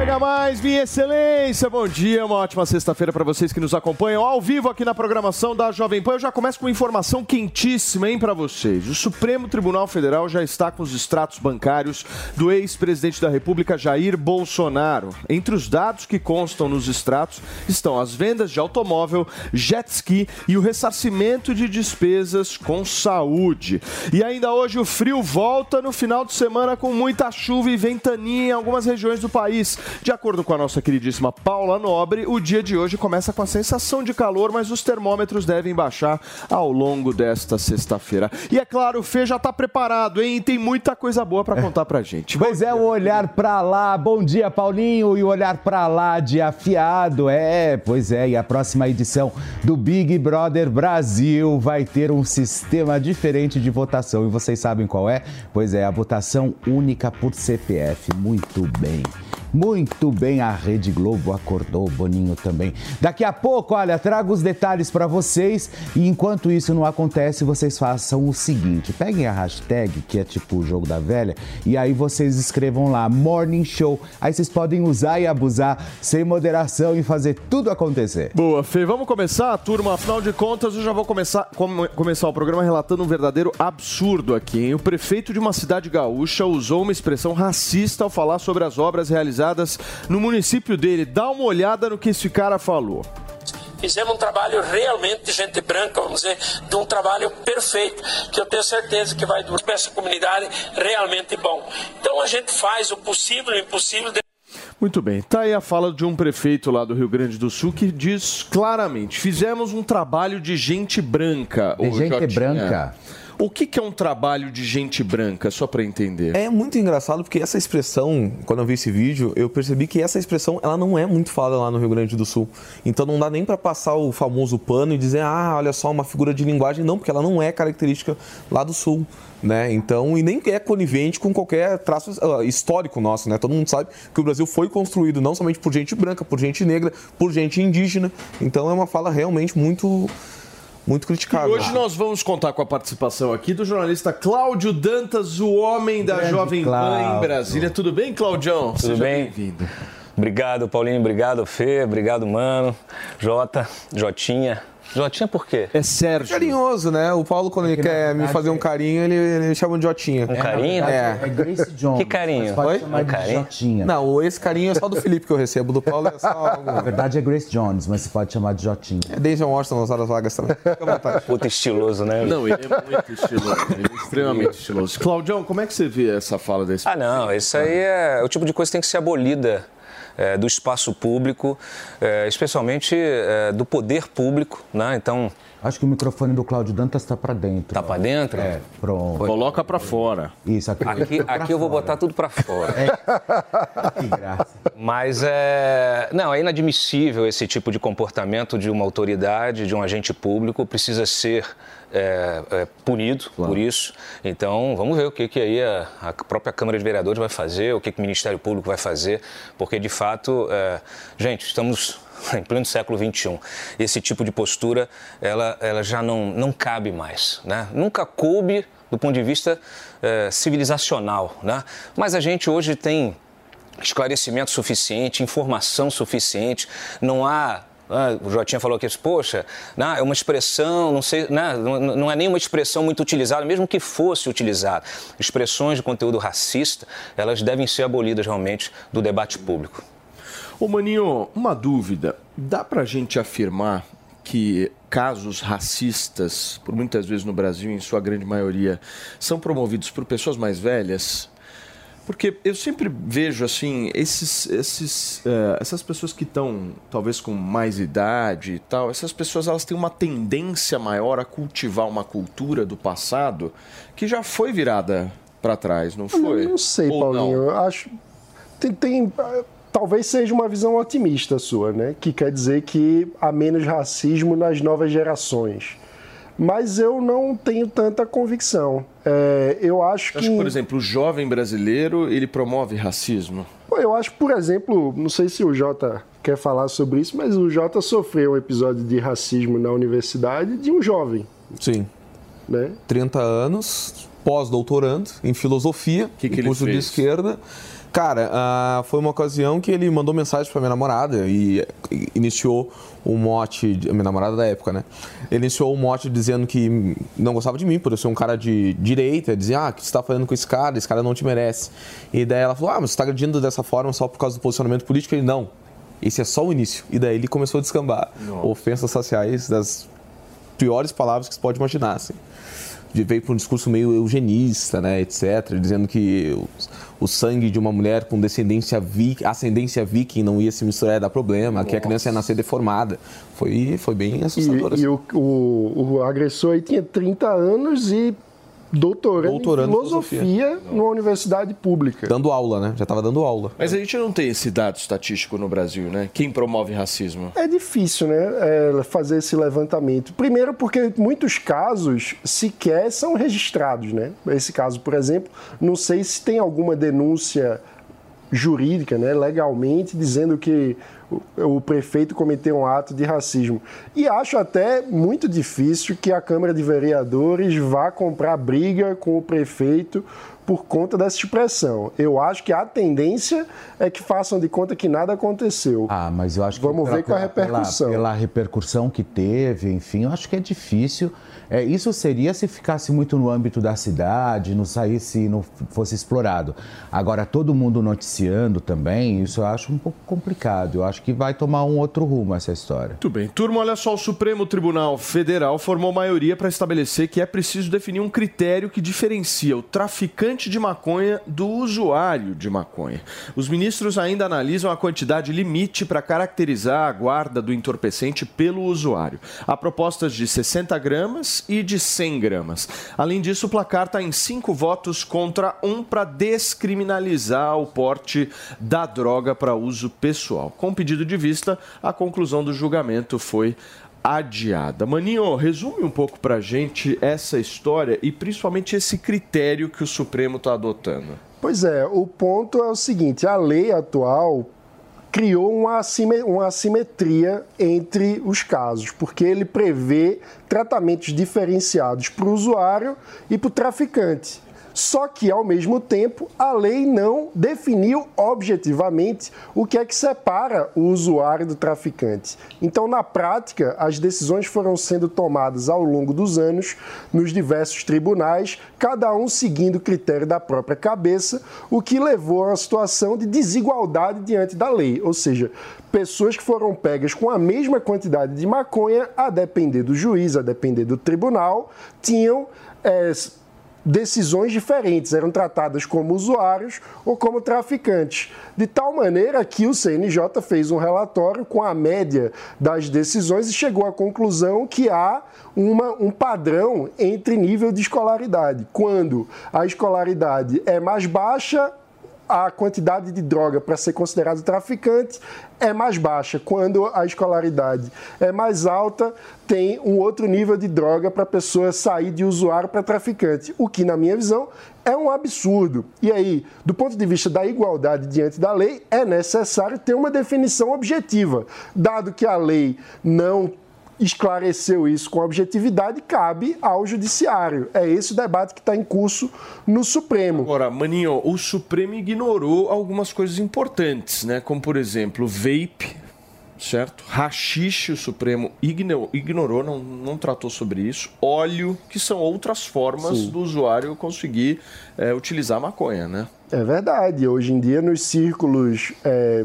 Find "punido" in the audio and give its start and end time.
202.84-203.30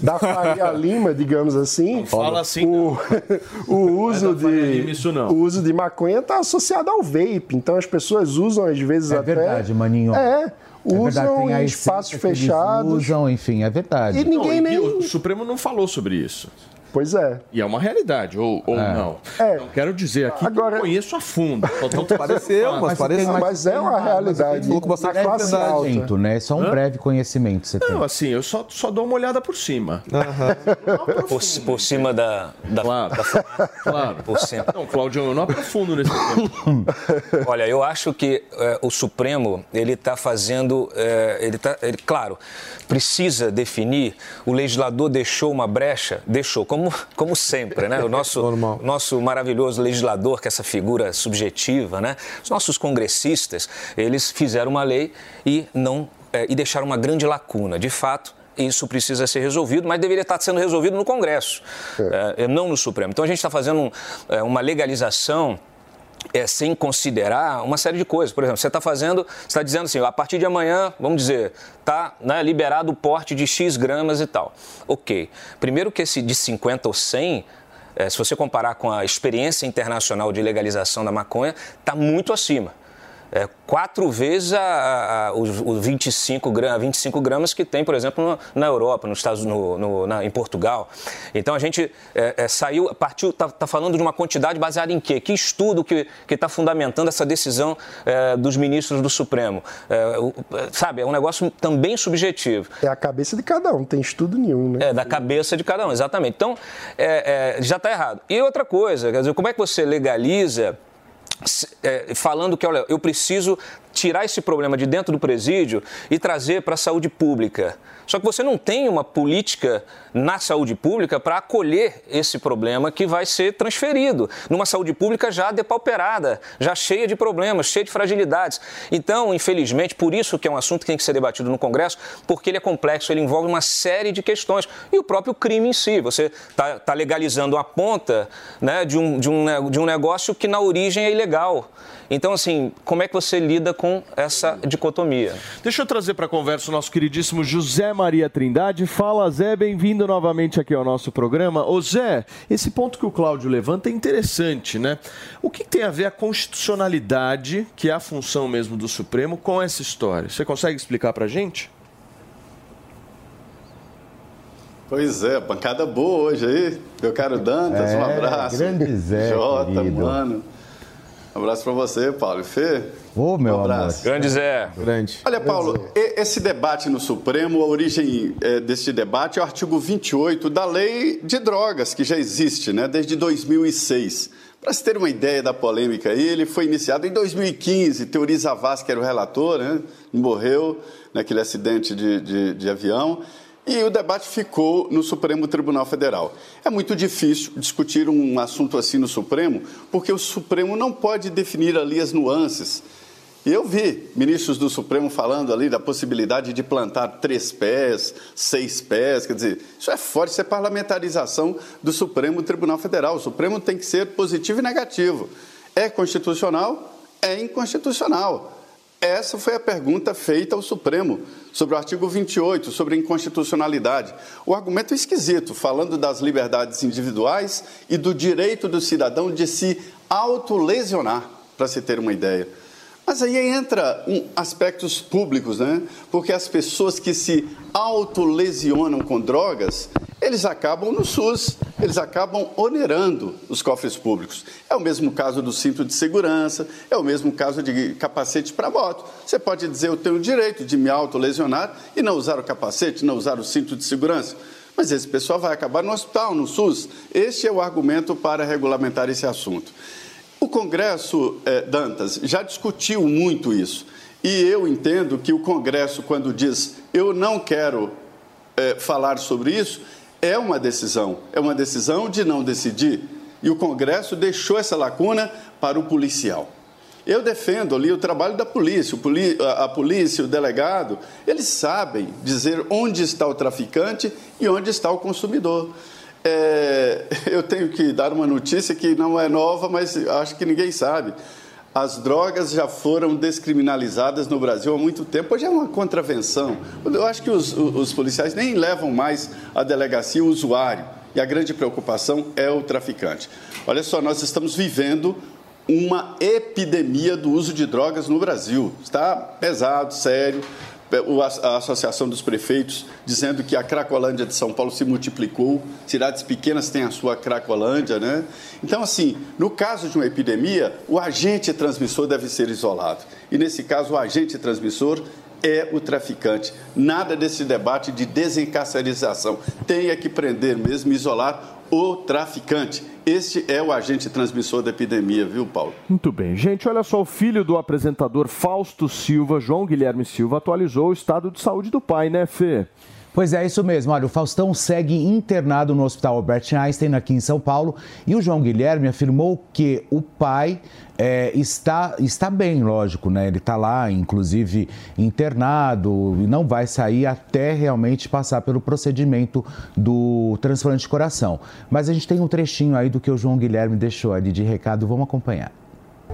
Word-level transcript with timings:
da, 0.00 0.18
Faria 0.18 0.72
Lima, 0.72 1.12
digamos 1.12 1.54
assim, 1.54 1.96
não 1.96 2.06
fala 2.06 2.40
assim 2.40 2.66
o, 2.66 2.98
o 3.68 4.00
uso 4.02 4.30
é 4.30 4.34
de 4.34 4.46
Lima, 4.46 4.90
isso 4.90 5.12
não. 5.12 5.28
o 5.28 5.40
uso 5.40 5.62
de 5.62 5.72
maconha 5.72 6.20
está 6.20 6.38
associado 6.38 6.90
ao 6.90 7.02
vape. 7.02 7.54
Então 7.54 7.76
as 7.76 7.86
pessoas 7.86 8.36
usam 8.36 8.64
às 8.64 8.78
vezes 8.80 9.12
é 9.12 9.18
até. 9.18 9.32
É 9.32 9.34
verdade, 9.34 9.74
maninho. 9.74 10.14
É 10.14 10.52
usam 10.84 11.50
é 11.50 11.62
em 11.62 11.66
espaços 11.66 12.20
fechados. 12.20 12.92
Usam, 12.92 13.28
enfim, 13.28 13.62
é 13.62 13.70
verdade. 13.70 14.18
E 14.18 14.24
ninguém 14.24 14.60
não, 14.60 14.70
nem... 14.70 14.78
O 14.78 15.02
Supremo 15.02 15.44
não 15.44 15.56
falou 15.56 15.88
sobre 15.88 16.16
isso. 16.16 16.48
Pois 16.94 17.12
é. 17.12 17.40
E 17.52 17.60
é 17.60 17.64
uma 17.66 17.80
realidade, 17.80 18.38
ou, 18.38 18.62
ou 18.66 18.78
É. 18.78 18.94
não. 18.94 19.16
É. 19.38 19.56
Não 19.56 19.68
quero 19.68 19.92
dizer 19.92 20.26
aqui 20.28 20.46
Agora- 20.46 20.70
que 20.70 20.76
eu 20.76 20.80
conheço 20.82 21.16
a 21.16 21.20
fundo. 21.20 21.68
Só 21.80 22.16
Pareceu, 22.16 22.72
mas 22.74 22.82
Mas 22.82 22.98
pareceu. 22.98 23.32
tem- 23.32 23.40
Mas 23.40 23.66
é 23.66 23.80
uma 23.80 24.00
realidade 24.00 24.66
falou 24.68 24.80
com 24.80 24.88
da 24.88 24.94
bastante 24.94 25.22
classe 25.24 25.54
alta. 25.56 26.16
Né? 26.16 26.38
Só 26.38 26.54
um 26.56 26.62
Hã? 26.62 26.70
breve 26.70 26.98
conhecimento 26.98 27.66
você 27.66 27.80
tem. 27.80 27.90
Não, 27.90 28.04
assim, 28.04 28.28
eu 28.28 28.42
só, 28.44 28.64
só 28.68 28.92
dou 28.92 29.04
uma 29.06 29.14
olhada 29.14 29.40
por 29.40 29.56
cima. 29.56 30.04
Por, 31.28 31.40
por 31.66 31.80
cima 31.80 32.14
da, 32.14 32.52
da, 32.64 32.82
Claro. 32.82 33.14
da- 33.16 33.68
Claro. 33.82 34.16
por 34.24 34.38
cima. 34.38 34.64
Não, 34.72 34.86
Claudio, 34.86 35.24
eu 35.24 35.34
não 35.34 35.42
aprofundo 35.42 35.96
nesse 35.96 36.10
tema. 36.10 36.84
Olha, 37.46 37.66
eu 37.66 37.82
acho 37.82 38.14
que 38.14 38.44
eh, 38.56 38.78
o 38.82 38.90
Supremo 38.90 39.64
ele 39.74 39.94
está 39.94 40.16
fazendo, 40.16 40.88
eh, 40.94 41.38
ele 41.40 41.58
tá, 41.58 41.76
ele, 41.82 41.96
claro, 41.98 42.38
precisa 42.86 43.50
definir. 43.50 44.14
O 44.46 44.52
legislador 44.52 45.08
deixou 45.08 45.50
uma 45.50 45.66
brecha, 45.66 46.22
deixou, 46.26 46.64
como, 46.64 46.83
como 47.16 47.34
sempre, 47.36 47.88
né? 47.88 48.02
O 48.02 48.08
nosso, 48.08 48.40
Normal. 48.42 48.80
nosso 48.82 49.20
maravilhoso 49.20 49.80
legislador, 49.80 50.40
que 50.40 50.48
é 50.48 50.50
essa 50.50 50.64
figura 50.64 51.12
subjetiva, 51.12 52.00
né? 52.00 52.16
Os 52.42 52.50
nossos 52.50 52.78
congressistas, 52.78 53.68
eles 53.96 54.30
fizeram 54.30 54.70
uma 54.70 54.82
lei 54.82 55.12
e 55.44 55.66
não 55.74 56.08
eh, 56.32 56.46
e 56.48 56.54
deixaram 56.54 56.86
uma 56.86 56.96
grande 56.96 57.26
lacuna. 57.26 57.78
De 57.78 57.90
fato. 57.90 58.34
Isso 58.56 58.86
precisa 58.86 59.26
ser 59.26 59.40
resolvido, 59.40 59.88
mas 59.88 60.00
deveria 60.00 60.22
estar 60.22 60.40
sendo 60.40 60.60
resolvido 60.60 60.96
no 60.96 61.04
Congresso, 61.04 61.60
eh, 62.36 62.46
não 62.46 62.68
no 62.68 62.76
Supremo. 62.76 63.10
Então 63.10 63.24
a 63.24 63.26
gente 63.26 63.38
está 63.38 63.50
fazendo 63.50 63.80
um, 63.80 63.90
eh, 64.28 64.44
uma 64.44 64.60
legalização 64.60 65.58
é, 66.32 66.46
sem 66.46 66.74
considerar 66.74 67.62
uma 67.62 67.76
série 67.76 67.98
de 67.98 68.04
coisas. 68.04 68.32
Por 68.32 68.44
exemplo, 68.44 68.58
você 68.58 68.66
está 68.66 68.80
fazendo, 68.80 69.26
está 69.46 69.62
dizendo 69.62 69.84
assim, 69.84 69.98
a 70.00 70.12
partir 70.12 70.38
de 70.38 70.46
amanhã, 70.46 70.92
vamos 70.98 71.22
dizer, 71.22 71.52
está 71.80 72.14
né, 72.20 72.42
liberado 72.42 72.92
o 72.92 72.96
porte 72.96 73.34
de 73.34 73.46
X 73.46 73.76
gramas 73.76 74.20
e 74.20 74.26
tal. 74.26 74.54
Ok. 74.86 75.30
Primeiro 75.60 75.92
que 75.92 76.02
esse 76.02 76.22
de 76.22 76.34
50 76.34 76.88
ou 76.88 76.94
100, 76.94 77.44
é, 77.96 78.10
se 78.10 78.18
você 78.18 78.34
comparar 78.34 78.74
com 78.76 78.90
a 78.90 79.04
experiência 79.04 79.66
internacional 79.66 80.32
de 80.32 80.42
legalização 80.42 81.04
da 81.04 81.12
maconha, 81.12 81.54
está 81.80 81.94
muito 81.94 82.32
acima. 82.32 82.72
É, 83.34 83.48
quatro 83.66 84.08
vezes 84.12 84.52
a, 84.52 84.60
a- 85.28 85.32
os, 85.34 85.60
os 85.60 85.84
25, 85.84 86.52
gra- 86.52 86.78
25 86.78 87.20
gramas 87.20 87.52
que 87.52 87.64
tem, 87.64 87.84
por 87.84 87.94
exemplo, 87.96 88.24
no- 88.24 88.38
na 88.54 88.66
Europa, 88.66 89.08
nos 89.08 89.18
Estados, 89.18 89.44
no, 89.44 89.76
no- 89.76 90.06
na- 90.06 90.24
em 90.24 90.30
Portugal. 90.30 90.88
Então 91.34 91.52
a 91.52 91.58
gente 91.58 91.90
é, 92.14 92.34
é, 92.36 92.46
saiu, 92.48 92.94
partiu, 92.94 93.30
está 93.30 93.48
tá 93.48 93.66
falando 93.66 93.96
de 93.96 94.02
uma 94.02 94.12
quantidade 94.12 94.56
baseada 94.58 94.92
em 94.92 95.00
quê? 95.00 95.18
Que 95.20 95.32
estudo 95.32 95.82
que 95.82 96.06
está 96.30 96.48
fundamentando 96.48 97.08
essa 97.08 97.26
decisão 97.26 97.76
é, 98.06 98.36
dos 98.36 98.56
ministros 98.56 99.02
do 99.02 99.10
Supremo? 99.10 99.64
É, 99.90 100.16
o- 100.18 100.32
sabe, 100.70 101.02
é 101.02 101.04
um 101.06 101.10
negócio 101.12 101.50
também 101.50 101.96
subjetivo. 101.96 102.70
É 102.80 102.86
a 102.86 102.94
cabeça 102.94 103.34
de 103.36 103.42
cada 103.42 103.72
um, 103.74 103.78
não 103.78 103.84
tem 103.84 104.00
estudo 104.00 104.38
nenhum, 104.38 104.70
né? 104.74 104.90
É, 104.90 104.92
da 104.94 105.04
cabeça 105.04 105.56
de 105.56 105.64
cada 105.64 105.84
um, 105.88 105.90
exatamente. 105.90 106.34
Então, 106.36 106.56
é, 106.96 107.56
já 107.60 107.78
está 107.78 107.90
errado. 107.90 108.20
E 108.28 108.40
outra 108.40 108.64
coisa, 108.64 109.10
quer 109.10 109.18
dizer, 109.18 109.34
como 109.34 109.48
é 109.48 109.52
que 109.52 109.58
você 109.58 109.84
legaliza 109.84 110.78
é, 111.82 112.14
falando 112.14 112.56
que, 112.56 112.66
olha, 112.66 112.84
eu 112.88 112.98
preciso 112.98 113.58
tirar 113.92 114.24
esse 114.24 114.40
problema 114.40 114.76
de 114.76 114.86
dentro 114.86 115.12
do 115.12 115.18
presídio 115.18 115.82
e 116.10 116.18
trazer 116.18 116.62
para 116.62 116.74
a 116.74 116.76
saúde 116.76 117.08
pública. 117.08 117.76
Só 118.06 118.18
que 118.18 118.24
você 118.24 118.42
não 118.42 118.58
tem 118.58 118.88
uma 118.88 119.02
política 119.04 119.84
na 120.12 120.38
saúde 120.38 120.74
pública 120.74 121.18
para 121.18 121.38
acolher 121.38 122.02
esse 122.08 122.38
problema 122.38 122.92
que 122.92 123.06
vai 123.06 123.26
ser 123.26 123.54
transferido 123.54 124.30
numa 124.48 124.64
saúde 124.64 124.92
pública 124.92 125.32
já 125.32 125.50
depauperada, 125.50 126.40
já 126.60 126.74
cheia 126.74 127.06
de 127.06 127.16
problemas, 127.16 127.66
cheia 127.66 127.84
de 127.84 127.90
fragilidades. 127.90 128.60
Então, 128.92 129.34
infelizmente, 129.34 129.94
por 129.94 130.14
isso 130.14 130.38
que 130.38 130.46
é 130.46 130.50
um 130.50 130.56
assunto 130.56 130.80
que 130.80 130.86
tem 130.86 130.96
que 130.96 131.02
ser 131.02 131.12
debatido 131.12 131.50
no 131.50 131.58
Congresso, 131.58 131.98
porque 132.26 132.50
ele 132.50 132.58
é 132.58 132.60
complexo, 132.60 133.12
ele 133.12 133.20
envolve 133.20 133.48
uma 133.48 133.60
série 133.60 134.12
de 134.12 134.22
questões. 134.22 134.68
E 134.92 134.98
o 134.98 135.02
próprio 135.02 135.34
crime 135.34 135.68
em 135.68 135.72
si. 135.72 136.00
Você 136.00 136.30
está 136.48 136.94
legalizando 136.94 137.56
a 137.56 137.64
ponta 137.64 138.28
né, 138.60 138.84
de, 138.84 138.98
um, 138.98 139.18
de, 139.18 139.28
um, 139.28 139.44
ne- 139.44 139.70
de 139.70 139.80
um 139.80 139.84
negócio 139.84 140.34
que 140.34 140.46
na 140.46 140.60
origem 140.60 141.04
é 141.04 141.10
ilegal. 141.10 141.70
Então, 142.14 142.32
assim, 142.32 142.70
como 142.84 143.02
é 143.02 143.08
que 143.08 143.12
você 143.14 143.40
lida 143.40 143.74
com 143.74 144.00
essa 144.16 144.56
dicotomia? 144.64 145.34
Deixa 145.64 145.82
eu 145.82 145.86
trazer 145.86 146.14
para 146.14 146.26
a 146.26 146.28
conversa 146.28 146.70
o 146.70 146.72
nosso 146.72 146.88
queridíssimo 146.92 147.42
José 147.42 147.92
Maria 147.92 148.30
Trindade. 148.30 148.86
Fala, 148.86 149.28
Zé, 149.32 149.56
bem-vindo 149.56 150.06
novamente 150.06 150.60
aqui 150.60 150.72
ao 150.72 150.84
nosso 150.84 151.10
programa. 151.10 151.66
Ô, 151.68 151.80
Zé, 151.80 152.24
esse 152.48 152.70
ponto 152.70 153.00
que 153.00 153.04
o 153.04 153.10
Cláudio 153.10 153.50
levanta 153.50 153.88
é 153.88 153.92
interessante, 153.92 154.78
né? 154.78 154.96
O 155.42 155.50
que 155.50 155.64
tem 155.64 155.82
a 155.82 155.90
ver 155.90 156.04
a 156.04 156.10
constitucionalidade, 156.12 157.66
que 157.74 157.90
é 157.90 157.92
a 157.92 157.98
função 157.98 158.46
mesmo 158.46 158.76
do 158.76 158.86
Supremo, 158.86 159.36
com 159.36 159.60
essa 159.60 159.82
história? 159.82 160.28
Você 160.28 160.44
consegue 160.44 160.76
explicar 160.76 161.12
para 161.12 161.26
gente? 161.26 161.68
Pois 164.88 165.24
é, 165.24 165.40
pancada 165.40 165.84
boa 165.84 166.30
hoje 166.30 166.46
aí. 166.46 166.80
Meu 167.02 167.12
caro 167.12 167.38
Dantas, 167.40 167.90
um 167.90 167.98
É, 167.98 168.16
abraço. 168.16 168.58
grande 168.58 168.94
Zé, 168.96 169.30
Jota, 169.30 169.72
querido. 169.72 170.02
mano. 170.02 170.44
Um 171.34 171.40
abraço 171.40 171.64
pra 171.64 171.72
você, 171.72 172.12
Paulo. 172.12 172.40
E 172.42 172.44
Fê? 172.44 172.82
Ô, 173.16 173.36
meu 173.36 173.56
um 173.56 173.60
abraço. 173.60 174.04
Grande 174.04 174.28
Zé. 174.28 174.70
Grande. 174.76 175.18
Olha, 175.24 175.40
Paulo, 175.40 175.88
e- 175.96 176.20
esse 176.20 176.38
debate 176.38 176.88
no 176.88 177.00
Supremo, 177.00 177.60
a 177.60 177.66
origem 177.66 178.36
eh, 178.40 178.60
desse 178.60 178.92
debate 178.92 179.40
é 179.40 179.42
o 179.42 179.44
artigo 179.44 179.78
28 179.80 180.48
da 180.48 180.64
Lei 180.64 181.20
de 181.24 181.40
Drogas, 181.40 181.92
que 181.92 182.04
já 182.04 182.16
existe, 182.16 182.72
né, 182.72 182.86
desde 182.86 183.16
2006. 183.16 184.30
Para 184.60 184.72
se 184.72 184.84
ter 184.84 184.96
uma 184.96 185.10
ideia 185.10 185.42
da 185.42 185.52
polêmica 185.52 186.10
aí, 186.10 186.26
ele 186.26 186.46
foi 186.46 186.66
iniciado 186.66 187.04
em 187.06 187.10
2015. 187.12 188.06
Teori 188.06 188.36
Zavascki 188.36 188.90
era 188.92 189.00
o 189.00 189.02
relator, 189.02 189.58
né, 189.58 189.80
morreu 190.12 190.80
naquele 191.12 191.40
acidente 191.40 191.94
de, 191.96 192.20
de, 192.20 192.54
de 192.54 192.70
avião. 192.70 193.22
E 193.66 193.82
o 193.82 193.90
debate 193.90 194.28
ficou 194.28 194.88
no 194.90 195.02
Supremo 195.02 195.48
Tribunal 195.48 195.86
Federal. 195.86 196.34
É 196.62 196.68
muito 196.68 196.94
difícil 196.94 197.52
discutir 197.56 198.10
um 198.10 198.38
assunto 198.38 198.76
assim 198.76 198.98
no 198.98 199.08
Supremo, 199.08 199.62
porque 199.90 200.12
o 200.12 200.18
Supremo 200.18 200.76
não 200.76 200.92
pode 200.92 201.30
definir 201.30 201.78
ali 201.78 201.98
as 201.98 202.12
nuances. 202.12 202.82
E 203.46 203.52
eu 203.52 203.64
vi 203.64 204.10
ministros 204.16 204.58
do 204.58 204.68
Supremo 204.68 205.08
falando 205.08 205.52
ali 205.52 205.68
da 205.68 205.78
possibilidade 205.78 206.52
de 206.52 206.62
plantar 206.62 207.08
três 207.20 207.52
pés, 207.52 208.14
seis 208.34 208.80
pés, 208.80 209.26
quer 209.26 209.34
dizer, 209.34 209.60
isso 209.78 209.90
é 209.90 209.96
forte, 209.96 210.32
isso 210.32 210.40
é 210.40 210.44
parlamentarização 210.44 211.56
do 211.82 211.92
Supremo 211.92 212.42
Tribunal 212.42 212.78
Federal. 212.78 213.16
O 213.16 213.20
Supremo 213.20 213.60
tem 213.60 213.76
que 213.78 213.84
ser 213.84 214.08
positivo 214.08 214.60
e 214.60 214.62
negativo. 214.62 215.28
É 215.76 215.88
constitucional? 215.90 216.98
É 217.20 217.38
inconstitucional. 217.38 218.62
Essa 218.98 219.36
foi 219.36 219.54
a 219.54 219.60
pergunta 219.60 220.14
feita 220.14 220.56
ao 220.56 220.62
Supremo 220.62 221.20
sobre 221.54 221.76
o 221.76 221.78
artigo 221.78 222.08
28, 222.08 222.72
sobre 222.72 222.96
inconstitucionalidade. 222.96 224.12
O 224.44 224.56
argumento 224.56 224.92
é 224.92 224.96
esquisito, 224.96 225.54
falando 225.54 225.96
das 225.96 226.18
liberdades 226.18 226.82
individuais 226.82 227.62
e 227.88 227.96
do 227.96 228.12
direito 228.12 228.68
do 228.68 228.80
cidadão 228.80 229.32
de 229.32 229.46
se 229.46 229.80
autolesionar, 230.10 231.30
para 231.56 231.68
se 231.68 231.80
ter 231.80 232.00
uma 232.00 232.12
ideia. 232.12 232.48
Mas 233.06 233.22
aí 233.22 233.36
entra 233.36 234.02
um, 234.08 234.26
aspectos 234.34 235.00
públicos, 235.00 235.58
né? 235.58 235.82
Porque 236.10 236.32
as 236.32 236.48
pessoas 236.48 236.98
que 236.98 237.12
se 237.12 237.46
autolesionam 237.72 239.00
com 239.00 239.20
drogas, 239.20 239.90
eles 240.22 240.46
acabam 240.46 240.90
no 240.90 241.04
SUS, 241.04 241.58
eles 241.82 241.98
acabam 241.98 242.48
onerando 242.56 243.34
os 243.46 243.60
cofres 243.60 243.94
públicos. 243.94 244.46
É 244.70 244.74
o 244.74 244.80
mesmo 244.80 245.12
caso 245.12 245.42
do 245.42 245.52
cinto 245.52 245.84
de 245.84 245.92
segurança, 245.92 246.66
é 246.90 246.96
o 246.96 247.02
mesmo 247.02 247.30
caso 247.30 247.62
de 247.62 247.94
capacete 247.96 248.54
para 248.54 248.70
moto. 248.70 249.04
Você 249.26 249.38
pode 249.38 249.68
dizer, 249.68 249.88
eu 249.88 249.96
tenho 249.98 250.16
o 250.16 250.20
direito 250.20 250.64
de 250.64 250.76
me 250.76 250.88
autolesionar 250.88 251.76
e 251.94 252.02
não 252.02 252.16
usar 252.16 252.38
o 252.38 252.42
capacete, 252.42 253.04
não 253.04 253.16
usar 253.16 253.38
o 253.38 253.44
cinto 253.44 253.76
de 253.76 253.84
segurança. 253.84 254.34
Mas 254.74 254.90
esse 254.90 255.06
pessoal 255.06 255.38
vai 255.38 255.52
acabar 255.52 255.82
no 255.82 255.92
hospital, 255.92 256.34
no 256.34 256.46
SUS. 256.46 256.88
Este 257.12 257.46
é 257.46 257.52
o 257.52 257.60
argumento 257.60 258.16
para 258.16 258.44
regulamentar 258.44 259.10
esse 259.10 259.26
assunto. 259.26 259.72
O 260.44 260.48
Congresso, 260.50 261.38
eh, 261.46 261.62
Dantas, 261.62 262.20
já 262.22 262.42
discutiu 262.42 263.08
muito 263.08 263.50
isso. 263.50 263.86
E 264.22 264.42
eu 264.42 264.68
entendo 264.68 265.16
que 265.16 265.32
o 265.32 265.38
Congresso, 265.38 266.02
quando 266.02 266.34
diz 266.34 266.76
eu 266.92 267.14
não 267.14 267.38
quero 267.38 267.90
eh, 268.54 268.76
falar 268.78 269.16
sobre 269.16 269.58
isso, 269.58 269.80
é 270.20 270.36
uma 270.36 270.58
decisão. 270.58 271.20
É 271.32 271.40
uma 271.40 271.54
decisão 271.54 272.10
de 272.10 272.26
não 272.26 272.44
decidir. 272.44 273.00
E 273.42 273.48
o 273.48 273.56
Congresso 273.56 274.14
deixou 274.14 274.58
essa 274.58 274.76
lacuna 274.76 275.32
para 275.58 275.78
o 275.78 275.84
policial. 275.84 276.50
Eu 277.06 277.22
defendo 277.22 277.74
ali 277.74 277.90
o 277.90 277.96
trabalho 277.96 278.36
da 278.36 278.44
polícia, 278.44 278.98
a 279.56 279.66
polícia, 279.66 280.24
o 280.24 280.28
delegado, 280.28 280.98
eles 281.26 281.48
sabem 281.48 282.10
dizer 282.22 282.66
onde 282.68 283.02
está 283.02 283.26
o 283.26 283.34
traficante 283.34 284.12
e 284.38 284.46
onde 284.46 284.68
está 284.68 284.90
o 284.90 284.98
consumidor. 284.98 285.70
É, 286.24 287.04
eu 287.30 287.42
tenho 287.42 287.68
que 287.68 287.92
dar 287.92 288.12
uma 288.12 288.26
notícia 288.26 288.74
que 288.74 288.94
não 288.94 289.20
é 289.20 289.28
nova, 289.28 289.68
mas 289.68 289.96
acho 290.08 290.36
que 290.36 290.46
ninguém 290.46 290.72
sabe. 290.72 291.12
As 291.74 291.98
drogas 291.98 292.52
já 292.52 292.66
foram 292.68 293.16
descriminalizadas 293.16 294.28
no 294.28 294.38
Brasil 294.38 294.74
há 294.74 294.78
muito 294.78 295.04
tempo. 295.04 295.34
Hoje 295.34 295.44
é 295.44 295.50
uma 295.50 295.66
contravenção. 295.66 296.56
Eu 296.84 297.04
acho 297.04 297.22
que 297.22 297.30
os, 297.30 297.52
os 297.52 297.92
policiais 297.92 298.32
nem 298.32 298.54
levam 298.54 298.92
mais 298.92 299.30
à 299.54 299.64
delegacia 299.64 300.22
o 300.22 300.28
usuário. 300.28 300.84
E 301.16 301.20
a 301.20 301.24
grande 301.24 301.52
preocupação 301.52 302.26
é 302.36 302.48
o 302.48 302.62
traficante. 302.62 303.28
Olha 303.66 303.82
só, 303.82 304.00
nós 304.00 304.22
estamos 304.22 304.54
vivendo 304.54 305.16
uma 305.68 306.16
epidemia 306.20 307.16
do 307.16 307.30
uso 307.30 307.52
de 307.52 307.66
drogas 307.66 308.08
no 308.08 308.18
Brasil. 308.18 308.72
Está 308.82 309.16
pesado, 309.16 309.94
sério. 309.94 310.42
A 311.42 311.56
Associação 311.56 312.08
dos 312.08 312.22
Prefeitos 312.22 312.86
dizendo 313.04 313.42
que 313.42 313.56
a 313.56 313.62
Cracolândia 313.62 314.26
de 314.26 314.34
São 314.34 314.52
Paulo 314.52 314.70
se 314.70 314.84
multiplicou, 314.84 315.62
cidades 315.86 316.22
pequenas 316.22 316.70
têm 316.70 316.82
a 316.82 316.90
sua 316.90 317.16
Cracolândia, 317.16 317.98
né? 317.98 318.24
Então, 318.62 318.82
assim, 318.82 319.16
no 319.38 319.50
caso 319.50 319.88
de 319.88 319.96
uma 319.96 320.06
epidemia, 320.06 320.74
o 320.88 320.98
agente 320.98 321.52
transmissor 321.52 322.06
deve 322.06 322.28
ser 322.28 322.48
isolado. 322.48 323.04
E 323.30 323.38
nesse 323.38 323.64
caso, 323.64 323.94
o 323.94 323.98
agente 323.98 324.38
transmissor 324.38 325.02
é 325.42 325.68
o 325.72 325.80
traficante. 325.80 326.54
Nada 326.74 327.14
desse 327.14 327.44
debate 327.44 327.92
de 327.92 328.06
desencarcerização. 328.06 329.38
Tenha 329.66 329.94
que 329.94 330.08
prender 330.08 330.56
mesmo, 330.56 330.90
isolar 330.92 331.62
o 331.74 331.96
traficante. 331.96 332.84
Este 333.04 333.44
é 333.48 333.60
o 333.60 333.72
agente 333.72 334.08
transmissor 334.08 334.62
da 334.62 334.70
epidemia, 334.70 335.26
viu, 335.26 335.44
Paulo? 335.44 335.74
Muito 335.88 336.12
bem. 336.12 336.36
Gente, 336.36 336.68
olha 336.68 336.84
só, 336.84 337.00
o 337.00 337.04
filho 337.04 337.44
do 337.44 337.56
apresentador 337.56 338.28
Fausto 338.28 338.88
Silva, 338.88 339.40
João 339.40 339.66
Guilherme 339.66 340.04
Silva, 340.04 340.38
atualizou 340.38 340.90
o 340.90 340.92
estado 340.92 341.32
de 341.32 341.40
saúde 341.40 341.70
do 341.70 341.80
pai, 341.80 342.08
né, 342.08 342.26
Fê? 342.26 342.66
Pois 343.14 343.32
é, 343.32 343.46
isso 343.46 343.62
mesmo. 343.62 343.92
Olha, 343.92 344.06
o 344.06 344.08
Faustão 344.08 344.52
segue 344.52 344.92
internado 344.96 345.72
no 345.72 345.84
Hospital 345.84 346.16
Albert 346.16 346.52
Einstein, 346.52 346.94
aqui 346.94 347.14
em 347.14 347.20
São 347.20 347.38
Paulo, 347.38 347.76
e 348.04 348.16
o 348.16 348.20
João 348.20 348.42
Guilherme 348.42 348.88
afirmou 348.88 349.40
que 349.52 349.84
o 349.88 350.02
pai 350.02 350.60
é, 350.98 351.30
está, 351.32 351.94
está 352.00 352.28
bem, 352.28 352.64
lógico, 352.64 353.08
né? 353.10 353.28
Ele 353.28 353.38
está 353.38 353.56
lá, 353.56 353.88
inclusive, 353.88 354.68
internado 354.98 356.16
e 356.18 356.26
não 356.26 356.44
vai 356.44 356.66
sair 356.66 357.06
até 357.06 357.52
realmente 357.52 358.08
passar 358.08 358.40
pelo 358.40 358.60
procedimento 358.60 359.44
do 359.76 360.36
transplante 360.40 360.80
de 360.80 360.88
coração. 360.88 361.38
Mas 361.70 361.88
a 361.88 361.92
gente 361.92 362.08
tem 362.08 362.18
um 362.18 362.26
trechinho 362.26 362.74
aí 362.74 362.90
do 362.90 362.98
que 362.98 363.12
o 363.12 363.16
João 363.16 363.38
Guilherme 363.38 363.76
deixou 363.76 364.12
ali 364.12 364.32
de 364.32 364.42
recado, 364.42 364.88
vamos 364.88 365.04
acompanhar. 365.04 365.63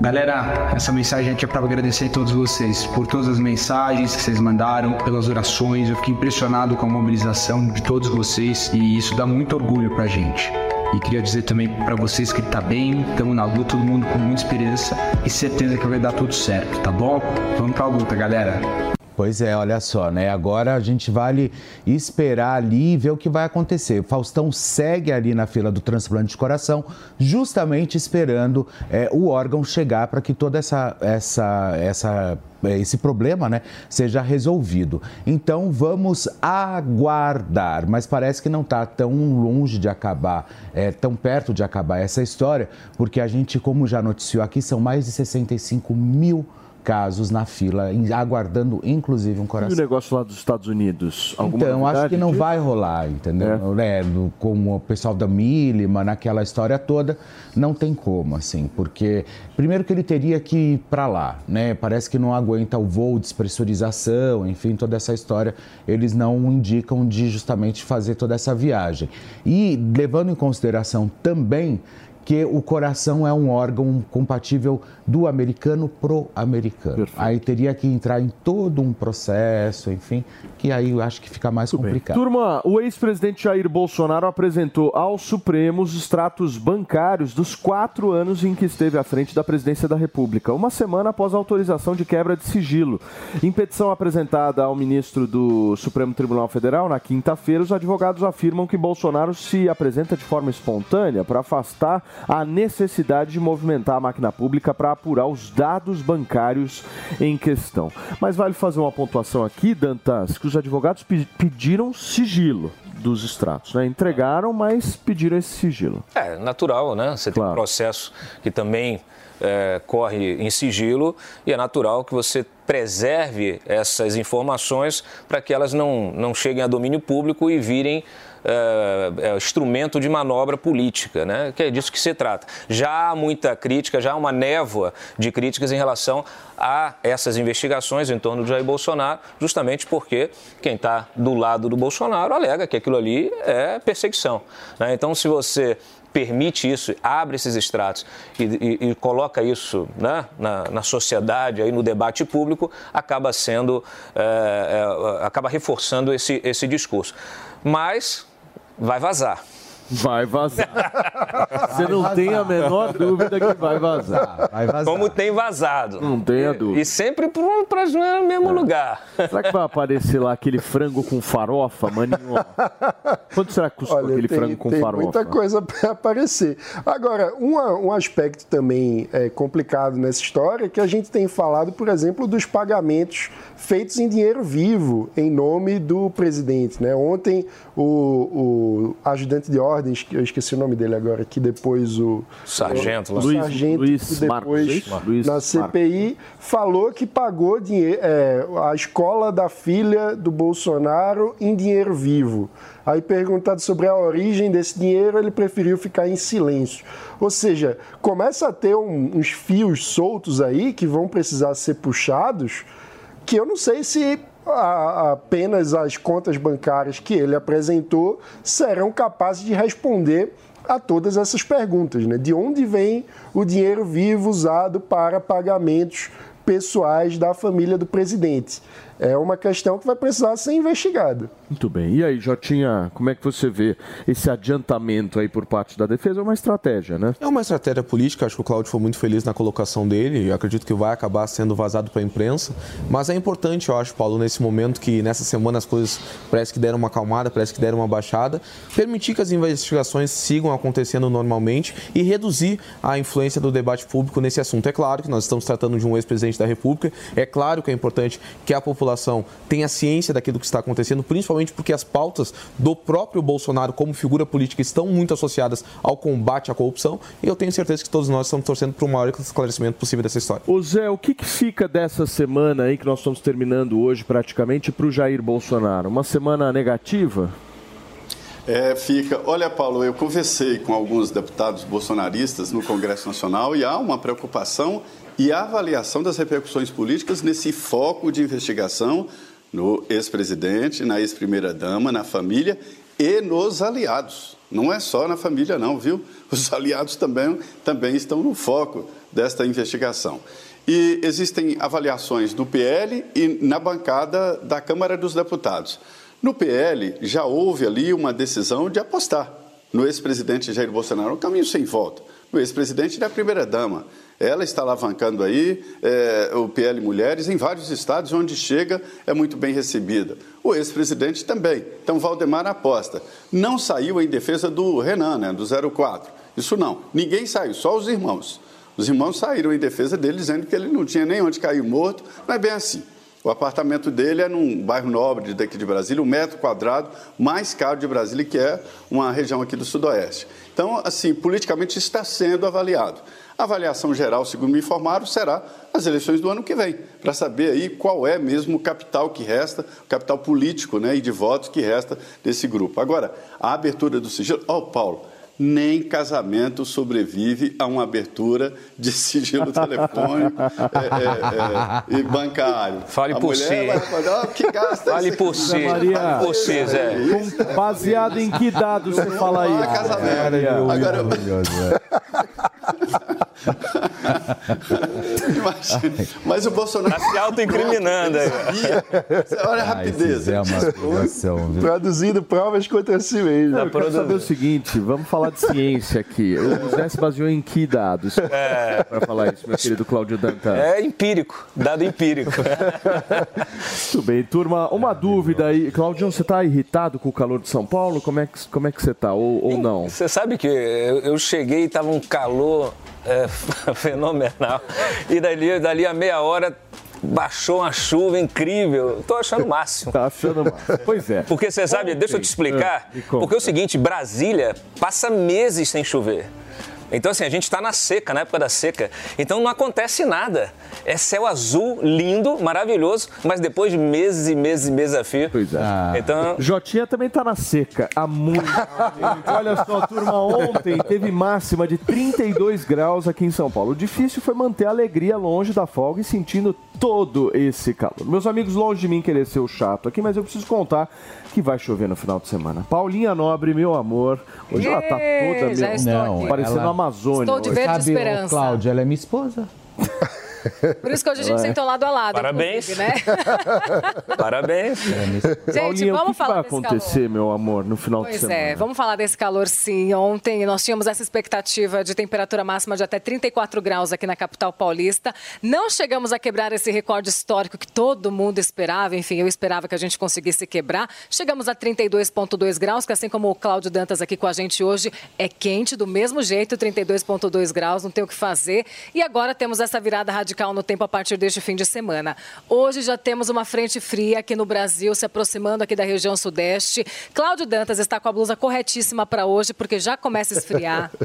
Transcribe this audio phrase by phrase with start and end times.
[0.01, 4.23] Galera, essa mensagem aqui é para agradecer a todos vocês por todas as mensagens que
[4.23, 5.91] vocês mandaram, pelas orações.
[5.91, 10.07] Eu fiquei impressionado com a mobilização de todos vocês e isso dá muito orgulho pra
[10.07, 10.51] gente.
[10.95, 14.19] E queria dizer também para vocês que tá bem, estamos na luta, todo mundo com
[14.19, 17.21] muita esperança e certeza que vai dar tudo certo, tá bom?
[17.59, 18.59] Vamos pra luta, galera.
[19.21, 20.31] Pois é, olha só, né?
[20.31, 21.53] Agora a gente vale
[21.87, 24.03] esperar ali e ver o que vai acontecer.
[24.03, 26.83] Faustão segue ali na fila do transplante de coração,
[27.19, 33.47] justamente esperando é, o órgão chegar para que toda essa, essa, essa é, esse problema
[33.51, 35.03] né, seja resolvido.
[35.27, 41.53] Então vamos aguardar, mas parece que não está tão longe de acabar, é, tão perto
[41.53, 45.95] de acabar essa história, porque a gente, como já noticiou aqui, são mais de 65
[45.95, 46.47] mil
[46.83, 49.77] casos na fila, aguardando inclusive um coração.
[49.77, 51.35] E o negócio lá dos Estados Unidos?
[51.39, 53.79] Alguma então, acho que não vai rolar, entendeu?
[53.79, 54.01] É.
[54.01, 54.05] É,
[54.39, 57.19] como o pessoal da Milima, naquela história toda,
[57.55, 59.25] não tem como, assim, porque
[59.57, 61.75] primeiro que ele teria que ir para lá, né?
[61.75, 65.55] Parece que não aguenta o voo, despressurização, enfim, toda essa história,
[65.87, 69.09] eles não indicam de justamente fazer toda essa viagem.
[69.45, 71.81] E levando em consideração também
[72.25, 74.81] que o coração é um órgão compatível
[75.11, 77.07] do americano pro americano.
[77.17, 80.25] Aí teria que entrar em todo um processo, enfim,
[80.57, 82.17] que aí eu acho que fica mais Muito complicado.
[82.17, 82.25] Bem.
[82.25, 88.55] Turma, o ex-presidente Jair Bolsonaro apresentou ao Supremo os extratos bancários dos quatro anos em
[88.55, 92.37] que esteve à frente da presidência da República, uma semana após a autorização de quebra
[92.37, 93.01] de sigilo.
[93.43, 98.77] Em petição apresentada ao ministro do Supremo Tribunal Federal na quinta-feira, os advogados afirmam que
[98.77, 104.73] Bolsonaro se apresenta de forma espontânea para afastar a necessidade de movimentar a máquina pública
[104.73, 106.85] para apurar os dados bancários
[107.19, 107.91] em questão.
[108.21, 111.05] Mas vale fazer uma pontuação aqui, Dantas, que os advogados
[111.39, 113.87] pediram sigilo dos extratos, né?
[113.87, 116.05] Entregaram, mas pediram esse sigilo.
[116.15, 117.17] É natural, né?
[117.17, 117.49] Você claro.
[117.49, 119.01] tem um processo que também
[119.41, 125.73] é, corre em sigilo e é natural que você preserve essas informações para que elas
[125.73, 128.05] não, não cheguem a domínio público e virem
[128.45, 131.53] é, instrumento de manobra política, né?
[131.55, 132.47] que é disso que se trata.
[132.69, 136.25] Já há muita crítica, já há uma névoa de críticas em relação
[136.57, 141.77] a essas investigações em torno de Jair Bolsonaro, justamente porque quem está do lado do
[141.77, 144.43] Bolsonaro alega que aquilo ali é perseguição.
[144.79, 144.95] Né?
[144.95, 145.79] Então, se você
[146.13, 148.05] permite isso, abre esses extratos
[148.39, 153.83] e, e, e coloca isso né, na, na, sociedade, aí no debate público, acaba sendo,
[154.15, 157.15] é, é, acaba reforçando esse, esse discurso.
[157.63, 158.27] Mas
[158.81, 159.43] vai vazar.
[159.93, 160.69] Vai vazar.
[161.69, 164.49] Você não tem a menor dúvida que vai vazar.
[164.53, 164.85] Vai vazar.
[164.85, 166.01] Como tem vazado.
[166.01, 166.81] Não tenha dúvida.
[166.81, 169.03] E sempre para o mesmo lugar.
[169.17, 172.37] Será que vai aparecer lá aquele frango com farofa, maninho?
[173.35, 175.03] Quanto será que custou Olha, aquele tem, frango com tem farofa?
[175.03, 176.57] muita coisa para aparecer.
[176.87, 181.73] Agora, uma- um aspecto também é, complicado nessa história é que a gente tem falado,
[181.73, 183.29] por exemplo, dos pagamentos
[183.61, 186.83] feitos em dinheiro vivo em nome do presidente.
[186.83, 186.95] Né?
[186.95, 187.45] Ontem,
[187.77, 192.25] o, o ajudante de ordens, que eu esqueci o nome dele agora, que depois o...
[192.45, 193.23] Sargento, o lá.
[193.23, 195.05] Luiz- sargento Luiz que Marcos, depois?
[195.07, 195.51] Luiz na Marcos.
[195.51, 202.49] CPI, falou que pagou dinheiro, é, a escola da filha do Bolsonaro em dinheiro vivo.
[202.85, 206.85] Aí, perguntado sobre a origem desse dinheiro, ele preferiu ficar em silêncio.
[207.21, 212.65] Ou seja, começa a ter um- uns fios soltos aí que vão precisar ser puxados,
[213.31, 219.45] que eu não sei se a- apenas as contas bancárias que ele apresentou serão capazes
[219.45, 220.33] de responder
[220.69, 222.19] a todas essas perguntas, né?
[222.19, 226.11] De onde vem o dinheiro vivo usado para pagamentos
[226.45, 228.61] pessoais da família do presidente?
[229.03, 231.31] É uma questão que vai precisar ser investigada.
[231.49, 231.95] Muito bem.
[231.95, 233.75] E aí, Jotinha, como é que você vê
[234.07, 236.21] esse adiantamento aí por parte da defesa?
[236.21, 237.15] É uma estratégia, né?
[237.19, 240.33] É uma estratégia política, acho que o Cláudio foi muito feliz na colocação dele, e
[240.33, 242.55] acredito que vai acabar sendo vazado para a imprensa.
[242.91, 245.99] Mas é importante, eu acho, Paulo, nesse momento que nessa semana as coisas
[246.31, 248.39] parece que deram uma acalmada, parece que deram uma baixada,
[248.77, 254.43] permitir que as investigações sigam acontecendo normalmente e reduzir a influência do debate público nesse
[254.43, 254.69] assunto.
[254.69, 257.75] É claro que nós estamos tratando de um ex-presidente da República, é claro que é
[257.75, 258.90] importante que a população
[259.49, 264.25] tenha ciência daquilo que está acontecendo, principalmente porque as pautas do próprio Bolsonaro como figura
[264.25, 268.27] política estão muito associadas ao combate à corrupção e eu tenho certeza que todos nós
[268.27, 270.43] estamos torcendo para o maior esclarecimento possível dessa história.
[270.47, 274.73] Ô Zé, o que, que fica dessa semana aí que nós estamos terminando hoje praticamente
[274.73, 275.89] para o Jair Bolsonaro?
[275.89, 277.31] Uma semana negativa?
[278.47, 279.21] É, fica.
[279.27, 284.83] Olha, Paulo, eu conversei com alguns deputados bolsonaristas no Congresso Nacional e há uma preocupação
[285.21, 289.07] e avaliação das repercussões políticas nesse foco de investigação
[289.53, 292.59] no ex-presidente, na ex-primeira-dama, na família
[292.99, 294.35] e nos aliados.
[294.51, 296.03] Não é só na família, não, viu?
[296.31, 300.21] Os aliados também, também estão no foco desta investigação.
[300.67, 305.79] E existem avaliações do PL e na bancada da Câmara dos Deputados.
[306.23, 309.31] No PL, já houve ali uma decisão de apostar
[309.71, 312.03] no ex-presidente Jair Bolsonaro, um caminho sem volta.
[312.33, 313.85] No ex-presidente da primeira-dama.
[314.21, 319.35] Ela está alavancando aí é, o PL Mulheres em vários estados, onde chega é muito
[319.35, 320.15] bem recebida.
[320.45, 321.65] O ex-presidente também.
[321.83, 323.01] Então, Valdemar aposta.
[323.33, 326.13] Não saiu em defesa do Renan, né, do 04.
[326.37, 326.83] Isso não.
[326.93, 328.39] Ninguém saiu, só os irmãos.
[328.77, 332.05] Os irmãos saíram em defesa dele, dizendo que ele não tinha nem onde cair morto.
[332.29, 332.83] Não é bem assim.
[333.23, 337.79] O apartamento dele é num bairro nobre daqui de Brasília, um metro quadrado mais caro
[337.79, 340.27] de Brasília, que é uma região aqui do Sudoeste.
[340.55, 343.01] Então, assim, politicamente está sendo avaliado.
[343.41, 347.53] A avaliação geral, segundo me informaram, será nas eleições do ano que vem, para saber
[347.53, 351.49] aí qual é mesmo o capital que resta, o capital político né, e de votos
[351.49, 352.79] que resta desse grupo.
[352.83, 354.45] Agora, a abertura do sigilo.
[354.47, 355.07] Ó, oh, Paulo,
[355.39, 362.83] nem casamento sobrevive a uma abertura de sigilo telefônico é, é, é, e bancário.
[362.87, 363.67] Fale a por si.
[363.67, 365.67] Vai falar, "Ah, que gasta Fale por aqui?" si.
[365.67, 365.99] Maria.
[365.99, 366.95] Fale por si, Zé.
[367.45, 369.75] Com- baseado em que dados você fala Não é isso?
[369.75, 370.23] casamento.
[370.25, 370.51] Maria?
[370.57, 371.81] Agora, Maravilhoso, é.
[375.37, 376.07] imagina.
[376.25, 376.91] Mas o Bolsonaro.
[376.91, 378.31] Tá se autoincriminando aí.
[379.47, 380.23] Olha a Ah, rapidez.
[380.23, 381.61] Zé é uma acusação, viu?
[381.61, 383.57] Traduzindo provas contra si mesmo.
[383.57, 386.37] Não, eu quero saber o seguinte, vamos falar de ciência aqui.
[386.37, 390.57] O Zé se baseou em que dados para falar isso, meu querido Cláudio Dantan?
[390.57, 392.33] É empírico, dado empírico.
[393.95, 395.71] Muito bem, turma, uma dúvida aí.
[395.71, 398.01] Claudião, você está irritado com o calor de São Paulo?
[398.01, 399.13] Como é que, como é que você está?
[399.13, 399.89] Ou, ou não?
[399.89, 402.73] Você sabe que eu eu cheguei e estava um calor
[403.05, 403.29] é,
[403.75, 404.61] fenomenal.
[405.09, 406.57] E dali, dali a meia hora
[407.03, 409.01] baixou uma chuva incrível.
[409.01, 409.93] Estou achando o máximo.
[409.93, 410.79] Tá achando mal.
[410.85, 411.23] Pois é.
[411.23, 412.91] Porque você sabe, deixa eu te explicar.
[412.95, 413.01] Ah.
[413.09, 416.27] Porque é o seguinte, Brasília passa meses sem chover.
[416.93, 418.91] Então, assim, a gente está na seca, na época da seca.
[419.19, 420.53] Então não acontece nada.
[420.85, 425.29] É céu azul, lindo, maravilhoso, mas depois de meses e meses e meses a fio.
[425.31, 425.61] Pois é.
[425.99, 429.23] Então, Jotinha também tá na seca há muito tempo.
[429.27, 433.73] Olha só, turma, ontem teve máxima de 32 graus aqui em São Paulo.
[433.73, 437.95] O difícil foi manter a alegria longe da folga e sentindo todo esse calor.
[438.07, 440.89] Meus amigos, longe de mim querer ser o chato aqui, mas eu preciso contar
[441.35, 442.67] que vai chover no final de semana.
[442.71, 444.19] Paulinha Nobre, meu amor,
[444.51, 446.29] hoje ela tá toda já meu, estou Não, aqui.
[446.29, 447.23] parecendo ela- a Amazônia.
[447.23, 448.29] Estou de verde Sabe, esperança.
[448.29, 449.49] Cláudia, ela é minha esposa.
[450.81, 451.47] Por isso que hoje a gente Vai.
[451.47, 452.15] sentou lado a lado.
[452.15, 452.69] Parabéns.
[452.77, 452.95] Né?
[454.17, 454.81] Parabéns.
[454.81, 458.11] Gente, Paulinha, o vamos que, que falar vai desse acontecer, meu amor, no final de
[458.11, 458.39] Pois semana?
[458.39, 459.93] é, vamos falar desse calor sim.
[459.95, 464.53] Ontem nós tínhamos essa expectativa de temperatura máxima de até 34 graus aqui na capital
[464.53, 465.15] paulista.
[465.43, 468.97] Não chegamos a quebrar esse recorde histórico que todo mundo esperava.
[468.97, 470.89] Enfim, eu esperava que a gente conseguisse quebrar.
[471.09, 474.93] Chegamos a 32,2 graus, que assim como o Cláudio Dantas aqui com a gente hoje,
[475.19, 478.65] é quente do mesmo jeito, 32,2 graus, não tem o que fazer.
[478.95, 482.17] E agora temos essa virada radical no tempo a partir deste fim de semana.
[482.49, 486.85] Hoje já temos uma frente fria aqui no Brasil, se aproximando aqui da região sudeste.
[487.15, 490.91] Cláudio Dantas está com a blusa corretíssima para hoje, porque já começa a esfriar.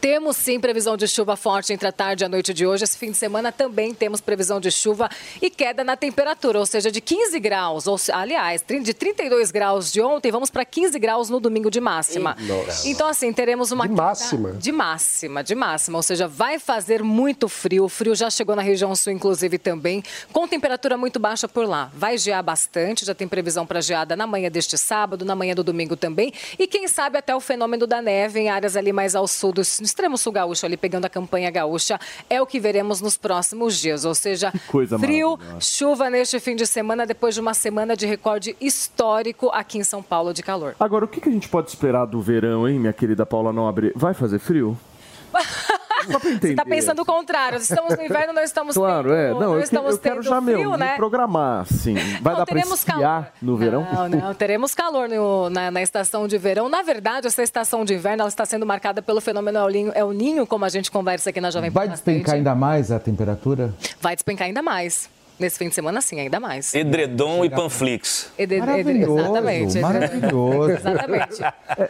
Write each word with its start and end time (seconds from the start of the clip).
Temos 0.00 0.36
sim 0.36 0.60
previsão 0.60 0.96
de 0.96 1.08
chuva 1.08 1.36
forte 1.36 1.72
entre 1.72 1.88
a 1.88 1.92
tarde 1.92 2.22
e 2.22 2.26
a 2.26 2.28
noite 2.28 2.54
de 2.54 2.64
hoje. 2.64 2.84
Esse 2.84 2.96
fim 2.96 3.10
de 3.10 3.16
semana 3.16 3.50
também 3.50 3.92
temos 3.92 4.20
previsão 4.20 4.60
de 4.60 4.70
chuva 4.70 5.08
e 5.42 5.50
queda 5.50 5.82
na 5.82 5.96
temperatura, 5.96 6.60
ou 6.60 6.66
seja, 6.66 6.90
de 6.90 7.00
15 7.00 7.40
graus, 7.40 7.86
ou, 7.88 7.96
aliás, 8.12 8.62
de 8.62 8.94
32 8.94 9.50
graus 9.50 9.92
de 9.92 10.00
ontem, 10.00 10.30
vamos 10.30 10.50
para 10.50 10.64
15 10.64 10.98
graus 11.00 11.28
no 11.28 11.40
domingo 11.40 11.68
de 11.68 11.80
máxima. 11.80 12.36
Nossa. 12.38 12.88
Então, 12.88 13.08
assim, 13.08 13.32
teremos 13.32 13.72
uma 13.72 13.88
De 13.88 13.94
queda 13.94 14.02
máxima? 14.02 14.52
De 14.52 14.70
máxima, 14.70 15.42
de 15.42 15.54
máxima. 15.54 15.98
Ou 15.98 16.02
seja, 16.02 16.28
vai 16.28 16.60
fazer 16.60 17.02
muito 17.02 17.48
frio. 17.48 17.84
O 17.84 17.88
frio 17.88 18.14
já 18.14 18.30
chegou 18.30 18.54
na 18.54 18.62
região 18.62 18.94
sul, 18.94 19.12
inclusive, 19.12 19.58
também, 19.58 20.04
com 20.32 20.46
temperatura 20.46 20.96
muito 20.96 21.18
baixa 21.18 21.48
por 21.48 21.66
lá. 21.66 21.90
Vai 21.92 22.16
gear 22.16 22.42
bastante, 22.42 23.04
já 23.04 23.14
tem 23.14 23.26
previsão 23.26 23.66
para 23.66 23.80
geada 23.80 24.14
na 24.14 24.26
manhã 24.28 24.48
deste 24.48 24.78
sábado, 24.78 25.24
na 25.24 25.34
manhã 25.34 25.54
do 25.56 25.64
domingo 25.64 25.96
também. 25.96 26.32
E 26.56 26.68
quem 26.68 26.86
sabe 26.86 27.18
até 27.18 27.34
o 27.34 27.40
fenômeno 27.40 27.84
da 27.84 28.00
neve 28.00 28.38
em 28.38 28.48
áreas 28.48 28.76
ali 28.76 28.92
mais 28.92 29.16
ao 29.16 29.26
sul, 29.26 29.52
do, 29.52 29.62
extremo 29.88 30.16
sul 30.16 30.32
gaúcho, 30.32 30.64
ali 30.66 30.76
pegando 30.76 31.04
a 31.04 31.08
campanha 31.08 31.50
gaúcha, 31.50 31.98
é 32.28 32.40
o 32.40 32.46
que 32.46 32.60
veremos 32.60 33.00
nos 33.00 33.16
próximos 33.16 33.76
dias. 33.78 34.04
Ou 34.04 34.14
seja, 34.14 34.52
frio, 35.00 35.38
chuva 35.60 36.08
neste 36.10 36.38
fim 36.38 36.54
de 36.54 36.66
semana, 36.66 37.06
depois 37.06 37.34
de 37.34 37.40
uma 37.40 37.54
semana 37.54 37.96
de 37.96 38.06
recorde 38.06 38.56
histórico 38.60 39.50
aqui 39.52 39.78
em 39.78 39.84
São 39.84 40.02
Paulo 40.02 40.32
de 40.32 40.42
calor. 40.42 40.76
Agora, 40.78 41.04
o 41.04 41.08
que, 41.08 41.20
que 41.20 41.28
a 41.28 41.32
gente 41.32 41.48
pode 41.48 41.68
esperar 41.68 42.06
do 42.06 42.20
verão, 42.20 42.68
hein, 42.68 42.78
minha 42.78 42.92
querida 42.92 43.26
Paula 43.26 43.52
Nobre? 43.52 43.92
Vai 43.96 44.14
fazer 44.14 44.38
frio? 44.38 44.78
Só 46.12 46.18
pra 46.18 46.28
Você 46.28 46.34
entender. 46.36 46.50
está 46.52 46.64
pensando 46.64 47.02
o 47.02 47.04
contrário. 47.04 47.58
Estamos 47.58 47.96
no 47.96 48.02
inverno, 48.02 48.32
não 48.32 48.42
estamos 48.42 48.74
Claro, 48.76 49.08
tendo, 49.10 49.14
é. 49.14 49.30
Não, 49.30 49.52
eu, 49.54 49.58
que- 49.58 49.64
estamos 49.64 49.92
eu 49.92 49.98
quero 49.98 50.14
tendo 50.16 50.24
já, 50.28 50.42
frio, 50.42 50.58
meu, 50.58 50.76
né? 50.76 50.90
me 50.92 50.96
programar, 50.96 51.62
assim. 51.62 51.94
Vai 52.20 52.32
Não, 52.32 52.40
dar 52.40 52.46
teremos 52.46 52.78
esquiar 52.78 53.32
no 53.42 53.56
verão? 53.56 53.86
Não, 53.92 54.08
não, 54.08 54.34
teremos 54.34 54.74
calor 54.74 55.08
no- 55.08 55.50
na, 55.50 55.70
na 55.70 55.82
estação 55.82 56.26
de 56.26 56.36
verão. 56.38 56.68
Na 56.68 56.82
verdade, 56.82 57.26
essa 57.26 57.42
estação 57.42 57.84
de 57.84 57.94
inverno 57.94 58.22
ela 58.22 58.28
está 58.28 58.44
sendo 58.46 58.64
marcada 58.66 59.00
pelo 59.02 59.20
fenômeno 59.20 59.58
El 59.58 59.68
Ninho, 59.68 59.92
El 59.94 60.10
Ninho 60.12 60.46
como 60.46 60.64
a 60.64 60.68
gente 60.68 60.90
conversa 60.90 61.30
aqui 61.30 61.40
na 61.40 61.50
Jovem 61.50 61.70
Pan 61.70 61.80
Vai 61.80 61.88
despencar 61.88 62.34
ainda 62.34 62.54
mais 62.54 62.90
a 62.90 62.98
temperatura? 62.98 63.72
Vai 64.00 64.14
despencar 64.14 64.46
ainda 64.46 64.62
mais. 64.62 65.08
Nesse 65.38 65.56
fim 65.58 65.68
de 65.68 65.74
semana, 65.74 66.00
sim, 66.00 66.18
ainda 66.18 66.40
mais. 66.40 66.74
Edredom 66.74 67.44
e 67.44 67.50
Panflix. 67.50 68.30
Ede- 68.38 68.58
Maravilhoso, 68.58 69.18
exatamente. 69.20 69.78
maravilhoso. 69.80 70.70
Exatamente. 70.78 71.34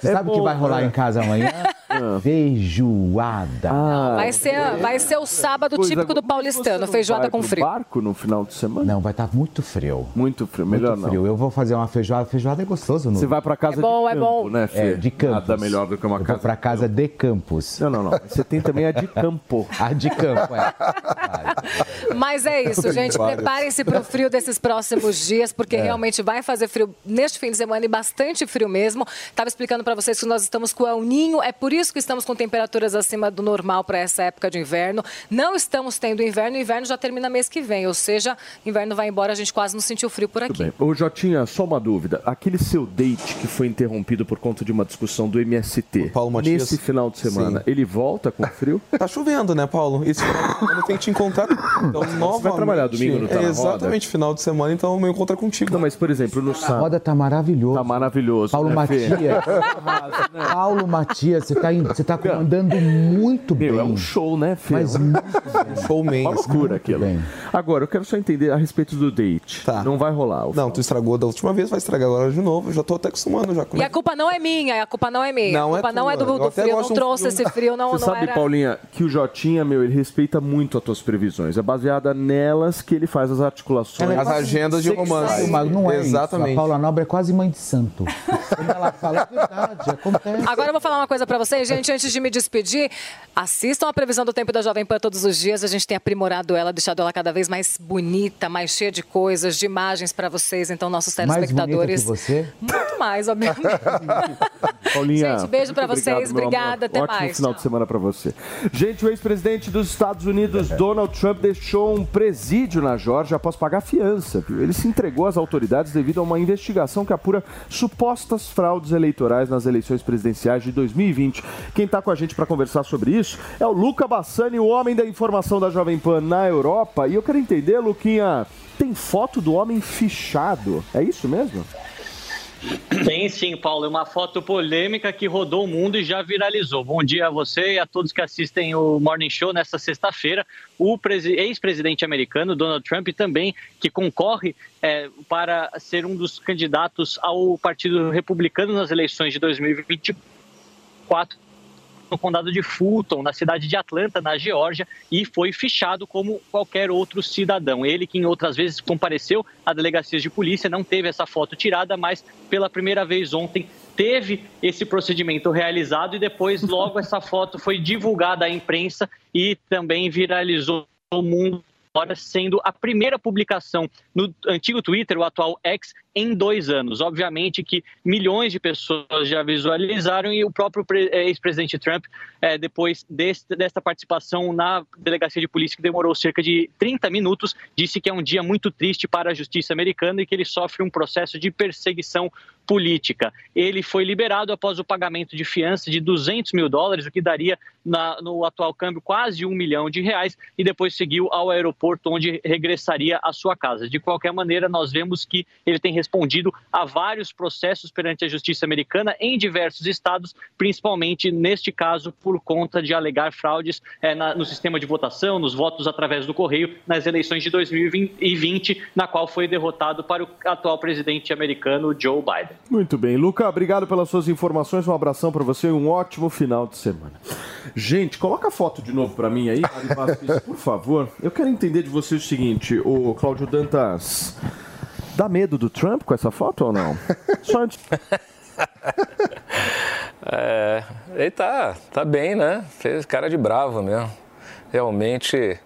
Você 0.00 0.12
sabe 0.12 0.30
o 0.30 0.32
que 0.34 0.40
vai 0.42 0.54
rolar 0.56 0.82
em 0.84 0.90
casa 0.90 1.22
amanhã? 1.22 1.50
Ah. 1.88 2.18
Feijoada. 2.22 3.70
Vai 4.16 4.32
ser, 4.32 4.76
vai 4.80 4.98
ser 4.98 5.16
o 5.16 5.24
sábado 5.24 5.76
Coisa 5.76 5.90
típico 5.90 6.12
do 6.12 6.22
paulistano, 6.22 6.84
Você 6.86 6.92
feijoada 6.92 7.22
vai 7.22 7.30
com 7.30 7.42
frio. 7.42 7.64
barco 7.64 8.00
no 8.02 8.12
final 8.12 8.44
de 8.44 8.52
semana? 8.52 8.92
Não, 8.92 9.00
vai 9.00 9.12
estar 9.12 9.28
muito 9.32 9.62
frio. 9.62 10.06
Muito 10.14 10.46
frio, 10.46 10.66
melhor 10.66 10.96
Muito 10.96 11.08
frio. 11.08 11.20
não. 11.22 11.26
Eu 11.26 11.36
vou 11.36 11.50
fazer 11.50 11.74
uma 11.74 11.88
feijoada. 11.88 12.26
Feijoada 12.26 12.60
é 12.60 12.64
gostoso, 12.66 13.10
não? 13.10 13.18
Você 13.18 13.26
vai 13.26 13.40
pra 13.40 13.56
casa 13.56 13.78
É 13.78 13.80
bom, 13.80 14.02
de 14.04 14.08
é 14.08 14.14
campo, 14.14 14.24
bom. 14.26 14.50
né, 14.50 14.66
Fê? 14.66 14.78
É, 14.80 14.94
de 14.94 15.10
Campos. 15.10 15.48
Nada 15.48 15.56
melhor 15.56 15.86
do 15.86 15.96
que 15.96 16.06
uma 16.06 16.16
Eu 16.16 16.20
casa. 16.20 16.32
vou 16.34 16.42
pra 16.42 16.56
casa 16.56 16.86
de 16.88 17.08
Campos. 17.08 17.78
Não, 17.80 17.88
não, 17.90 18.02
não. 18.02 18.20
Você 18.28 18.44
tem 18.44 18.60
também 18.60 18.84
a 18.86 18.92
de 18.92 19.06
campo. 19.06 19.66
A 19.80 19.92
de 19.92 20.10
campo, 20.10 20.54
é. 20.54 20.74
Mas 22.14 22.44
é 22.46 22.62
isso, 22.62 22.90
gente. 22.92 23.16
Preparem-se 23.42 23.84
para 23.84 24.00
o 24.00 24.04
frio 24.04 24.28
desses 24.30 24.58
próximos 24.58 25.26
dias, 25.26 25.52
porque 25.52 25.76
É. 25.76 25.82
realmente 25.82 26.22
vai 26.22 26.42
fazer 26.42 26.68
frio 26.68 26.94
neste 27.04 27.38
fim 27.38 27.50
de 27.50 27.56
semana 27.56 27.84
e 27.84 27.88
bastante 27.88 28.46
frio 28.46 28.68
mesmo. 28.68 29.06
Estava 29.30 29.48
explicando 29.48 29.84
para 29.84 29.94
vocês 29.94 30.18
que 30.20 30.26
nós 30.26 30.42
estamos 30.42 30.72
com 30.72 30.84
o 30.84 30.88
El 30.88 31.02
Ninho, 31.02 31.42
é 31.42 31.52
por 31.52 31.72
isso 31.72 31.92
que 31.92 31.98
estamos 31.98 32.24
com 32.24 32.34
temperaturas 32.34 32.94
acima 32.94 33.30
do 33.30 33.42
normal 33.42 33.84
para 33.84 33.98
essa 33.98 34.24
época 34.24 34.50
de 34.50 34.58
inverno. 34.58 35.02
Não 35.30 35.54
estamos 35.54 35.98
tendo 35.98 36.22
inverno, 36.22 36.56
o 36.56 36.60
inverno 36.60 36.86
já 36.86 36.96
termina 36.98 37.28
mês 37.28 37.48
que 37.48 37.60
vem, 37.60 37.86
ou 37.86 37.94
seja, 37.94 38.36
inverno 38.66 38.94
vai 38.94 39.08
embora, 39.08 39.32
a 39.32 39.36
gente 39.36 39.52
quase 39.52 39.74
não 39.74 39.80
sentiu 39.80 40.10
frio 40.10 40.28
por 40.28 40.42
aqui. 40.42 40.72
Ô 40.78 40.94
Jotinha, 40.94 41.46
só 41.46 41.64
uma 41.64 41.78
dúvida. 41.80 42.20
Aquele 42.24 42.58
seu 42.58 42.86
date 42.86 43.34
que 43.40 43.46
foi 43.46 43.66
interrompido 43.66 44.24
por 44.26 44.38
conta 44.38 44.64
de 44.64 44.72
uma 44.72 44.84
discussão 44.84 45.28
do 45.28 45.40
MST, 45.40 46.12
nesse 46.42 46.78
final 46.78 47.10
de 47.10 47.18
semana, 47.18 47.60
Sim. 47.60 47.70
ele 47.70 47.84
volta 47.84 48.30
com 48.30 48.46
frio? 48.46 48.80
Tá 48.98 49.06
chovendo, 49.06 49.54
né, 49.54 49.66
Paulo? 49.66 50.02
Esse 50.04 50.20
final 50.24 50.42
de 50.48 50.58
semana 50.58 50.80
eu 50.80 50.82
tenho 50.84 50.98
que 50.98 51.04
te 51.04 51.10
encontrar. 51.10 51.48
Então, 51.84 52.02
novamente, 52.18 52.56
trabalhar 52.56 52.86
domingo 52.86 53.18
no 53.18 53.27
Tá 53.28 53.34
é 53.36 53.42
na 53.42 53.48
Exatamente, 53.48 54.08
final 54.08 54.34
de 54.34 54.42
semana, 54.42 54.72
então 54.72 54.92
eu 54.94 55.00
me 55.00 55.08
encontro 55.08 55.36
contigo. 55.36 55.72
Não, 55.72 55.80
mas 55.80 55.94
por 55.94 56.10
exemplo, 56.10 56.40
no 56.42 56.52
A 56.52 56.54
sábado. 56.54 56.80
roda 56.80 57.00
tá 57.00 57.14
maravilhoso. 57.14 57.74
Tá 57.74 57.84
maravilhoso. 57.84 58.52
Paulo 58.52 58.68
né? 58.68 58.74
Matias. 58.74 59.10
Paulo 60.52 60.86
Matias, 60.86 61.44
você 61.44 61.54
tá, 61.54 61.68
você 61.72 62.04
tá 62.04 62.18
comandando 62.18 62.74
muito 62.76 63.54
bem. 63.54 63.70
Meu, 63.72 63.80
é 63.80 63.84
um 63.84 63.96
show, 63.96 64.36
né, 64.36 64.56
Fê? 64.56 64.74
Mas 64.74 64.96
muito 64.96 65.18
Showman. 65.86 66.22
Uma 66.22 66.30
loucura 66.30 66.76
aquilo. 66.76 67.00
bem. 67.00 67.20
Agora, 67.52 67.84
eu 67.84 67.88
quero 67.88 68.04
só 68.04 68.16
entender 68.16 68.50
a 68.50 68.56
respeito 68.56 68.96
do 68.96 69.10
date. 69.10 69.64
Tá. 69.64 69.82
Não 69.82 69.98
vai 69.98 70.12
rolar. 70.12 70.46
Não, 70.54 70.70
tu 70.70 70.80
estragou 70.80 71.18
da 71.18 71.26
última 71.26 71.52
vez, 71.52 71.70
vai 71.70 71.78
estragar 71.78 72.08
agora 72.08 72.30
de 72.30 72.40
novo. 72.40 72.70
Eu 72.70 72.74
já 72.74 72.82
tô 72.82 72.94
até 72.94 73.08
acostumando 73.08 73.54
já. 73.54 73.66
E 73.74 73.82
é 73.82 73.84
a 73.84 73.90
culpa 73.90 74.14
não 74.14 74.30
é 74.30 74.38
minha, 74.38 74.82
a 74.82 74.86
culpa 74.86 75.10
não 75.10 75.22
é 75.22 75.32
minha. 75.32 75.52
Não 75.52 75.74
a 75.74 75.78
é 75.78 75.82
culpa 75.82 75.92
não 75.92 76.10
é 76.10 76.16
do, 76.16 76.24
do 76.24 76.44
Eu 76.44 76.50
frio, 76.50 76.76
gosto 76.76 76.88
não 76.88 76.92
um 76.92 76.94
trouxe 76.94 77.30
frio. 77.30 77.42
esse 77.46 77.52
frio, 77.52 77.76
não, 77.76 77.90
Você 77.90 78.06
não 78.06 78.14
sabe, 78.14 78.26
era... 78.26 78.34
Paulinha, 78.34 78.78
que 78.92 79.04
o 79.04 79.08
Jotinha, 79.08 79.64
meu, 79.64 79.82
ele 79.84 79.94
respeita 79.94 80.40
muito 80.40 80.78
as 80.78 80.84
tuas 80.84 81.02
previsões. 81.02 81.56
É 81.58 81.62
baseada 81.62 82.14
nelas 82.14 82.82
que 82.82 82.94
ele 82.94 83.06
faz 83.06 83.17
as 83.20 83.40
articulações. 83.40 84.00
Ela 84.10 84.14
é 84.14 84.18
As 84.18 84.28
agendas 84.28 84.82
de 84.82 84.90
romance. 84.90 85.46
Mas 85.50 85.70
não 85.70 85.90
é 85.90 85.98
Exatamente. 85.98 86.50
isso. 86.50 86.58
A 86.58 86.62
Paula 86.62 86.78
Nobre 86.78 87.02
é 87.02 87.06
quase 87.06 87.32
mãe 87.32 87.50
de 87.50 87.58
santo. 87.58 88.04
Quando 88.54 88.70
ela 88.70 88.92
fala, 88.92 89.28
é 89.30 89.34
verdade, 89.34 89.90
acontece. 89.90 90.44
Agora 90.48 90.68
eu 90.68 90.72
vou 90.72 90.80
falar 90.80 90.98
uma 90.98 91.06
coisa 91.08 91.26
pra 91.26 91.38
vocês, 91.38 91.66
gente, 91.68 91.90
antes 91.92 92.12
de 92.12 92.20
me 92.20 92.30
despedir, 92.30 92.90
assistam 93.34 93.88
a 93.88 93.92
previsão 93.92 94.24
do 94.24 94.32
tempo 94.32 94.52
da 94.52 94.62
Jovem 94.62 94.84
Pan 94.86 94.98
todos 94.98 95.24
os 95.24 95.36
dias. 95.36 95.62
A 95.64 95.66
gente 95.66 95.86
tem 95.86 95.96
aprimorado 95.96 96.54
ela, 96.56 96.72
deixado 96.72 97.00
ela 97.00 97.12
cada 97.12 97.32
vez 97.32 97.48
mais 97.48 97.76
bonita, 97.80 98.48
mais 98.48 98.70
cheia 98.70 98.90
de 98.92 99.02
coisas, 99.02 99.56
de 99.56 99.66
imagens 99.66 100.12
pra 100.12 100.28
vocês. 100.28 100.70
Então, 100.70 100.88
nossos 100.90 101.16
Mais 101.16 101.28
bonita 101.28 101.46
que 101.46 101.54
telespectadores. 101.54 102.04
você? 102.04 102.48
Muito 102.60 102.98
mais, 102.98 103.28
obviamente. 103.28 103.60
Paulinha, 104.94 105.38
Gente, 105.38 105.48
beijo 105.48 105.74
pra 105.74 105.86
muito 105.86 106.00
vocês, 106.00 106.30
amor. 106.30 106.42
obrigada, 106.42 106.86
até 106.86 107.00
Ótimo 107.00 107.18
mais, 107.18 107.36
final 107.36 107.50
tchau. 107.52 107.56
de 107.56 107.62
semana 107.62 107.86
pra 107.86 107.98
você. 107.98 108.34
Gente, 108.72 109.04
o 109.04 109.08
ex-presidente 109.08 109.70
dos 109.70 109.88
Estados 109.90 110.26
Unidos, 110.26 110.68
Donald 110.70 111.18
Trump, 111.18 111.40
deixou 111.40 111.94
um 111.96 112.04
presídio 112.04 112.82
na 112.82 112.96
Geórgia 112.98 113.36
após 113.36 113.56
pagar 113.56 113.80
fiança. 113.80 114.44
Ele 114.50 114.72
se 114.72 114.88
entregou 114.88 115.26
às 115.26 115.36
autoridades 115.36 115.92
devido 115.92 116.20
a 116.20 116.22
uma 116.22 116.38
investigação 116.38 117.04
que 117.04 117.12
apura 117.12 117.42
supostas 117.68 118.48
fraudes 118.48 118.92
eleitorais 118.92 119.48
nas 119.48 119.64
eleições 119.64 120.02
presidenciais 120.02 120.62
de 120.62 120.72
2020. 120.72 121.42
Quem 121.74 121.84
está 121.84 122.02
com 122.02 122.10
a 122.10 122.14
gente 122.14 122.34
para 122.34 122.46
conversar 122.46 122.82
sobre 122.82 123.12
isso 123.12 123.38
é 123.58 123.66
o 123.66 123.72
Luca 123.72 124.06
Bassani, 124.06 124.58
o 124.58 124.66
homem 124.66 124.94
da 124.94 125.06
informação 125.06 125.58
da 125.58 125.70
Jovem 125.70 125.98
Pan 125.98 126.20
na 126.20 126.46
Europa. 126.46 127.08
E 127.08 127.14
eu 127.14 127.22
quero 127.22 127.38
entender, 127.38 127.78
Luquinha, 127.78 128.46
tem 128.78 128.94
foto 128.94 129.40
do 129.40 129.54
homem 129.54 129.80
fichado? 129.80 130.84
É 130.94 131.02
isso 131.02 131.28
mesmo? 131.28 131.64
Tem 133.04 133.28
sim, 133.28 133.56
Paulo. 133.56 133.84
É 133.84 133.88
uma 133.88 134.04
foto 134.04 134.42
polêmica 134.42 135.12
que 135.12 135.26
rodou 135.26 135.64
o 135.64 135.68
mundo 135.68 135.96
e 135.96 136.04
já 136.04 136.22
viralizou. 136.22 136.84
Bom 136.84 137.02
dia 137.02 137.28
a 137.28 137.30
você 137.30 137.74
e 137.74 137.78
a 137.78 137.86
todos 137.86 138.12
que 138.12 138.20
assistem 138.20 138.74
o 138.74 138.98
Morning 138.98 139.30
Show 139.30 139.52
nesta 139.52 139.78
sexta-feira. 139.78 140.46
O 140.78 140.98
presi- 140.98 141.34
ex-presidente 141.34 142.04
americano, 142.04 142.56
Donald 142.56 142.84
Trump, 142.84 143.08
também, 143.16 143.54
que 143.80 143.88
concorre 143.88 144.54
é, 144.82 145.08
para 145.28 145.70
ser 145.78 146.04
um 146.04 146.16
dos 146.16 146.38
candidatos 146.38 147.18
ao 147.22 147.56
Partido 147.58 148.10
Republicano 148.10 148.72
nas 148.72 148.90
eleições 148.90 149.32
de 149.32 149.38
2024 149.38 151.38
no 152.10 152.18
condado 152.18 152.52
de 152.52 152.62
Fulton, 152.62 153.22
na 153.22 153.32
cidade 153.32 153.68
de 153.68 153.76
Atlanta, 153.76 154.20
na 154.20 154.38
Geórgia, 154.38 154.86
e 155.10 155.24
foi 155.24 155.52
fichado 155.52 156.06
como 156.06 156.40
qualquer 156.50 156.90
outro 156.90 157.22
cidadão. 157.22 157.84
Ele 157.84 158.06
que 158.06 158.18
em 158.18 158.24
outras 158.24 158.56
vezes 158.56 158.80
compareceu 158.80 159.44
a 159.64 159.72
delegacias 159.72 160.22
de 160.22 160.30
polícia, 160.30 160.70
não 160.70 160.84
teve 160.84 161.08
essa 161.08 161.26
foto 161.26 161.56
tirada, 161.56 161.96
mas 161.96 162.24
pela 162.48 162.70
primeira 162.70 163.04
vez 163.04 163.34
ontem 163.34 163.68
teve 163.96 164.44
esse 164.62 164.84
procedimento 164.84 165.50
realizado 165.50 166.16
e 166.16 166.18
depois 166.18 166.62
logo 166.68 166.98
essa 166.98 167.20
foto 167.20 167.58
foi 167.58 167.78
divulgada 167.78 168.44
à 168.44 168.48
imprensa 168.48 169.08
e 169.34 169.56
também 169.68 170.08
viralizou 170.08 170.86
o 171.12 171.22
mundo 171.22 171.64
sendo 172.14 172.60
a 172.62 172.72
primeira 172.72 173.18
publicação 173.18 173.90
no 174.14 174.32
antigo 174.46 174.80
Twitter, 174.80 175.18
o 175.18 175.24
atual 175.24 175.58
X, 175.64 175.94
em 176.18 176.34
dois 176.34 176.68
anos. 176.68 177.00
Obviamente 177.00 177.62
que 177.62 177.84
milhões 178.04 178.52
de 178.52 178.58
pessoas 178.58 179.28
já 179.28 179.42
visualizaram 179.44 180.32
e 180.32 180.44
o 180.44 180.50
próprio 180.50 180.84
eh, 180.90 181.28
ex-presidente 181.28 181.78
Trump, 181.78 182.06
é, 182.42 182.58
depois 182.58 183.06
deste, 183.08 183.54
desta 183.54 183.80
participação 183.80 184.52
na 184.52 184.84
delegacia 184.98 185.40
de 185.40 185.46
polícia, 185.46 185.76
que 185.76 185.82
demorou 185.82 186.14
cerca 186.16 186.42
de 186.42 186.68
30 186.76 187.08
minutos, 187.08 187.54
disse 187.76 188.00
que 188.00 188.10
é 188.10 188.12
um 188.12 188.22
dia 188.22 188.42
muito 188.42 188.68
triste 188.68 189.06
para 189.06 189.30
a 189.30 189.34
justiça 189.34 189.72
americana 189.72 190.20
e 190.20 190.26
que 190.26 190.34
ele 190.34 190.44
sofre 190.44 190.82
um 190.82 190.90
processo 190.90 191.38
de 191.38 191.52
perseguição 191.52 192.32
política. 192.66 193.32
Ele 193.54 193.82
foi 193.82 194.04
liberado 194.04 194.52
após 194.52 194.78
o 194.78 194.84
pagamento 194.84 195.34
de 195.34 195.44
fiança 195.44 195.90
de 195.90 196.00
200 196.00 196.52
mil 196.52 196.68
dólares, 196.68 197.06
o 197.06 197.10
que 197.10 197.22
daria 197.22 197.58
na, 197.82 198.20
no 198.20 198.44
atual 198.44 198.74
câmbio 198.74 199.00
quase 199.00 199.46
um 199.46 199.50
milhão 199.50 199.88
de 199.88 200.02
reais, 200.02 200.36
e 200.56 200.62
depois 200.62 200.94
seguiu 200.94 201.32
ao 201.32 201.50
aeroporto, 201.50 202.10
onde 202.10 202.40
regressaria 202.44 203.18
à 203.22 203.32
sua 203.32 203.56
casa. 203.56 203.88
De 203.88 203.98
qualquer 203.98 204.32
maneira, 204.32 204.68
nós 204.68 204.92
vemos 204.92 205.24
que 205.24 205.46
ele 205.64 205.78
tem 205.78 205.94
respondido 206.08 206.52
a 206.72 206.86
vários 206.86 207.32
processos 207.32 207.90
perante 207.90 208.24
a 208.24 208.28
justiça 208.28 208.64
americana 208.64 209.14
em 209.20 209.36
diversos 209.36 209.86
estados, 209.86 210.34
principalmente 210.56 211.30
neste 211.30 211.70
caso 211.70 212.12
por 212.22 212.40
conta 212.40 212.82
de 212.82 212.94
alegar 212.94 213.32
fraudes 213.32 213.82
é, 214.00 214.14
na, 214.14 214.34
no 214.34 214.44
sistema 214.44 214.80
de 214.80 214.86
votação, 214.86 215.38
nos 215.38 215.54
votos 215.54 215.86
através 215.86 216.26
do 216.26 216.32
correio 216.32 216.76
nas 216.86 217.06
eleições 217.06 217.42
de 217.42 217.50
2020, 217.50 218.82
na 218.96 219.06
qual 219.06 219.28
foi 219.28 219.46
derrotado 219.46 220.02
para 220.02 220.24
o 220.24 220.28
atual 220.46 220.78
presidente 220.78 221.32
americano 221.32 221.94
Joe 221.98 222.22
Biden. 222.22 222.56
Muito 222.70 222.96
bem. 222.96 223.16
Luca, 223.16 223.46
obrigado 223.48 223.86
pelas 223.86 224.08
suas 224.08 224.28
informações. 224.28 224.88
Um 224.88 224.94
abração 224.94 225.30
para 225.30 225.44
você 225.44 225.68
e 225.68 225.72
um 225.72 225.88
ótimo 225.90 226.30
final 226.30 226.66
de 226.66 226.78
semana. 226.78 227.12
Gente, 227.76 228.16
coloca 228.18 228.48
a 228.48 228.50
foto 228.50 228.80
de 228.80 228.92
novo 228.92 229.14
para 229.14 229.28
mim 229.28 229.50
aí, 229.50 229.60
Vasquez, 229.94 230.40
por 230.40 230.56
favor. 230.56 231.08
Eu 231.22 231.30
quero 231.30 231.48
entender 231.48 231.82
de 231.82 231.90
você 231.90 232.14
o 232.14 232.20
seguinte, 232.20 232.80
o 232.84 233.14
Cláudio 233.14 233.46
Dantas. 233.46 234.36
Dá 235.18 235.28
medo 235.28 235.58
do 235.58 235.68
Trump 235.68 236.04
com 236.04 236.14
essa 236.14 236.30
foto 236.30 236.66
ou 236.66 236.72
não? 236.72 236.96
Só 237.42 237.64
antes. 237.64 237.76
É, 240.30 240.84
ele 241.12 241.30
tá, 241.32 241.74
tá 241.92 242.04
bem, 242.04 242.36
né? 242.36 242.64
Fez 242.78 243.04
cara 243.04 243.28
de 243.28 243.36
bravo 243.36 243.82
mesmo. 243.82 244.08
Realmente. 244.70 245.58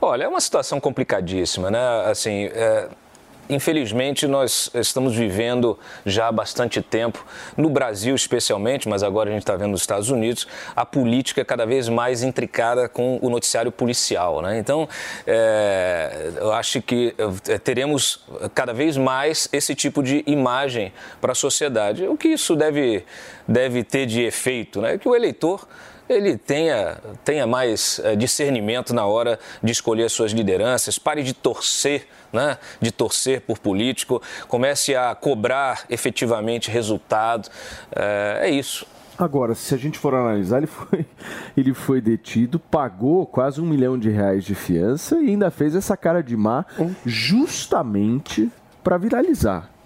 Olha, 0.00 0.24
é 0.24 0.28
uma 0.28 0.40
situação 0.40 0.80
complicadíssima, 0.80 1.70
né? 1.70 1.78
Assim, 2.06 2.46
é, 2.46 2.88
Infelizmente, 3.48 4.26
nós 4.26 4.70
estamos 4.74 5.14
vivendo 5.14 5.78
já 6.04 6.28
há 6.28 6.32
bastante 6.32 6.82
tempo, 6.82 7.24
no 7.56 7.70
Brasil 7.70 8.14
especialmente, 8.14 8.88
mas 8.88 9.02
agora 9.02 9.30
a 9.30 9.32
gente 9.32 9.42
está 9.42 9.56
vendo 9.56 9.70
nos 9.70 9.80
Estados 9.80 10.10
Unidos, 10.10 10.46
a 10.76 10.84
política 10.84 11.44
cada 11.44 11.64
vez 11.64 11.88
mais 11.88 12.22
intricada 12.22 12.88
com 12.88 13.18
o 13.22 13.30
noticiário 13.30 13.72
policial. 13.72 14.42
Né? 14.42 14.58
Então, 14.58 14.88
é, 15.26 16.32
eu 16.36 16.52
acho 16.52 16.82
que 16.82 17.14
é, 17.48 17.58
teremos 17.58 18.20
cada 18.54 18.74
vez 18.74 18.96
mais 18.96 19.48
esse 19.52 19.74
tipo 19.74 20.02
de 20.02 20.22
imagem 20.26 20.92
para 21.20 21.32
a 21.32 21.34
sociedade. 21.34 22.06
O 22.06 22.16
que 22.16 22.28
isso 22.28 22.54
deve, 22.54 23.04
deve 23.46 23.82
ter 23.82 24.04
de 24.06 24.22
efeito? 24.22 24.80
Né? 24.80 24.98
Que 24.98 25.08
o 25.08 25.16
eleitor 25.16 25.66
ele 26.08 26.36
tenha, 26.36 26.98
tenha 27.24 27.46
mais 27.46 28.00
é, 28.04 28.16
discernimento 28.16 28.94
na 28.94 29.06
hora 29.06 29.38
de 29.62 29.72
escolher 29.72 30.08
suas 30.08 30.32
lideranças, 30.32 30.98
pare 30.98 31.22
de 31.22 31.32
torcer 31.32 32.06
né, 32.32 32.58
de 32.80 32.90
torcer 32.90 33.40
por 33.40 33.58
político, 33.58 34.20
comece 34.48 34.94
a 34.94 35.14
cobrar 35.14 35.84
efetivamente 35.88 36.70
resultado. 36.70 37.48
É, 37.90 38.40
é 38.42 38.50
isso. 38.50 38.86
Agora, 39.18 39.54
se 39.54 39.74
a 39.74 39.78
gente 39.78 39.98
for 39.98 40.14
analisar, 40.14 40.58
ele 40.58 40.68
foi, 40.68 41.06
ele 41.56 41.74
foi 41.74 42.00
detido, 42.00 42.58
pagou 42.58 43.26
quase 43.26 43.60
um 43.60 43.66
milhão 43.66 43.98
de 43.98 44.08
reais 44.10 44.44
de 44.44 44.54
fiança 44.54 45.16
e 45.20 45.30
ainda 45.30 45.50
fez 45.50 45.74
essa 45.74 45.96
cara 45.96 46.22
de 46.22 46.36
má 46.36 46.64
justamente 47.04 48.50
para 48.84 48.96
viralizar. 48.96 49.70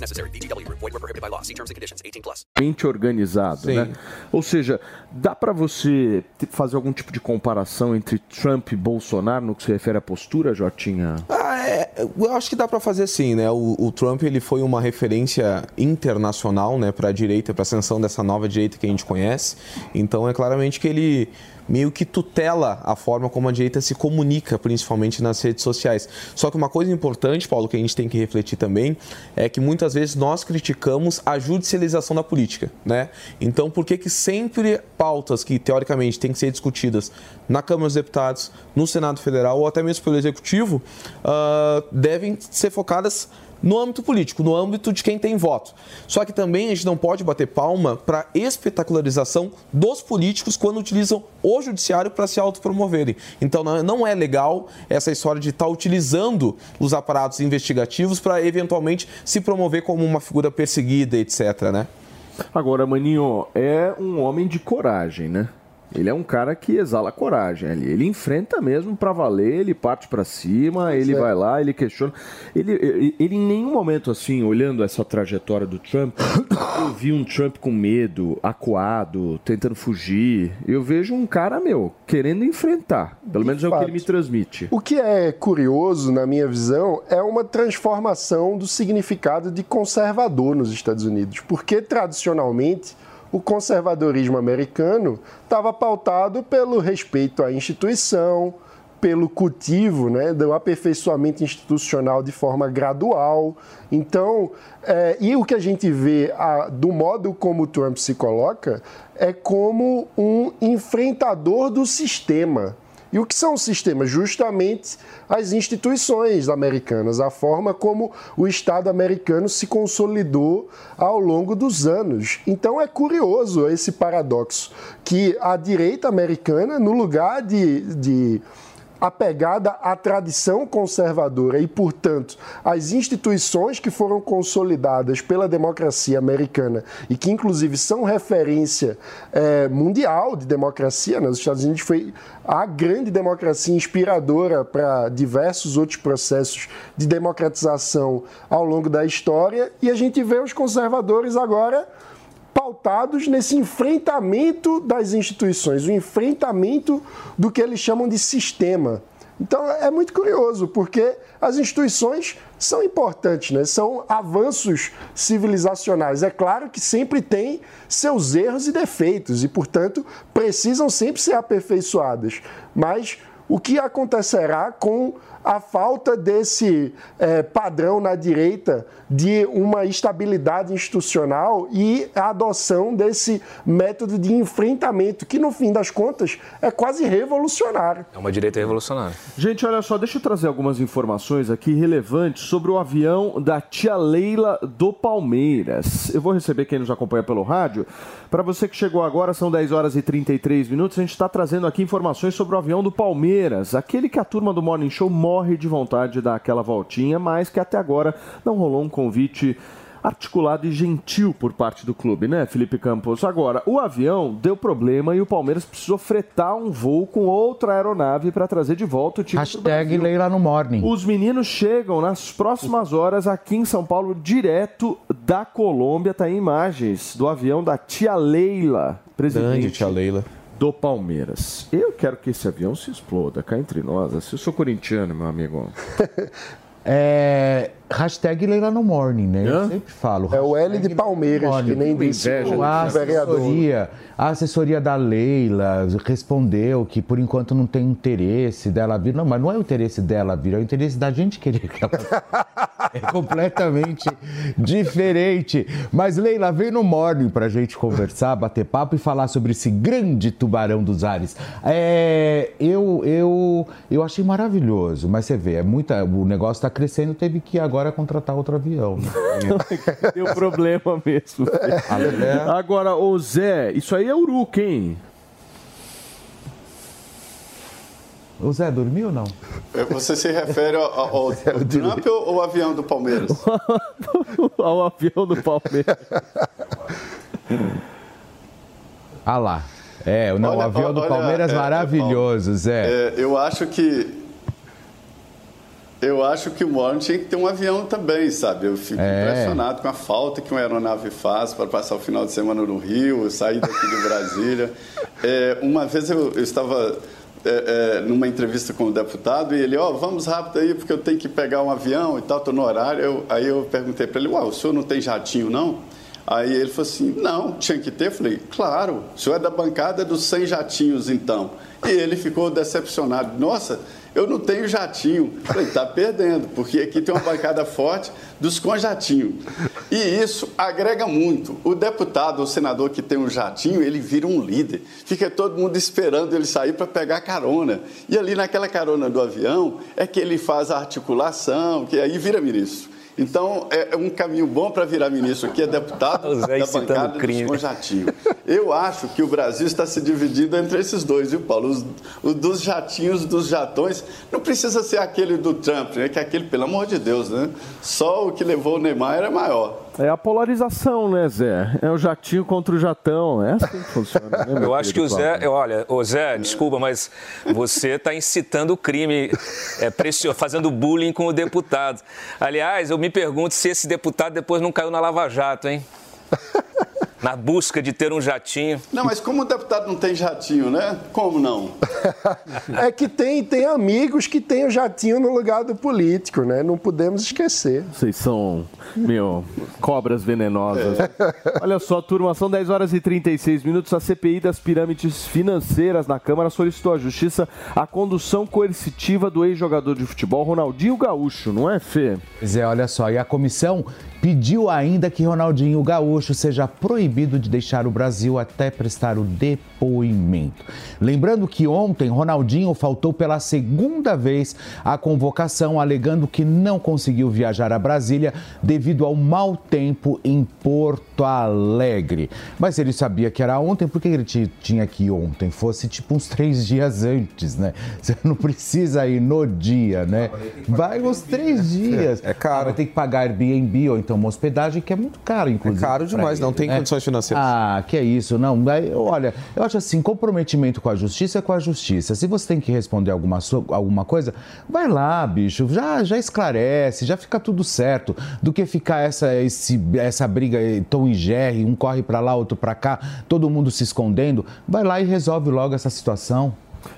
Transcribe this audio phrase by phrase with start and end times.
[0.00, 0.30] necessary.
[0.30, 0.80] VGW Group.
[0.80, 1.42] Void were prohibited by law.
[1.42, 2.00] See terms and conditions.
[2.04, 2.46] 18 plus.
[2.58, 3.74] mente organizado, Sim.
[3.74, 3.92] né?
[4.32, 9.54] Ou seja, dá para você fazer algum tipo de comparação entre Trump e Bolsonaro no
[9.54, 11.16] que se refere à postura, Jotinha?
[11.28, 13.50] Ah, é, eu acho que dá para fazer sim, né?
[13.50, 18.00] O, o Trump ele foi uma referência internacional, né, para a direita, para a ascensão
[18.00, 19.56] dessa nova direita que a gente conhece.
[19.94, 21.28] Então é claramente que ele
[21.70, 26.08] meio que tutela a forma como a direita se comunica, principalmente nas redes sociais.
[26.34, 28.96] Só que uma coisa importante, Paulo, que a gente tem que refletir também,
[29.36, 33.10] é que muitas vezes nós criticamos a judicialização da política, né?
[33.40, 37.12] Então, por que que sempre pautas que teoricamente têm que ser discutidas
[37.48, 40.82] na Câmara dos Deputados, no Senado Federal ou até mesmo pelo Executivo,
[41.24, 43.28] ah, devem ser focadas
[43.62, 45.74] no âmbito político, no âmbito de quem tem voto.
[46.06, 51.22] Só que também a gente não pode bater palma para espetacularização dos políticos quando utilizam
[51.42, 53.16] o judiciário para se autopromoverem.
[53.40, 59.40] Então não- é legal essa história de estar utilizando os aparatos investigativos para eventualmente se
[59.40, 61.40] promover como uma figura perseguida, etc,
[61.72, 61.86] né?
[62.54, 65.48] Agora, Maninho, é um homem de coragem, né?
[65.94, 67.90] Ele é um cara que exala coragem ali.
[67.90, 72.12] Ele enfrenta mesmo pra valer, ele parte pra cima, ele vai lá, ele questiona.
[72.54, 76.16] Ele, ele, ele em nenhum momento, assim, olhando essa trajetória do Trump,
[76.80, 80.52] eu vi um Trump com medo, acuado, tentando fugir.
[80.66, 83.18] Eu vejo um cara, meu, querendo enfrentar.
[83.30, 84.68] Pelo menos é o que ele me transmite.
[84.70, 90.72] O que é curioso, na minha visão, é uma transformação do significado de conservador nos
[90.72, 91.40] Estados Unidos.
[91.40, 92.96] Porque, tradicionalmente,
[93.32, 98.54] o conservadorismo americano estava pautado pelo respeito à instituição,
[99.00, 103.56] pelo cultivo né, do aperfeiçoamento institucional de forma gradual.
[103.90, 104.50] Então,
[104.82, 108.82] é, e o que a gente vê a- do modo como o Trump se coloca
[109.16, 112.76] é como um enfrentador do sistema.
[113.12, 114.08] E o que são os sistemas?
[114.08, 114.96] Justamente
[115.28, 122.40] as instituições americanas, a forma como o Estado americano se consolidou ao longo dos anos.
[122.46, 124.72] Então é curioso esse paradoxo,
[125.04, 128.42] que a direita americana, no lugar de, de
[129.00, 137.16] apegada à tradição conservadora e, portanto, às instituições que foram consolidadas pela democracia americana e
[137.16, 138.98] que, inclusive, são referência
[139.32, 141.20] é, mundial de democracia.
[141.20, 141.28] Né?
[141.28, 142.12] Os Estados Unidos foi
[142.44, 149.90] a grande democracia inspiradora para diversos outros processos de democratização ao longo da história e
[149.90, 151.88] a gente vê os conservadores agora
[152.70, 157.02] pautados nesse enfrentamento das instituições, o enfrentamento
[157.36, 159.02] do que eles chamam de sistema.
[159.40, 163.64] Então é muito curioso, porque as instituições são importantes, né?
[163.64, 166.22] são avanços civilizacionais.
[166.22, 170.04] É claro que sempre tem seus erros e defeitos e, portanto,
[170.34, 172.42] precisam sempre ser aperfeiçoadas.
[172.74, 173.18] Mas
[173.48, 175.14] o que acontecerá com
[175.44, 183.42] a falta desse é, padrão na direita de uma estabilidade institucional e a adoção desse
[183.64, 188.06] método de enfrentamento, que no fim das contas é quase revolucionário.
[188.14, 189.16] É uma direita revolucionária.
[189.36, 193.96] Gente, olha só, deixa eu trazer algumas informações aqui relevantes sobre o avião da tia
[193.96, 196.14] Leila do Palmeiras.
[196.14, 197.86] Eu vou receber quem nos acompanha pelo rádio.
[198.30, 200.98] Para você que chegou agora, são 10 horas e 33 minutos.
[200.98, 204.52] A gente está trazendo aqui informações sobre o avião do Palmeiras, aquele que a turma
[204.52, 208.14] do Morning Show morre de vontade de dar aquela voltinha, mas que até agora
[208.44, 209.56] não rolou um convite
[210.02, 213.22] articulado e gentil por parte do clube, né, Felipe Campos?
[213.22, 218.32] Agora, o avião deu problema e o Palmeiras precisou fretar um voo com outra aeronave
[218.32, 220.80] para trazer de volta o time Hashtag Leila no Morning.
[220.82, 226.14] Os meninos chegam nas próximas horas aqui em São Paulo, direto da Colômbia.
[226.14, 230.24] Tá aí imagens do avião da tia Leila, presidente Grande tia Leila.
[230.60, 231.66] Do Palmeiras.
[231.72, 234.12] Eu quero que esse avião se exploda, cá entre nós.
[234.12, 235.72] Eu sou corintiano, meu amigo.
[236.82, 239.44] É, hashtag Leila no Morning, né?
[239.46, 239.68] Eu Hã?
[239.68, 240.30] sempre falo.
[240.32, 243.36] É o L de Palmeiras, que nem disse o a vereador.
[243.36, 249.14] assessoria, a assessoria da Leila respondeu que por enquanto não tem interesse dela vir.
[249.14, 251.82] Não, mas não é o interesse dela vir, é o interesse da gente querer que
[251.82, 251.90] ela
[252.92, 254.08] É completamente
[254.58, 255.66] diferente.
[255.92, 260.30] Mas Leila, vem no Morning pra gente conversar, bater papo e falar sobre esse grande
[260.30, 261.36] tubarão dos ares.
[261.64, 267.14] É, eu, eu, eu achei maravilhoso, mas você vê, é muita, o negócio está crescendo,
[267.14, 268.96] teve que agora contratar outro avião.
[268.98, 269.08] né?
[270.14, 271.46] Deu problema mesmo.
[271.48, 272.50] É.
[272.50, 274.96] Agora, ô Zé, isso aí é uruca, hein?
[278.42, 279.24] O Zé dormiu ou não?
[279.74, 283.30] É, Você se refere ao, ao, ao Trump ou ao avião do Palmeiras?
[284.58, 285.96] Ao avião do Palmeiras.
[289.24, 289.62] Ah lá.
[290.06, 292.90] É, não, o Olha, avião do olha, Palmeiras é, é, maravilhoso, Zé.
[292.90, 294.29] É, eu acho que.
[296.00, 298.66] Eu acho que o Warren tinha que ter um avião também, sabe?
[298.66, 299.22] Eu fico É.
[299.22, 302.78] impressionado com a falta que uma aeronave faz para passar o final de semana no
[302.78, 304.72] Rio, sair daqui de Brasília.
[305.22, 306.96] É, uma vez eu, eu estava
[307.44, 310.96] é, é, numa entrevista com o deputado e ele, ó, vamos rápido aí porque eu
[310.96, 313.02] tenho que pegar um avião e tal, estou no horário.
[313.04, 315.80] Eu- aí eu perguntei para ele, uau, o senhor não tem jatinho não?
[316.26, 318.06] Aí ele falou assim, não, tinha que ter.
[318.06, 321.50] Eu falei, claro, o senhor é da bancada dos 100 jatinhos então.
[321.86, 323.38] E ele ficou decepcionado.
[323.38, 323.78] Nossa,
[324.14, 325.40] eu não tenho jatinho.
[325.44, 329.38] Falei, tá perdendo, porque aqui tem uma bancada forte dos com jatinho.
[329.90, 331.56] E isso agrega muito.
[331.64, 334.82] O deputado, o senador que tem um jatinho, ele vira um líder.
[335.04, 337.80] Fica todo mundo esperando ele sair para pegar carona.
[338.08, 342.40] E ali naquela carona do avião é que ele faz a articulação, que aí vira
[342.40, 342.99] ministro.
[343.20, 347.18] Então, é um caminho bom para virar ministro aqui, é deputado O Zé da bancada
[347.18, 347.42] crime.
[347.42, 348.06] dos com jatinho.
[348.46, 351.68] Eu acho que o Brasil está se dividindo entre esses dois, viu, Paulo?
[351.68, 351.84] Os,
[352.22, 354.02] os dos jatinhos, dos jatões.
[354.32, 356.08] Não precisa ser aquele do Trump, né?
[356.08, 357.50] Que é aquele, pelo amor de Deus, né?
[357.82, 359.89] Só o que levou o Neymar era maior.
[360.02, 361.78] É a polarização, né, Zé?
[361.82, 363.44] É o jatinho contra o jatão.
[363.44, 364.28] É assim que funciona.
[364.46, 365.54] Né, Eu acho que o Zé, Paulo?
[365.54, 367.10] olha, o Zé, desculpa, mas
[367.52, 369.30] você está incitando o crime,
[369.80, 372.00] é, pressio- fazendo bullying com o deputado.
[372.40, 375.84] Aliás, eu me pergunto se esse deputado depois não caiu na Lava Jato, hein?
[377.22, 378.80] Na busca de ter um jatinho.
[378.92, 380.98] Não, mas como o deputado não tem jatinho, né?
[381.12, 381.72] Como não?
[382.76, 386.62] É que tem, tem amigos que têm o jatinho no lugar do político, né?
[386.62, 387.84] Não podemos esquecer.
[387.92, 388.66] Vocês são,
[388.96, 389.44] meu,
[389.80, 390.98] cobras venenosas.
[391.60, 393.92] Olha só, turma, são 10 horas e 36 minutos.
[393.92, 399.94] A CPI das pirâmides financeiras na Câmara solicitou à Justiça a condução coercitiva do ex-jogador
[399.94, 402.16] de futebol Ronaldinho Gaúcho, não é, Fê?
[402.38, 403.84] Pois é, olha só, e a comissão
[404.20, 410.64] pediu ainda que Ronaldinho Gaúcho seja proibido de deixar o Brasil até prestar o depoimento.
[411.00, 414.54] Lembrando que ontem Ronaldinho faltou pela segunda vez
[414.84, 421.09] à convocação, alegando que não conseguiu viajar a Brasília devido ao mau tempo em Porto
[421.20, 422.30] Porto Alegre.
[422.58, 425.50] Mas ele sabia que era ontem, por que ele ti- tinha que ir ontem?
[425.50, 427.72] Fosse tipo uns três dias antes, né?
[428.00, 430.30] Você não precisa ir no dia, né?
[430.68, 432.20] Vai uns três dias.
[432.24, 432.66] É caro.
[432.66, 435.84] vai ter que pagar Airbnb ou então uma hospedagem que é muito caro, inclusive.
[435.84, 436.76] É caro demais, não tem né?
[436.76, 437.44] condições financeiras.
[437.44, 438.62] Ah, que é isso, não.
[438.96, 442.14] Olha, eu acho assim, comprometimento com a justiça é com a justiça.
[442.14, 444.32] Se você tem que responder alguma, alguma coisa,
[444.68, 448.16] vai lá, bicho, já, já esclarece, já fica tudo certo.
[448.42, 450.58] Do que ficar essa, esse, essa briga
[450.88, 452.98] Tom e Jerry, um corre pra lá, outro pra cá,
[453.28, 454.44] todo mundo se escondendo.
[454.66, 456.54] Vai lá e resolve logo essa situação.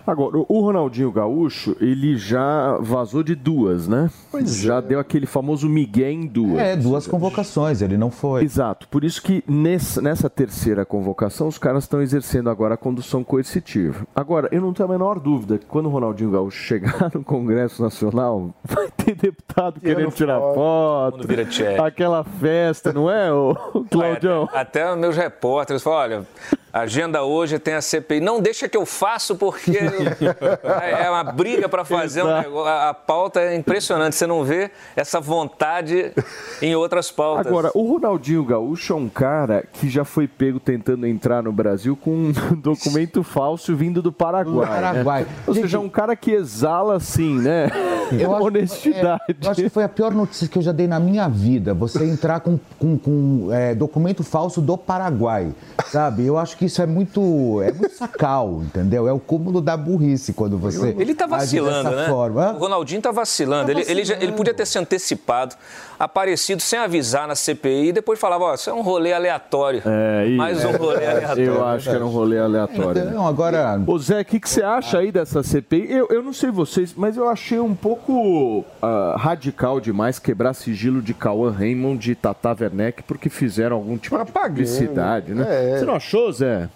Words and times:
Agora, 0.06 0.38
o- 0.38 0.46
o 0.48 0.60
Ronaldinho 0.60 1.10
Gaúcho, 1.10 1.76
ele 1.80 2.16
já 2.16 2.76
vazou 2.80 3.22
de 3.22 3.34
duas, 3.34 3.86
né? 3.88 4.10
Pois 4.30 4.56
já 4.56 4.80
deu 4.80 4.98
aquele 4.98 5.26
famoso 5.26 5.68
migué 5.68 6.10
em 6.10 6.26
duas. 6.26 6.58
É, 6.58 6.76
duas 6.76 7.06
convocações, 7.06 7.82
ele 7.82 7.96
não 7.96 8.10
foi. 8.10 8.42
Exato, 8.44 8.88
por 8.88 9.04
isso 9.04 9.22
que 9.22 9.42
nessa, 9.46 10.00
nessa 10.02 10.28
terceira 10.30 10.84
convocação 10.84 11.48
os 11.48 11.58
caras 11.58 11.84
estão 11.84 12.00
exercendo 12.02 12.50
agora 12.50 12.74
a 12.74 12.76
condução 12.76 13.22
coercitiva. 13.24 14.06
Agora, 14.14 14.48
eu 14.52 14.60
não 14.60 14.72
tenho 14.72 14.88
a 14.88 14.92
menor 14.92 15.18
dúvida 15.20 15.58
que 15.58 15.66
quando 15.66 15.86
o 15.86 15.90
Ronaldinho 15.90 16.30
Gaúcho 16.30 16.58
chegar 16.62 17.10
no 17.14 17.22
Congresso 17.24 17.82
Nacional, 17.82 18.50
vai 18.64 18.88
ter 18.90 19.14
deputado 19.14 19.80
querendo 19.80 20.10
tirar 20.12 20.40
foto, 20.40 21.16
mundo 21.18 21.28
vira 21.28 21.44
tcheque. 21.44 21.80
aquela 21.80 22.24
festa, 22.24 22.92
não 22.92 23.10
é, 23.10 23.32
ô, 23.32 23.50
ô, 23.74 23.84
Claudião? 23.84 24.48
Até 24.52 24.94
meus 24.96 25.16
repórteres 25.16 25.82
falam, 25.82 25.98
olha, 26.00 26.26
a 26.72 26.80
agenda 26.80 27.22
hoje 27.22 27.58
tem 27.58 27.74
a 27.74 27.82
CPI. 27.82 28.20
Não 28.20 28.40
deixa 28.40 28.66
que 28.68 28.76
eu 28.76 28.86
faço, 28.86 29.36
porque 29.36 29.71
é 29.76 31.10
uma 31.10 31.24
briga 31.24 31.68
para 31.68 31.84
fazer 31.84 32.22
um 32.22 32.34
negócio. 32.40 32.72
A, 32.72 32.94
pauta 32.94 33.40
é 33.40 33.56
impressionante. 33.56 34.16
Você 34.16 34.26
não 34.26 34.44
vê 34.44 34.70
essa 34.96 35.20
vontade 35.20 36.12
em 36.60 36.74
outras 36.74 37.10
pautas. 37.10 37.46
Agora, 37.46 37.70
o 37.74 37.92
Ronaldinho 37.92 38.44
Gaúcho 38.44 38.92
é 38.92 38.96
um 38.96 39.08
cara 39.08 39.64
que 39.72 39.88
já 39.88 40.04
foi 40.04 40.26
pego 40.28 40.60
tentando 40.60 41.06
entrar 41.06 41.42
no 41.42 41.52
Brasil 41.52 41.96
com 41.96 42.10
um 42.10 42.32
documento 42.56 43.22
falso 43.22 43.74
vindo 43.76 44.02
do 44.02 44.12
Paraguai. 44.12 44.66
Do 44.66 44.72
Paraguai. 44.72 45.22
né? 45.22 45.28
Ou 45.46 45.54
seja, 45.54 45.76
é 45.76 45.80
um 45.80 45.88
cara 45.88 46.14
que 46.16 46.30
exala 46.32 46.96
assim, 46.96 47.38
né? 47.40 47.70
Eu 48.12 48.34
acho- 48.34 48.44
Honestidade. 48.44 49.22
é, 49.26 49.34
eu 49.40 49.50
acho 49.50 49.62
que 49.62 49.68
foi 49.70 49.84
a 49.84 49.88
pior 49.88 50.12
notícia 50.12 50.46
que 50.46 50.58
eu 50.58 50.62
já 50.62 50.70
dei 50.70 50.86
na 50.86 51.00
minha 51.00 51.28
vida. 51.28 51.72
Você 51.72 52.04
entrar 52.04 52.40
com, 52.40 52.60
com, 52.78 52.98
com, 52.98 53.48
é, 53.50 53.74
documento 53.74 54.22
falso 54.22 54.60
do 54.60 54.76
Paraguai, 54.76 55.50
sabe? 55.86 56.26
Eu 56.26 56.36
acho 56.36 56.58
que 56.58 56.66
isso 56.66 56.82
é 56.82 56.86
muito, 56.86 57.62
é 57.62 57.72
muito 57.72 57.94
sacal, 57.94 58.60
entendeu? 58.62 59.08
É 59.08 59.12
o 59.12 59.18
cúmulo 59.18 59.61
da 59.62 59.76
burrice 59.76 60.32
quando 60.32 60.58
você 60.58 60.94
Ele 60.98 61.14
tá 61.14 61.24
age 61.24 61.30
vacilando, 61.30 61.90
né? 61.96 62.06
Forma. 62.08 62.52
O 62.52 62.58
Ronaldinho 62.58 63.00
tá 63.00 63.10
vacilando. 63.12 63.66
Tá 63.66 63.70
Ele, 63.72 63.80
ele, 63.88 64.04
já- 64.04 64.14
ele 64.14 64.14
vacilando. 64.14 64.36
podia 64.36 64.54
ter 64.54 64.66
se 64.66 64.78
antecipado, 64.78 65.54
aparecido 65.98 66.60
sem 66.60 66.78
avisar 66.78 67.26
na 67.28 67.34
CPI 67.34 67.88
e 67.88 67.92
depois 67.92 68.18
falava, 68.18 68.44
ó, 68.44 68.54
isso 68.54 68.68
é 68.68 68.72
um 68.72 68.82
rolê 68.82 69.12
aleatório. 69.12 69.82
É, 69.86 70.26
isso. 70.26 70.36
Mais 70.36 70.64
um 70.64 70.72
rolê 70.72 71.06
aleatório. 71.06 71.44
Eu 71.44 71.64
acho 71.64 71.88
que 71.90 71.94
era 71.96 72.04
um 72.04 72.10
rolê 72.10 72.38
aleatório. 72.38 73.02
Então, 73.08 73.26
agora. 73.26 73.80
Ô 73.86 73.98
Zé, 73.98 74.20
o 74.20 74.24
que, 74.24 74.40
que 74.40 74.48
você 74.48 74.62
acha 74.62 74.98
aí 74.98 75.12
dessa 75.12 75.42
CPI? 75.42 75.86
Eu, 75.90 76.08
eu 76.10 76.22
não 76.22 76.32
sei 76.32 76.50
vocês, 76.50 76.92
mas 76.96 77.16
eu 77.16 77.28
achei 77.28 77.58
um 77.60 77.74
pouco 77.74 78.64
ah, 78.82 79.14
radical 79.18 79.80
demais 79.80 80.18
quebrar 80.18 80.54
sigilo 80.54 81.00
de 81.00 81.14
Cauã 81.14 81.50
Raymond 81.50 82.10
e 82.10 82.14
Tata 82.14 82.56
Werneck 82.58 83.02
porque 83.04 83.28
fizeram 83.28 83.76
algum 83.76 83.96
tipo 83.96 84.18
de 84.18 84.32
publicidade, 84.32 85.34
né? 85.34 85.72
É. 85.74 85.78
Você 85.78 85.84
não 85.84 85.94
achou, 85.94 86.32
Zé? 86.32 86.68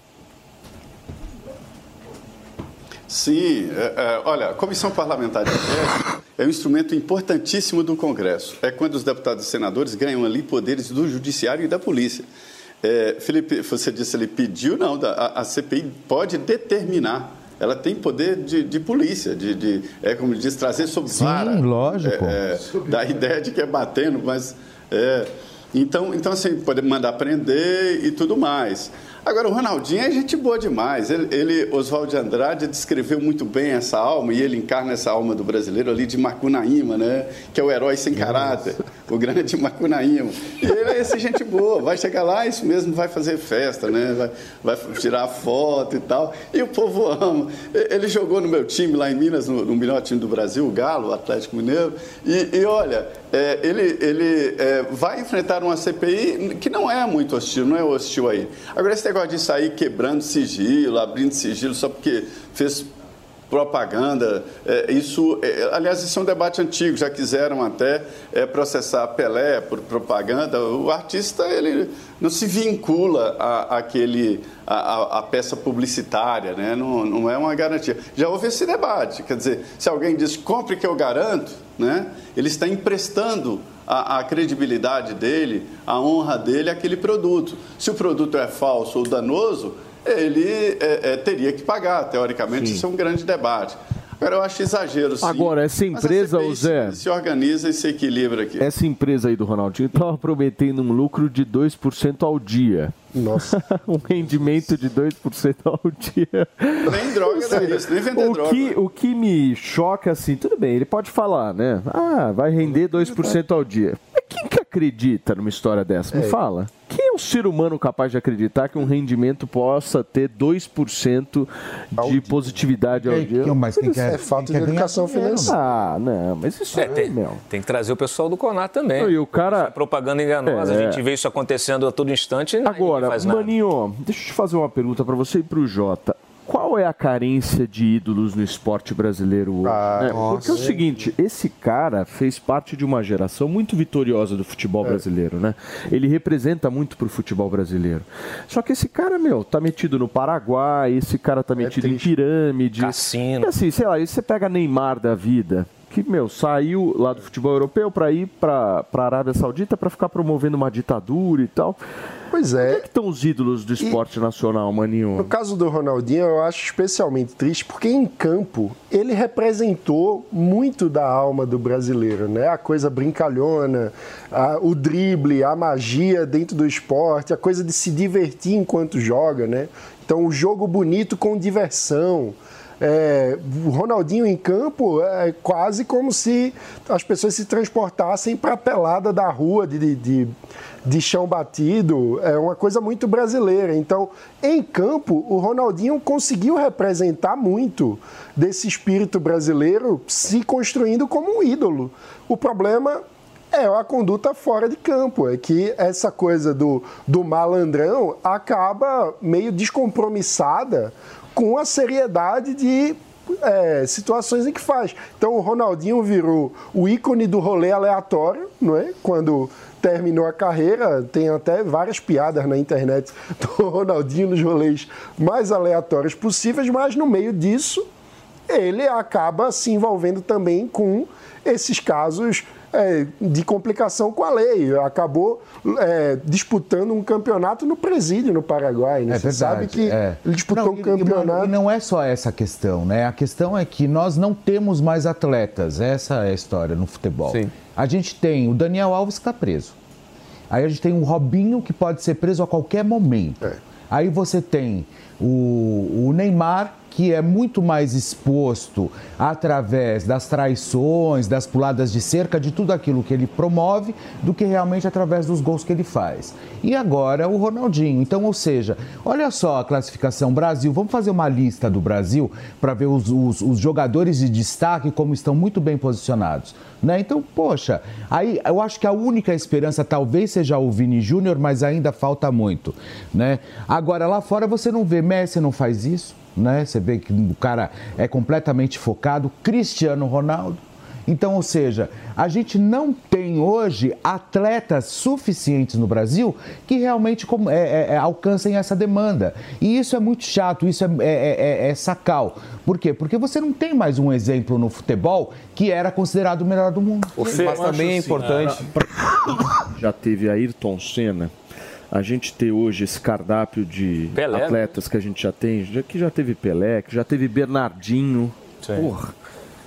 Sim, 3.08 3.70
é, 3.70 3.94
é, 3.96 4.22
olha, 4.24 4.50
a 4.50 4.54
Comissão 4.54 4.90
Parlamentar 4.90 5.44
de 5.44 5.50
Inquérito 5.50 6.22
é 6.38 6.44
um 6.44 6.48
instrumento 6.48 6.94
importantíssimo 6.94 7.82
do 7.82 7.96
Congresso. 7.96 8.56
É 8.62 8.70
quando 8.70 8.94
os 8.94 9.04
deputados 9.04 9.46
e 9.46 9.48
senadores 9.48 9.94
ganham 9.94 10.24
ali 10.24 10.42
poderes 10.42 10.90
do 10.90 11.08
Judiciário 11.08 11.64
e 11.64 11.68
da 11.68 11.78
Polícia. 11.78 12.24
É, 12.82 13.16
Felipe, 13.20 13.62
você 13.62 13.90
disse 13.90 14.16
ele 14.16 14.26
pediu, 14.26 14.76
não, 14.76 15.00
a, 15.02 15.40
a 15.40 15.44
CPI 15.44 15.92
pode 16.06 16.36
determinar. 16.38 17.34
Ela 17.58 17.74
tem 17.74 17.94
poder 17.94 18.36
de, 18.36 18.62
de 18.62 18.78
polícia, 18.78 19.34
de, 19.34 19.54
de, 19.54 19.82
é 20.02 20.14
como 20.14 20.34
diz, 20.34 20.54
trazer 20.56 20.86
sob 20.86 21.08
Sim, 21.08 21.24
vara. 21.24 21.58
lógico. 21.58 22.22
É, 22.24 22.58
é, 22.74 22.90
da 22.90 23.02
ideia 23.04 23.40
de 23.40 23.50
que 23.50 23.60
é 23.62 23.66
batendo, 23.66 24.20
mas. 24.22 24.54
é, 24.90 25.26
então, 25.74 26.14
então, 26.14 26.32
assim, 26.32 26.60
pode 26.60 26.80
mandar 26.82 27.14
prender 27.14 28.04
e 28.04 28.10
tudo 28.10 28.36
mais. 28.36 28.90
Agora, 29.26 29.48
o 29.48 29.52
Ronaldinho 29.52 30.02
é 30.02 30.10
gente 30.12 30.36
boa 30.36 30.56
demais. 30.56 31.10
Ele, 31.10 31.34
ele 31.34 31.74
Oswaldo 31.74 32.06
de 32.06 32.16
Andrade, 32.16 32.68
descreveu 32.68 33.20
muito 33.20 33.44
bem 33.44 33.72
essa 33.72 33.98
alma, 33.98 34.32
e 34.32 34.40
ele 34.40 34.56
encarna 34.56 34.92
essa 34.92 35.10
alma 35.10 35.34
do 35.34 35.42
brasileiro 35.42 35.90
ali 35.90 36.06
de 36.06 36.16
Macunaíma, 36.16 36.96
né? 36.96 37.26
Que 37.52 37.60
é 37.60 37.64
o 37.64 37.68
herói 37.68 37.96
sem 37.96 38.14
caráter, 38.14 38.76
o 39.10 39.18
grande 39.18 39.56
Macunaíma. 39.60 40.30
E 40.62 40.66
ele 40.66 40.90
é 40.90 41.00
esse 41.00 41.18
gente 41.18 41.42
boa, 41.42 41.82
vai 41.82 41.98
chegar 41.98 42.22
lá, 42.22 42.46
isso 42.46 42.64
mesmo, 42.64 42.94
vai 42.94 43.08
fazer 43.08 43.36
festa, 43.36 43.90
né? 43.90 44.14
Vai, 44.62 44.76
vai 44.76 44.94
tirar 44.94 45.26
foto 45.26 45.96
e 45.96 46.00
tal. 46.00 46.32
E 46.54 46.62
o 46.62 46.68
povo 46.68 47.08
ama. 47.08 47.48
Ele 47.74 48.06
jogou 48.06 48.40
no 48.40 48.46
meu 48.46 48.64
time 48.64 48.94
lá 48.94 49.10
em 49.10 49.16
Minas, 49.16 49.48
no, 49.48 49.64
no 49.64 49.74
melhor 49.74 50.00
time 50.02 50.20
do 50.20 50.28
Brasil, 50.28 50.64
o 50.64 50.70
Galo, 50.70 51.08
o 51.08 51.12
Atlético 51.12 51.56
Mineiro. 51.56 51.94
E, 52.24 52.58
e 52.58 52.64
olha, 52.64 53.08
é, 53.32 53.60
ele, 53.62 53.98
ele 54.00 54.54
é, 54.58 54.82
vai 54.90 55.20
enfrentar 55.20 55.62
uma 55.62 55.76
CPI 55.76 56.56
que 56.60 56.70
não 56.70 56.90
é 56.90 57.06
muito 57.06 57.36
hostil, 57.36 57.66
não 57.66 57.76
é 57.76 57.82
hostil 57.82 58.28
aí. 58.28 58.48
Agora, 58.74 58.94
esse 58.94 59.04
negócio 59.04 59.28
de 59.28 59.38
sair 59.38 59.70
quebrando 59.74 60.22
sigilo, 60.22 60.98
abrindo 60.98 61.32
sigilo 61.32 61.74
só 61.74 61.88
porque 61.88 62.24
fez 62.54 62.84
propaganda, 63.48 64.44
é, 64.64 64.92
isso, 64.92 65.38
é, 65.42 65.70
aliás, 65.72 66.02
isso 66.02 66.18
é 66.18 66.22
um 66.22 66.24
debate 66.24 66.60
antigo, 66.60 66.96
já 66.96 67.08
quiseram 67.08 67.62
até 67.62 68.02
é, 68.32 68.44
processar 68.44 69.06
Pelé 69.08 69.60
por 69.60 69.80
propaganda. 69.80 70.60
O 70.60 70.90
artista, 70.90 71.46
ele 71.46 71.90
não 72.20 72.28
se 72.28 72.46
vincula 72.46 73.36
à, 73.38 73.78
àquele, 73.78 74.42
à, 74.66 75.22
peça 75.30 75.56
publicitária, 75.56 76.54
né? 76.54 76.74
não, 76.74 77.04
não 77.04 77.30
é 77.30 77.38
uma 77.38 77.54
garantia. 77.54 77.96
Já 78.16 78.28
houve 78.28 78.48
esse 78.48 78.66
debate, 78.66 79.22
quer 79.22 79.36
dizer, 79.36 79.64
se 79.78 79.88
alguém 79.88 80.16
diz, 80.16 80.36
compre 80.36 80.76
que 80.76 80.86
eu 80.86 80.94
garanto, 80.96 81.52
né? 81.78 82.10
ele 82.36 82.48
está 82.48 82.66
emprestando 82.66 83.60
a, 83.86 84.18
a 84.18 84.24
credibilidade 84.24 85.14
dele, 85.14 85.68
a 85.86 86.00
honra 86.00 86.36
dele 86.36 86.68
àquele 86.68 86.96
produto. 86.96 87.56
Se 87.78 87.90
o 87.90 87.94
produto 87.94 88.36
é 88.36 88.48
falso 88.48 88.98
ou 88.98 89.08
danoso, 89.08 89.74
ele 90.06 90.76
é, 90.80 91.12
é, 91.12 91.16
teria 91.16 91.52
que 91.52 91.62
pagar, 91.62 92.04
teoricamente, 92.04 92.72
isso 92.72 92.86
é 92.86 92.88
um 92.88 92.96
grande 92.96 93.24
debate. 93.24 93.76
Agora, 94.18 94.36
eu 94.36 94.42
acho 94.42 94.62
exagero, 94.62 95.14
sim. 95.14 95.26
Agora, 95.26 95.64
essa 95.64 95.84
Mas 95.90 96.04
empresa, 96.04 96.38
CPI 96.38 96.50
ô 96.50 96.54
Zé- 96.54 96.90
Se, 96.90 96.96
se 97.02 97.08
organiza 97.10 97.68
e 97.68 97.72
se 97.74 97.86
equilibra 97.86 98.44
aqui. 98.44 98.58
Essa 98.58 98.86
empresa 98.86 99.28
aí 99.28 99.36
do 99.36 99.44
Ronaldinho 99.44 99.88
estava 99.88 100.16
prometendo 100.16 100.80
um 100.80 100.90
lucro 100.90 101.28
de 101.28 101.44
2% 101.44 102.22
ao 102.22 102.38
dia. 102.38 102.94
Nossa. 103.14 103.62
um 103.86 103.98
rendimento 103.98 104.76
de 104.76 104.88
2% 104.88 105.56
ao 105.64 105.80
dia. 105.90 106.48
Nem 106.58 107.12
droga 107.12 107.46
dá 107.46 107.62
isso, 107.62 107.92
nem 107.92 108.00
vender 108.02 108.28
o 108.28 108.32
droga. 108.32 108.50
Que, 108.50 108.72
o 108.74 108.88
que 108.88 109.14
me 109.14 109.54
choca, 109.54 110.12
assim, 110.12 110.34
tudo 110.34 110.56
bem, 110.56 110.76
ele 110.76 110.86
pode 110.86 111.10
falar, 111.10 111.52
né? 111.52 111.82
Ah, 111.86 112.32
vai 112.34 112.50
render 112.50 112.88
2% 112.88 113.50
ao 113.50 113.62
dia. 113.62 113.98
Mas 114.14 114.24
quem 114.30 114.48
que 114.48 114.65
acredita 114.76 115.34
numa 115.34 115.48
história 115.48 115.84
dessa? 115.84 116.14
Me 116.16 116.24
É. 116.24 116.28
fala. 116.28 116.66
Quem 116.88 117.08
é 117.08 117.12
um 117.12 117.18
ser 117.18 117.46
humano 117.46 117.78
capaz 117.78 118.12
de 118.12 118.18
acreditar 118.18 118.68
que 118.68 118.78
um 118.78 118.84
rendimento 118.84 119.46
possa 119.46 120.04
ter 120.04 120.28
2% 120.28 121.48
de 122.10 122.20
positividade 122.20 123.08
ao 123.08 123.14
Quem- 123.16 123.26
dia? 123.26 123.54
mas 123.54 123.76
quem 123.76 123.90
quer- 123.90 124.14
É 124.14 124.18
falta 124.18 124.52
quem 124.52 124.62
de 124.62 124.70
educação 124.70 125.08
financeira. 125.08 125.58
Ah, 125.58 125.96
não, 125.98 126.36
mas 126.36 126.60
isso 126.60 126.78
É, 126.78 126.84
é, 126.84 126.88
tem, 126.88 127.10
meu. 127.10 127.32
tem 127.50 127.60
que 127.60 127.66
trazer 127.66 127.92
o 127.92 127.96
pessoal 127.96 128.28
do 128.28 128.36
Conar 128.36 128.68
também. 128.68 129.02
Não, 129.02 129.10
e 129.10 129.18
o 129.18 129.26
cara- 129.26 129.70
Propaganda 129.70 130.22
enganosa, 130.22 130.74
É. 130.74 130.76
a 130.86 130.90
gente 130.90 131.02
vê 131.02 131.14
isso 131.14 131.26
acontecendo 131.26 131.86
a 131.88 131.92
todo 131.92 132.12
instante 132.12 132.56
e 132.56 132.60
Agora, 132.66 133.08
faz 133.08 133.24
nada. 133.24 133.40
Maninho, 133.40 133.94
deixa 134.00 134.20
eu 134.22 134.26
te 134.26 134.32
fazer 134.32 134.56
uma 134.56 134.68
pergunta 134.68 135.04
pra 135.04 135.14
você 135.14 135.38
e 135.40 135.42
pro 135.42 135.66
Jota. 135.66 136.14
Qual 136.46 136.78
é 136.78 136.86
a 136.86 136.92
carência 136.92 137.66
de 137.66 137.84
ídolos 137.84 138.34
no 138.34 138.42
esporte 138.42 138.94
brasileiro 138.94 139.52
hoje? 139.52 139.68
Ah, 139.68 139.98
né? 140.02 140.08
Porque 140.12 140.50
é 140.50 140.54
o 140.54 140.56
seguinte, 140.56 141.14
esse 141.18 141.48
cara 141.48 142.04
fez 142.04 142.38
parte 142.38 142.76
de 142.76 142.84
uma 142.84 143.02
geração 143.02 143.48
muito 143.48 143.74
vitoriosa 143.74 144.36
do 144.36 144.44
futebol 144.44 144.84
É. 144.86 144.90
brasileiro, 144.90 145.38
né? 145.38 145.54
Ele 145.90 146.06
representa 146.06 146.70
muito 146.70 146.96
pro 146.96 147.08
futebol 147.08 147.50
brasileiro. 147.50 148.02
Só 148.46 148.62
que 148.62 148.72
esse 148.72 148.88
cara, 148.88 149.18
meu, 149.18 149.42
tá 149.42 149.60
metido 149.60 149.98
no 149.98 150.06
Paraguai, 150.06 150.92
esse 150.92 151.18
cara 151.18 151.42
tá 151.42 151.54
metido 151.54 151.86
em 151.86 151.90
triste. 151.90 152.08
pirâmide. 152.10 152.80
Cassino. 152.80 153.44
E 153.44 153.48
assim, 153.48 153.70
sei 153.70 153.86
lá, 153.86 153.98
você 153.98 154.22
pega 154.22 154.48
Neymar 154.48 155.00
da 155.00 155.14
vida, 155.14 155.66
que, 155.90 156.08
meu, 156.08 156.28
saiu 156.28 156.94
lá 156.96 157.12
do 157.12 157.22
futebol 157.22 157.52
europeu 157.52 157.90
para 157.90 158.12
ir 158.12 158.26
para 158.26 158.84
a 158.92 159.02
Arábia 159.02 159.34
Saudita 159.34 159.76
para 159.76 159.90
ficar 159.90 160.08
promovendo 160.08 160.56
uma 160.56 160.70
ditadura 160.70 161.42
e 161.42 161.48
tal. 161.48 161.76
Pois 162.30 162.52
é. 162.54 162.66
Onde 162.68 162.76
é 162.76 162.80
que 162.80 162.86
estão 162.88 163.08
os 163.08 163.24
ídolos 163.24 163.64
do 163.64 163.72
esporte 163.72 164.18
nacional, 164.20 164.72
Maninho? 164.72 165.16
No 165.16 165.24
caso 165.24 165.56
do 165.56 165.68
Ronaldinho, 165.68 166.24
eu 166.26 166.42
acho 166.42 166.64
especialmente 166.64 167.34
triste 167.34 167.64
porque 167.64 167.88
em 167.88 168.06
campo 168.06 168.70
ele 168.90 169.12
representou 169.14 170.26
muito 170.32 170.88
da 170.88 171.06
alma 171.08 171.46
do 171.46 171.58
brasileiro, 171.58 172.28
né? 172.28 172.48
A 172.48 172.58
coisa 172.58 172.90
brincalhona, 172.90 173.92
a- 174.30 174.58
o 174.60 174.74
drible, 174.74 175.42
a 175.44 175.54
magia 175.56 176.26
dentro 176.26 176.56
do 176.56 176.66
esporte, 176.66 177.32
a 177.32 177.36
coisa 177.36 177.62
de 177.64 177.72
se 177.72 177.90
divertir 177.90 178.54
enquanto 178.54 179.00
joga, 179.00 179.46
né? 179.46 179.68
Então, 180.04 180.24
o 180.24 180.30
jogo 180.30 180.66
bonito 180.66 181.16
com 181.16 181.36
diversão. 181.38 182.32
É, 182.78 183.38
o 183.64 183.70
Ronaldinho 183.70 184.26
em 184.26 184.36
campo 184.36 185.02
é 185.02 185.32
quase 185.42 185.84
como 185.84 186.12
se 186.12 186.52
as 186.88 187.02
pessoas 187.02 187.34
se 187.34 187.46
transportassem 187.46 188.36
para 188.36 188.52
a 188.52 188.56
pelada 188.56 189.12
da 189.12 189.30
rua 189.30 189.66
de, 189.66 189.94
de, 189.94 190.28
de 190.84 191.00
chão 191.00 191.26
batido. 191.26 192.20
É 192.22 192.36
uma 192.36 192.54
coisa 192.54 192.80
muito 192.80 193.08
brasileira. 193.08 193.74
Então, 193.74 194.10
em 194.42 194.62
campo, 194.62 195.24
o 195.26 195.38
Ronaldinho 195.38 195.98
conseguiu 195.98 196.56
representar 196.56 197.34
muito 197.34 197.98
desse 198.36 198.68
espírito 198.68 199.18
brasileiro 199.18 200.00
se 200.06 200.44
construindo 200.44 201.08
como 201.08 201.38
um 201.38 201.42
ídolo. 201.42 201.90
O 202.28 202.36
problema 202.36 203.02
é 203.50 203.64
a 203.64 203.84
conduta 203.84 204.34
fora 204.34 204.68
de 204.68 204.76
campo. 204.76 205.28
É 205.30 205.38
que 205.38 205.72
essa 205.78 206.10
coisa 206.10 206.52
do, 206.52 206.82
do 207.08 207.24
malandrão 207.24 208.16
acaba 208.22 209.14
meio 209.22 209.50
descompromissada 209.50 210.92
com 211.36 211.58
a 211.58 211.66
seriedade 211.66 212.54
de 212.54 212.96
é, 213.42 213.84
situações 213.86 214.46
em 214.46 214.52
que 214.52 214.60
faz. 214.60 214.96
Então 215.18 215.34
o 215.34 215.40
Ronaldinho 215.40 216.02
virou 216.02 216.50
o 216.72 216.88
ícone 216.88 217.26
do 217.26 217.38
rolê 217.38 217.70
aleatório, 217.70 218.48
não 218.58 218.74
é? 218.74 218.94
Quando 219.02 219.50
terminou 219.82 220.26
a 220.26 220.32
carreira, 220.32 221.02
tem 221.02 221.28
até 221.28 221.62
várias 221.62 222.00
piadas 222.00 222.46
na 222.46 222.56
internet 222.56 223.12
do 223.38 223.68
Ronaldinho 223.68 224.30
nos 224.30 224.42
rolês 224.42 224.88
mais 225.18 225.52
aleatórios 225.52 226.14
possíveis, 226.14 226.70
mas 226.70 226.96
no 226.96 227.06
meio 227.06 227.34
disso 227.34 227.86
ele 228.48 228.88
acaba 228.88 229.52
se 229.52 229.70
envolvendo 229.70 230.22
também 230.22 230.66
com 230.66 231.06
esses 231.44 231.78
casos 231.80 232.44
é, 232.76 233.06
de 233.20 233.44
complicação 233.44 234.12
com 234.12 234.22
a 234.22 234.30
lei. 234.30 234.76
Acabou 234.78 235.42
é, 235.78 236.18
disputando 236.24 236.92
um 236.92 237.02
campeonato 237.02 237.64
no 237.64 237.76
presídio 237.76 238.32
no 238.32 238.42
Paraguai. 238.42 239.04
Né? 239.04 239.16
É 239.16 239.18
Você 239.18 239.32
sabe 239.32 239.66
verdade, 239.66 239.72
que 239.72 239.90
é. 239.90 240.16
ele 240.24 240.34
disputou 240.34 240.66
Não, 240.66 240.72
um 240.72 240.78
e, 240.78 240.82
campeonato. 240.82 241.44
E 241.44 241.48
não 241.48 241.70
é 241.70 241.80
só 241.80 242.02
essa 242.02 242.30
questão, 242.30 242.84
né? 242.84 243.06
A 243.06 243.12
questão 243.12 243.56
é 243.56 243.64
que 243.64 243.88
nós 243.88 244.16
não 244.16 244.34
temos 244.34 244.80
mais 244.80 245.06
atletas. 245.06 245.80
Essa 245.80 246.26
é 246.26 246.30
a 246.30 246.34
história 246.34 246.76
no 246.76 246.86
futebol. 246.86 247.32
A 247.76 247.86
gente 247.86 248.14
tem 248.14 248.48
o 248.48 248.54
Daniel 248.54 248.94
Alves 248.94 249.16
que 249.16 249.20
está 249.20 249.32
preso. 249.32 249.72
Aí 250.48 250.64
a 250.64 250.68
gente 250.68 250.80
tem 250.80 250.92
o 250.92 251.02
Robinho 251.02 251.60
que 251.60 251.72
pode 251.72 252.02
ser 252.02 252.14
preso 252.14 252.42
a 252.42 252.46
qualquer 252.46 252.84
momento. 252.84 253.44
É. 253.44 253.56
Aí 253.90 254.08
você 254.08 254.40
tem 254.40 254.86
o, 255.20 256.06
o 256.06 256.12
Neymar 256.12 256.74
que 256.96 257.12
é 257.12 257.20
muito 257.20 257.60
mais 257.60 257.92
exposto 257.92 258.90
através 259.18 260.04
das 260.04 260.26
traições, 260.28 261.26
das 261.28 261.46
puladas 261.46 261.92
de 261.92 262.00
cerca, 262.00 262.40
de 262.40 262.50
tudo 262.50 262.72
aquilo 262.72 263.02
que 263.02 263.12
ele 263.12 263.26
promove, 263.26 263.94
do 264.22 264.32
que 264.32 264.46
realmente 264.46 264.88
através 264.88 265.26
dos 265.26 265.42
gols 265.42 265.62
que 265.62 265.70
ele 265.74 265.84
faz. 265.84 266.32
E 266.62 266.74
agora 266.74 267.28
o 267.28 267.36
Ronaldinho. 267.36 268.00
Então, 268.00 268.24
ou 268.24 268.32
seja, 268.32 268.78
olha 269.04 269.30
só 269.30 269.60
a 269.60 269.64
classificação 269.64 270.32
Brasil. 270.32 270.72
Vamos 270.72 270.90
fazer 270.90 271.10
uma 271.10 271.28
lista 271.28 271.68
do 271.68 271.82
Brasil 271.82 272.30
para 272.62 272.72
ver 272.72 272.86
os, 272.86 273.10
os- 273.10 273.42
os 273.42 273.58
jogadores 273.58 274.18
de 274.18 274.30
destaque 274.30 274.90
como 274.90 275.12
estão 275.12 275.34
muito 275.34 275.60
bem 275.60 275.76
posicionados. 275.76 276.54
Né? 276.82 276.98
Então, 277.00 277.22
poxa, 277.34 277.82
aí 278.10 278.40
eu 278.42 278.58
acho 278.58 278.80
que 278.80 278.86
a 278.86 278.92
única 278.92 279.34
esperança 279.34 279.84
talvez 279.84 280.30
seja 280.30 280.56
o 280.56 280.70
Vini 280.70 281.02
Júnior, 281.02 281.38
mas 281.38 281.62
ainda 281.62 281.92
falta 281.92 282.32
muito. 282.32 282.74
Né? 283.12 283.38
Agora, 283.68 284.06
lá 284.06 284.22
fora 284.22 284.46
você 284.46 284.72
não 284.72 284.82
vê, 284.82 285.02
Messi 285.02 285.40
não 285.40 285.52
faz 285.52 285.84
isso, 285.84 286.14
né? 286.36 286.64
Você 286.64 286.78
vê 286.80 286.98
que 286.98 287.12
o 287.12 287.34
cara 287.40 287.70
é 287.96 288.06
completamente 288.06 288.78
focado, 288.78 289.30
Cristiano 289.42 290.06
Ronaldo. 290.06 290.58
Então, 291.08 291.36
ou 291.36 291.42
seja, 291.42 291.88
a 292.16 292.26
gente 292.26 292.58
não 292.58 292.92
tem 292.92 293.38
hoje 293.38 293.94
atletas 294.02 294.86
suficientes 294.86 295.76
no 295.76 295.86
Brasil 295.86 296.34
que 296.66 296.78
realmente 296.78 297.24
é- 297.48 297.52
é- 297.52 297.94
é, 297.94 297.96
alcancem 297.96 298.56
essa 298.56 298.74
demanda. 298.74 299.32
E 299.60 299.78
isso 299.78 299.94
é 299.94 300.00
muito 300.00 300.24
chato, 300.24 300.66
isso 300.66 300.84
é, 300.84 300.88
é- 300.98 301.66
é- 301.66 301.68
é 301.70 301.74
sacal. 301.76 302.36
Por 302.64 302.76
quê? 302.76 302.92
Porque 302.92 303.16
você 303.16 303.40
não 303.40 303.52
tem 303.52 303.72
mais 303.72 304.00
um 304.00 304.12
exemplo 304.12 304.58
no 304.58 304.68
futebol 304.68 305.32
que 305.54 305.70
era 305.70 305.92
considerado 305.92 306.42
o 306.42 306.44
melhor 306.44 306.72
do 306.72 306.82
mundo. 306.82 307.06
Mas 307.16 307.60
também 307.70 307.90
é 307.92 307.96
importante. 307.98 308.66
Já 309.78 309.92
teve 309.92 310.28
Ayrton 310.28 310.76
Senna. 310.80 311.30
A 311.90 312.02
gente 312.02 312.32
ter 312.32 312.50
hoje 312.50 312.84
esse 312.84 313.00
cardápio 313.00 313.64
de 313.64 314.10
Pelé, 314.14 314.38
né? 314.38 314.44
atletas 314.44 314.88
que 314.88 314.96
a 314.96 315.00
gente 315.00 315.22
já 315.22 315.30
tem, 315.32 315.64
já- 315.64 315.82
que 315.82 315.98
já 315.98 316.10
teve 316.10 316.34
Pelé, 316.34 316.82
que 316.82 316.94
já 316.94 317.04
teve 317.04 317.28
Bernardinho. 317.28 318.32
Porra, 318.80 319.14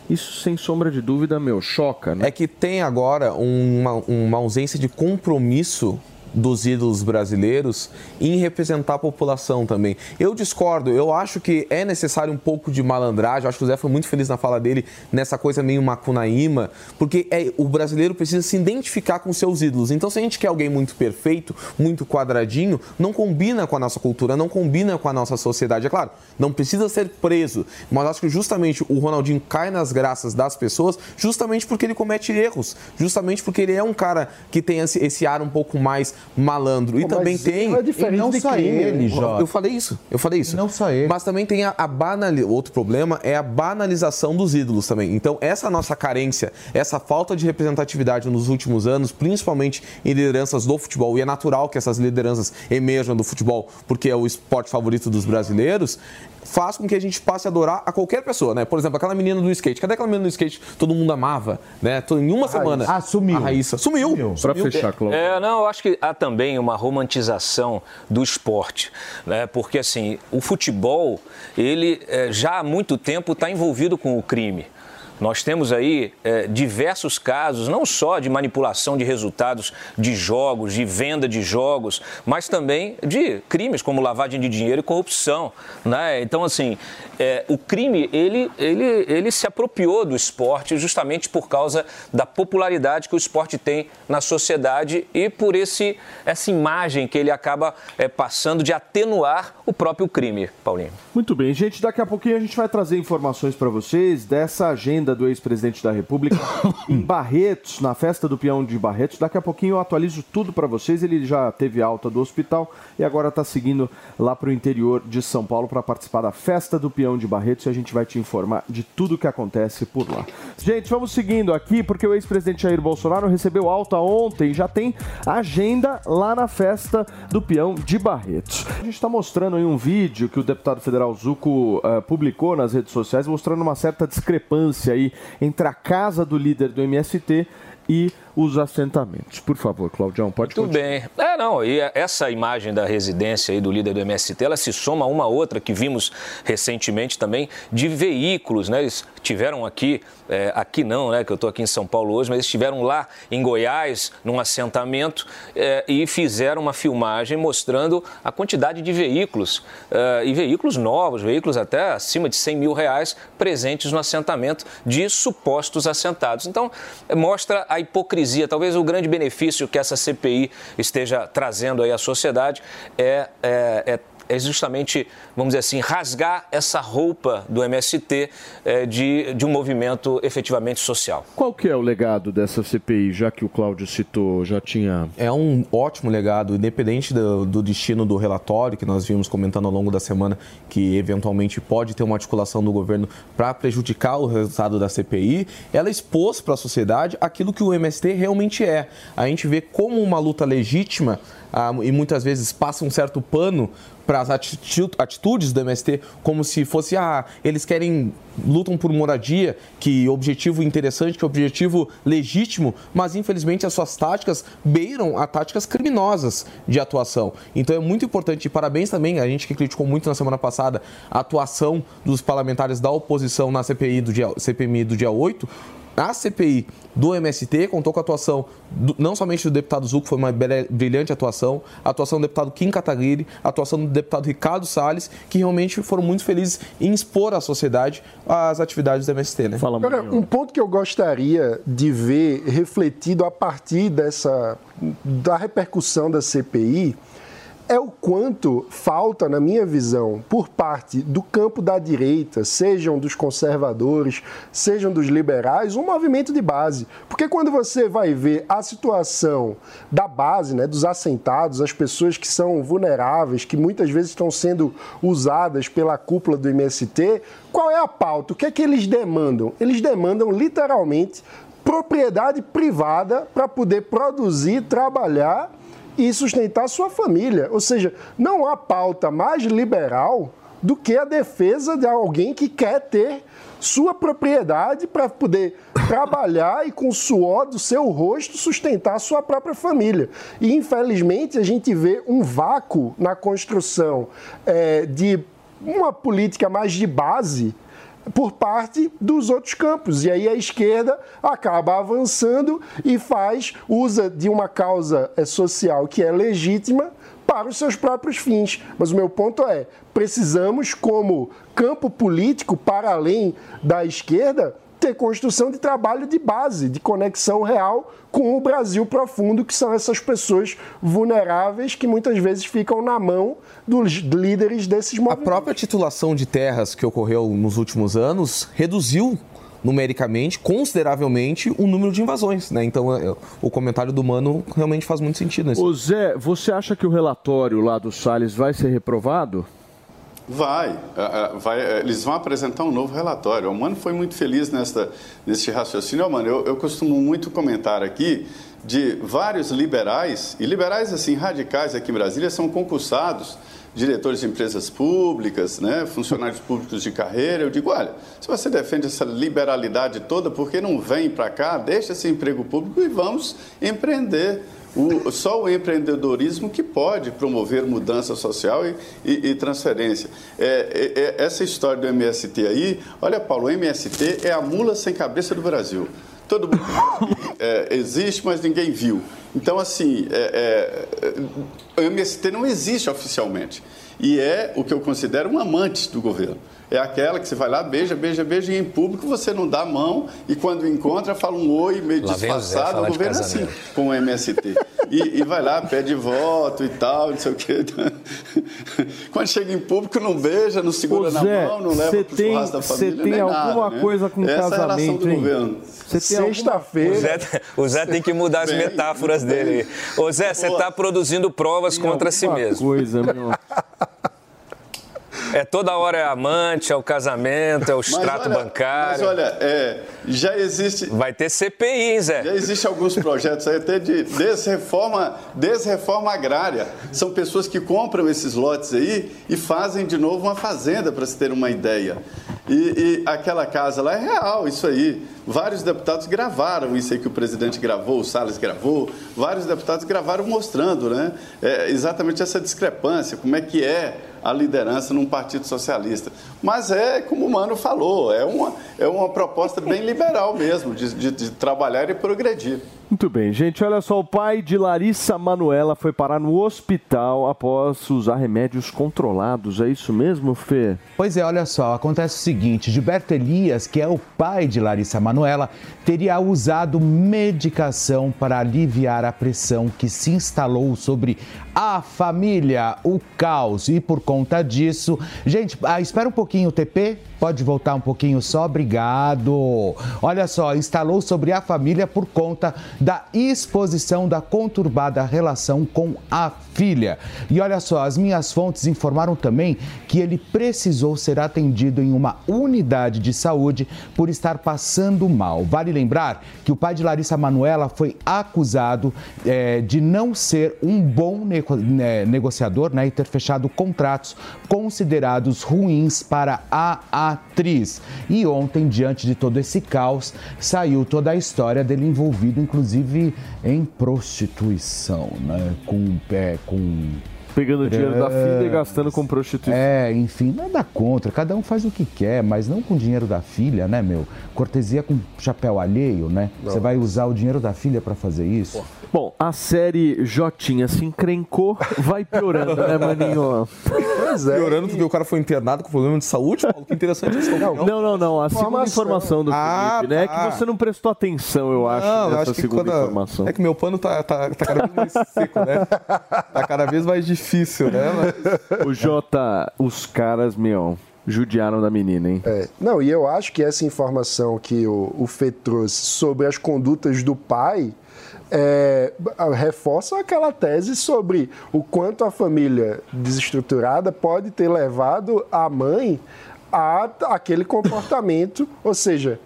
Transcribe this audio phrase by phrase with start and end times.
[0.09, 2.27] isso sem sombra de dúvida, meu, choca, né?
[2.27, 5.99] É que tem agora uma, uma ausência de compromisso
[6.39, 9.95] dos ídolos brasileiros em representar a população também.
[10.19, 13.67] Eu discordo, eu acho que é necessário um pouco de malandragem, eu acho que o
[13.67, 18.15] Zé foi muito feliz na fala dele nessa coisa meio macunaíma, porque é, o brasileiro
[18.15, 19.91] precisa se identificar com seus ídolos.
[19.91, 23.99] Então se a gente quer alguém muito perfeito, muito quadradinho, não combina com a nossa
[23.99, 25.87] cultura, não combina com a nossa sociedade.
[25.87, 30.33] É claro, não precisa ser preso, mas acho que justamente o Ronaldinho cai nas graças
[30.33, 34.79] das pessoas justamente porque ele comete erros, justamente porque ele é um cara que tem
[34.79, 36.99] esse, esse ar um pouco mais malandro.
[36.99, 37.73] E Pô, também mas tem.
[37.73, 39.07] é diferente e não só crime, ele?
[39.09, 39.41] Jota.
[39.41, 40.55] Eu falei isso, eu falei isso.
[40.55, 41.07] Não só ele.
[41.07, 42.43] Mas também tem a, a banali...
[42.43, 45.15] Outro problema é a banalização dos ídolos também.
[45.15, 50.77] Então, essa nossa carência, essa falta de representatividade nos últimos anos, principalmente em lideranças do
[50.77, 55.09] futebol, e é natural que essas lideranças emerjam do futebol, porque é o esporte favorito
[55.09, 55.99] dos brasileiros,
[56.43, 58.65] faz com que a gente passe a adorar a qualquer pessoa, né?
[58.65, 59.79] Por exemplo, aquela menina do skate.
[59.79, 60.59] Cadê aquela menina do skate?
[60.59, 62.03] que Todo mundo amava, né?
[62.11, 62.85] Em uma semana.
[62.87, 63.37] Ah, sumiu.
[63.37, 63.77] A Raíssa.
[63.77, 64.09] Sumiu.
[64.09, 64.35] Sumiu.
[65.11, 68.91] É, não, eu acho que há também uma romantização do esporte,
[69.25, 69.47] né?
[69.47, 71.19] Porque assim, o futebol,
[71.57, 74.65] ele eh, já há muito tempo está envolvido com o crime.
[75.19, 80.85] Nós temos aí eh, diversos casos, não só de manipulação de resultados de jogos, de
[80.85, 85.51] venda de jogos, mas também de crimes como lavagem de dinheiro e corrupção.
[85.83, 86.21] Né?
[86.21, 86.77] Então, assim,
[87.19, 93.09] eh, o crime ele, ele, ele se apropriou do esporte justamente por causa da popularidade
[93.09, 98.07] que o esporte tem na sociedade e por esse, essa imagem que ele acaba eh,
[98.07, 100.91] passando de atenuar o próprio crime, Paulinho.
[101.13, 101.81] Muito bem, gente.
[101.81, 105.91] Daqui a pouquinho a gente vai trazer informações para vocês dessa agenda do ex-presidente da
[105.91, 106.37] República
[106.87, 109.17] em Barretos, na festa do peão de Barretos.
[109.17, 111.03] Daqui a pouquinho eu atualizo tudo para vocês.
[111.03, 115.21] Ele já teve alta do hospital e agora está seguindo lá para o interior de
[115.21, 118.19] São Paulo para participar da festa do peão de Barretos e a gente vai te
[118.19, 120.25] informar de tudo que acontece por lá.
[120.57, 124.93] Gente, vamos seguindo aqui porque o ex-presidente Jair Bolsonaro recebeu alta ontem, já tem
[125.25, 128.65] agenda lá na festa do peão de Barretos.
[128.79, 132.73] A gente está mostrando aí um vídeo que o deputado federal Zuco eh, publicou nas
[132.73, 137.47] redes sociais, mostrando uma certa discrepância aí entre a casa do líder do MST
[137.87, 138.11] e
[138.41, 139.41] os assentamentos.
[139.41, 141.03] Por favor, Claudião, pode Tudo bem.
[141.17, 145.03] É, não, e essa imagem da residência aí do líder do MST, ela se soma
[145.03, 146.09] a uma outra que vimos
[146.45, 148.79] recentemente também, de veículos, né?
[148.79, 152.29] Eles tiveram aqui, é, aqui não, né, que eu estou aqui em São Paulo hoje,
[152.29, 158.31] mas eles estiveram lá em Goiás, num assentamento, é, e fizeram uma filmagem mostrando a
[158.31, 163.91] quantidade de veículos, é, e veículos novos, veículos até acima de 100 mil reais, presentes
[163.91, 166.45] no assentamento de supostos assentados.
[166.45, 166.71] Então,
[167.13, 172.61] mostra a hipocrisia, talvez o grande benefício que essa CPI esteja trazendo aí à sociedade
[172.97, 173.99] é, é, é
[174.29, 178.29] é justamente, vamos dizer assim, rasgar essa roupa do MST
[178.63, 181.25] é, de, de um movimento efetivamente social.
[181.35, 185.09] Qual que é o legado dessa CPI, já que o Cláudio citou, já tinha...
[185.17, 189.71] É um ótimo legado, independente do, do destino do relatório, que nós vimos comentando ao
[189.71, 190.37] longo da semana,
[190.69, 195.89] que eventualmente pode ter uma articulação do governo para prejudicar o resultado da CPI, ela
[195.89, 198.87] expôs para a sociedade aquilo que o MST realmente é.
[199.17, 201.19] A gente vê como uma luta legítima
[201.51, 203.69] ah, e muitas vezes passa um certo pano
[204.09, 208.11] para as atitudes do MST, como se fosse, ah, eles querem,
[208.43, 215.15] lutam por moradia, que objetivo interessante, que objetivo legítimo, mas infelizmente as suas táticas beiram
[215.15, 217.33] a táticas criminosas de atuação.
[217.55, 220.81] Então é muito importante, e parabéns também, a gente que criticou muito na semana passada
[221.11, 225.47] a atuação dos parlamentares da oposição na CPI do dia, CPMI do dia 8,
[225.99, 230.17] a CPI do MST contou com a atuação do, não somente do deputado Zuco, foi
[230.17, 235.09] uma brilhante atuação, a atuação do deputado Kim Kataguiri, a atuação do deputado Ricardo Salles,
[235.29, 239.49] que realmente foram muito felizes em expor à sociedade as atividades do MST.
[239.49, 239.57] Né?
[239.57, 244.57] Fala, Agora, um ponto que eu gostaria de ver refletido a partir dessa
[245.03, 246.95] da repercussão da CPI
[247.69, 253.13] é o quanto falta, na minha visão, por parte do campo da direita, sejam dos
[253.13, 256.87] conservadores, sejam dos liberais, um movimento de base.
[257.07, 259.55] Porque quando você vai ver a situação
[259.91, 264.73] da base, né, dos assentados, as pessoas que são vulneráveis, que muitas vezes estão sendo
[264.99, 268.33] usadas pela cúpula do MST, qual é a pauta?
[268.33, 269.53] O que é que eles demandam?
[269.59, 271.23] Eles demandam literalmente
[271.63, 275.58] propriedade privada para poder produzir, trabalhar
[275.99, 277.49] e sustentar sua família.
[277.51, 282.79] Ou seja, não há pauta mais liberal do que a defesa de alguém que quer
[282.79, 283.23] ter
[283.59, 289.53] sua propriedade para poder trabalhar e com o suor do seu rosto sustentar sua própria
[289.53, 290.09] família.
[290.39, 294.07] E infelizmente a gente vê um vácuo na construção
[294.45, 295.19] é, de
[295.61, 297.53] uma política mais de base
[298.13, 300.03] por parte dos outros campos.
[300.03, 306.03] E aí a esquerda acaba avançando e faz, usa de uma causa eh, social que
[306.03, 306.91] é legítima
[307.25, 308.63] para os seus próprios fins.
[308.77, 315.51] Mas o meu ponto é: precisamos, como campo político, para além da esquerda, ter construção
[315.51, 320.57] de trabalho de base, de conexão real com o Brasil profundo, que são essas pessoas
[320.81, 325.27] vulneráveis que muitas vezes ficam na mão dos líderes desses movimentos.
[325.27, 329.17] A própria titulação de terras que ocorreu nos últimos anos reduziu
[329.63, 332.49] numericamente, consideravelmente, o número de invasões.
[332.49, 332.63] Né?
[332.63, 335.51] Então, é, o comentário do Mano realmente faz muito sentido.
[335.61, 339.45] Ô Zé, você acha que o relatório lá do Salles vai ser reprovado?
[340.31, 340.79] Vai,
[341.39, 343.49] vai, eles vão apresentar um novo relatório.
[343.49, 344.91] O Mano foi muito feliz nesta,
[345.25, 346.07] nesse raciocínio.
[346.07, 348.27] Mano, eu, eu costumo muito comentar aqui
[348.63, 353.39] de vários liberais, e liberais assim radicais aqui em Brasília são concursados,
[353.73, 357.41] diretores de empresas públicas, né, funcionários públicos de carreira.
[357.41, 361.57] Eu digo, olha, se você defende essa liberalidade toda, por que não vem para cá,
[361.57, 364.43] deixa esse emprego público e vamos empreender?
[364.75, 370.09] O, só o empreendedorismo que pode promover mudança social e, e, e transferência.
[370.37, 374.75] É, é, é, essa história do MST aí, olha, Paulo, o MST é a mula
[374.75, 375.87] sem cabeça do Brasil.
[376.27, 379.01] Todo mundo é, existe, mas ninguém viu.
[379.35, 383.63] Então, assim, é, é, o MST não existe oficialmente.
[383.99, 386.37] E é o que eu considero um amante do governo
[386.71, 389.61] é aquela que você vai lá, beija, beija, beija, e em público você não dá
[389.61, 392.83] a mão, e quando encontra, fala um oi meio lá disfarçado.
[392.83, 394.55] O, governo é assim, com o MST.
[394.91, 397.65] E, e, vai lá, pede voto e tal, não sei o quê.
[399.11, 402.17] Quando chega em público, não beija, não segura Zé, na mão, não leva para o
[402.17, 402.95] churrasco da família.
[402.95, 403.81] Você tem alguma nada, né?
[403.81, 405.15] coisa com Essa casamento, é a relação do hein?
[405.15, 405.57] governo.
[405.87, 406.91] Sexta-feira.
[406.91, 409.45] O, Zé, o Zé tem que mudar as bem, metáforas bem.
[409.45, 409.67] dele.
[409.97, 412.67] Ô Zé, você está produzindo provas contra si mesmo.
[412.67, 413.31] coisa, meu.
[415.33, 419.05] É toda hora é amante, é o casamento, é o extrato olha, bancário.
[419.05, 420.87] Mas olha, é, já existe.
[420.87, 422.23] Vai ter CPI, hein, Zé?
[422.23, 426.67] Já existe alguns projetos aí até de desreforma, desreforma agrária.
[426.91, 431.15] São pessoas que compram esses lotes aí e fazem de novo uma fazenda, para se
[431.15, 431.97] ter uma ideia.
[432.47, 435.05] E, e aquela casa lá é real, isso aí.
[435.27, 438.89] Vários deputados gravaram isso aí que o presidente gravou, o Salles gravou.
[439.15, 444.93] Vários deputados gravaram mostrando né, é, exatamente essa discrepância, como é que é a liderança
[444.93, 446.11] num partido socialista.
[446.41, 450.93] Mas é, como o Mano falou, é uma, é uma proposta bem liberal mesmo, de,
[450.93, 452.61] de, de trabalhar e progredir.
[452.89, 453.63] Muito bem, gente.
[453.63, 459.61] Olha só, o pai de Larissa Manuela foi parar no hospital após usar remédios controlados.
[459.61, 460.75] É isso mesmo, Fê?
[460.97, 464.99] Pois é, olha só, acontece o seguinte: Gilberto Elias, que é o pai de Larissa
[464.99, 465.51] Manuela,
[465.85, 471.15] teria usado medicação para aliviar a pressão que se instalou sobre
[471.53, 473.67] a família, o caos.
[473.67, 476.97] E por conta disso, gente, ah, espera um pouquinho, TP.
[477.19, 478.45] Pode voltar um pouquinho só?
[478.45, 479.75] Obrigado.
[480.01, 486.31] Olha só, instalou sobre a família por conta da exposição da conturbada relação com a
[486.53, 486.97] filha.
[487.29, 489.57] E olha só, as minhas fontes informaram também
[489.87, 495.43] que ele precisou ser atendido em uma unidade de saúde por estar passando mal.
[495.43, 498.93] Vale lembrar que o pai de Larissa Manuela foi acusado
[499.25, 504.15] é, de não ser um bom né, negociador né, e ter fechado contratos
[504.47, 507.81] considerados ruins para a atriz.
[508.09, 512.68] E ontem, diante de todo esse caos, saiu toda a história dele envolvido, inclusive,
[513.43, 515.53] em prostituição, né?
[515.65, 516.91] Com, é, com
[517.35, 519.53] Pegando o dinheiro da filha e gastando com prostituição.
[519.53, 523.05] É, enfim, nada contra, cada um faz o que quer, mas não com o dinheiro
[523.05, 524.05] da filha, né, meu?
[524.33, 526.29] Cortesia com chapéu alheio, né?
[526.43, 526.51] Não.
[526.51, 528.63] Você vai usar o dinheiro da filha para fazer isso?
[528.91, 533.47] Bom, a série Jotinha se encrencou, vai piorando, né, maninho?
[533.99, 534.35] Pois é.
[534.37, 537.29] Piorando porque o cara foi internado com problema de saúde, Paulo, que interessante isso.
[537.37, 538.21] Não, não, não.
[538.21, 540.03] A segunda informação do Ah, Felipe, né?
[540.03, 540.31] É tá.
[540.31, 543.27] que você não prestou atenção, eu acho, Não, eu nessa acho que segunda quando- informação.
[543.27, 545.65] É que meu pano tá, tá, tá cada vez mais seco, né?
[545.65, 547.91] Tá cada vez mais difícil, né?
[547.93, 552.21] Mas- O Jota, os caras, meu, judiaram da menina, hein?
[552.25, 556.37] É, não, e eu acho que essa informação que o, o Fê trouxe sobre as
[556.37, 557.71] condutas do pai
[558.31, 558.93] é,
[559.33, 565.99] reforça aquela tese sobre o quanto a família desestruturada pode ter levado a mãe
[566.51, 569.19] a aquele comportamento, ou seja,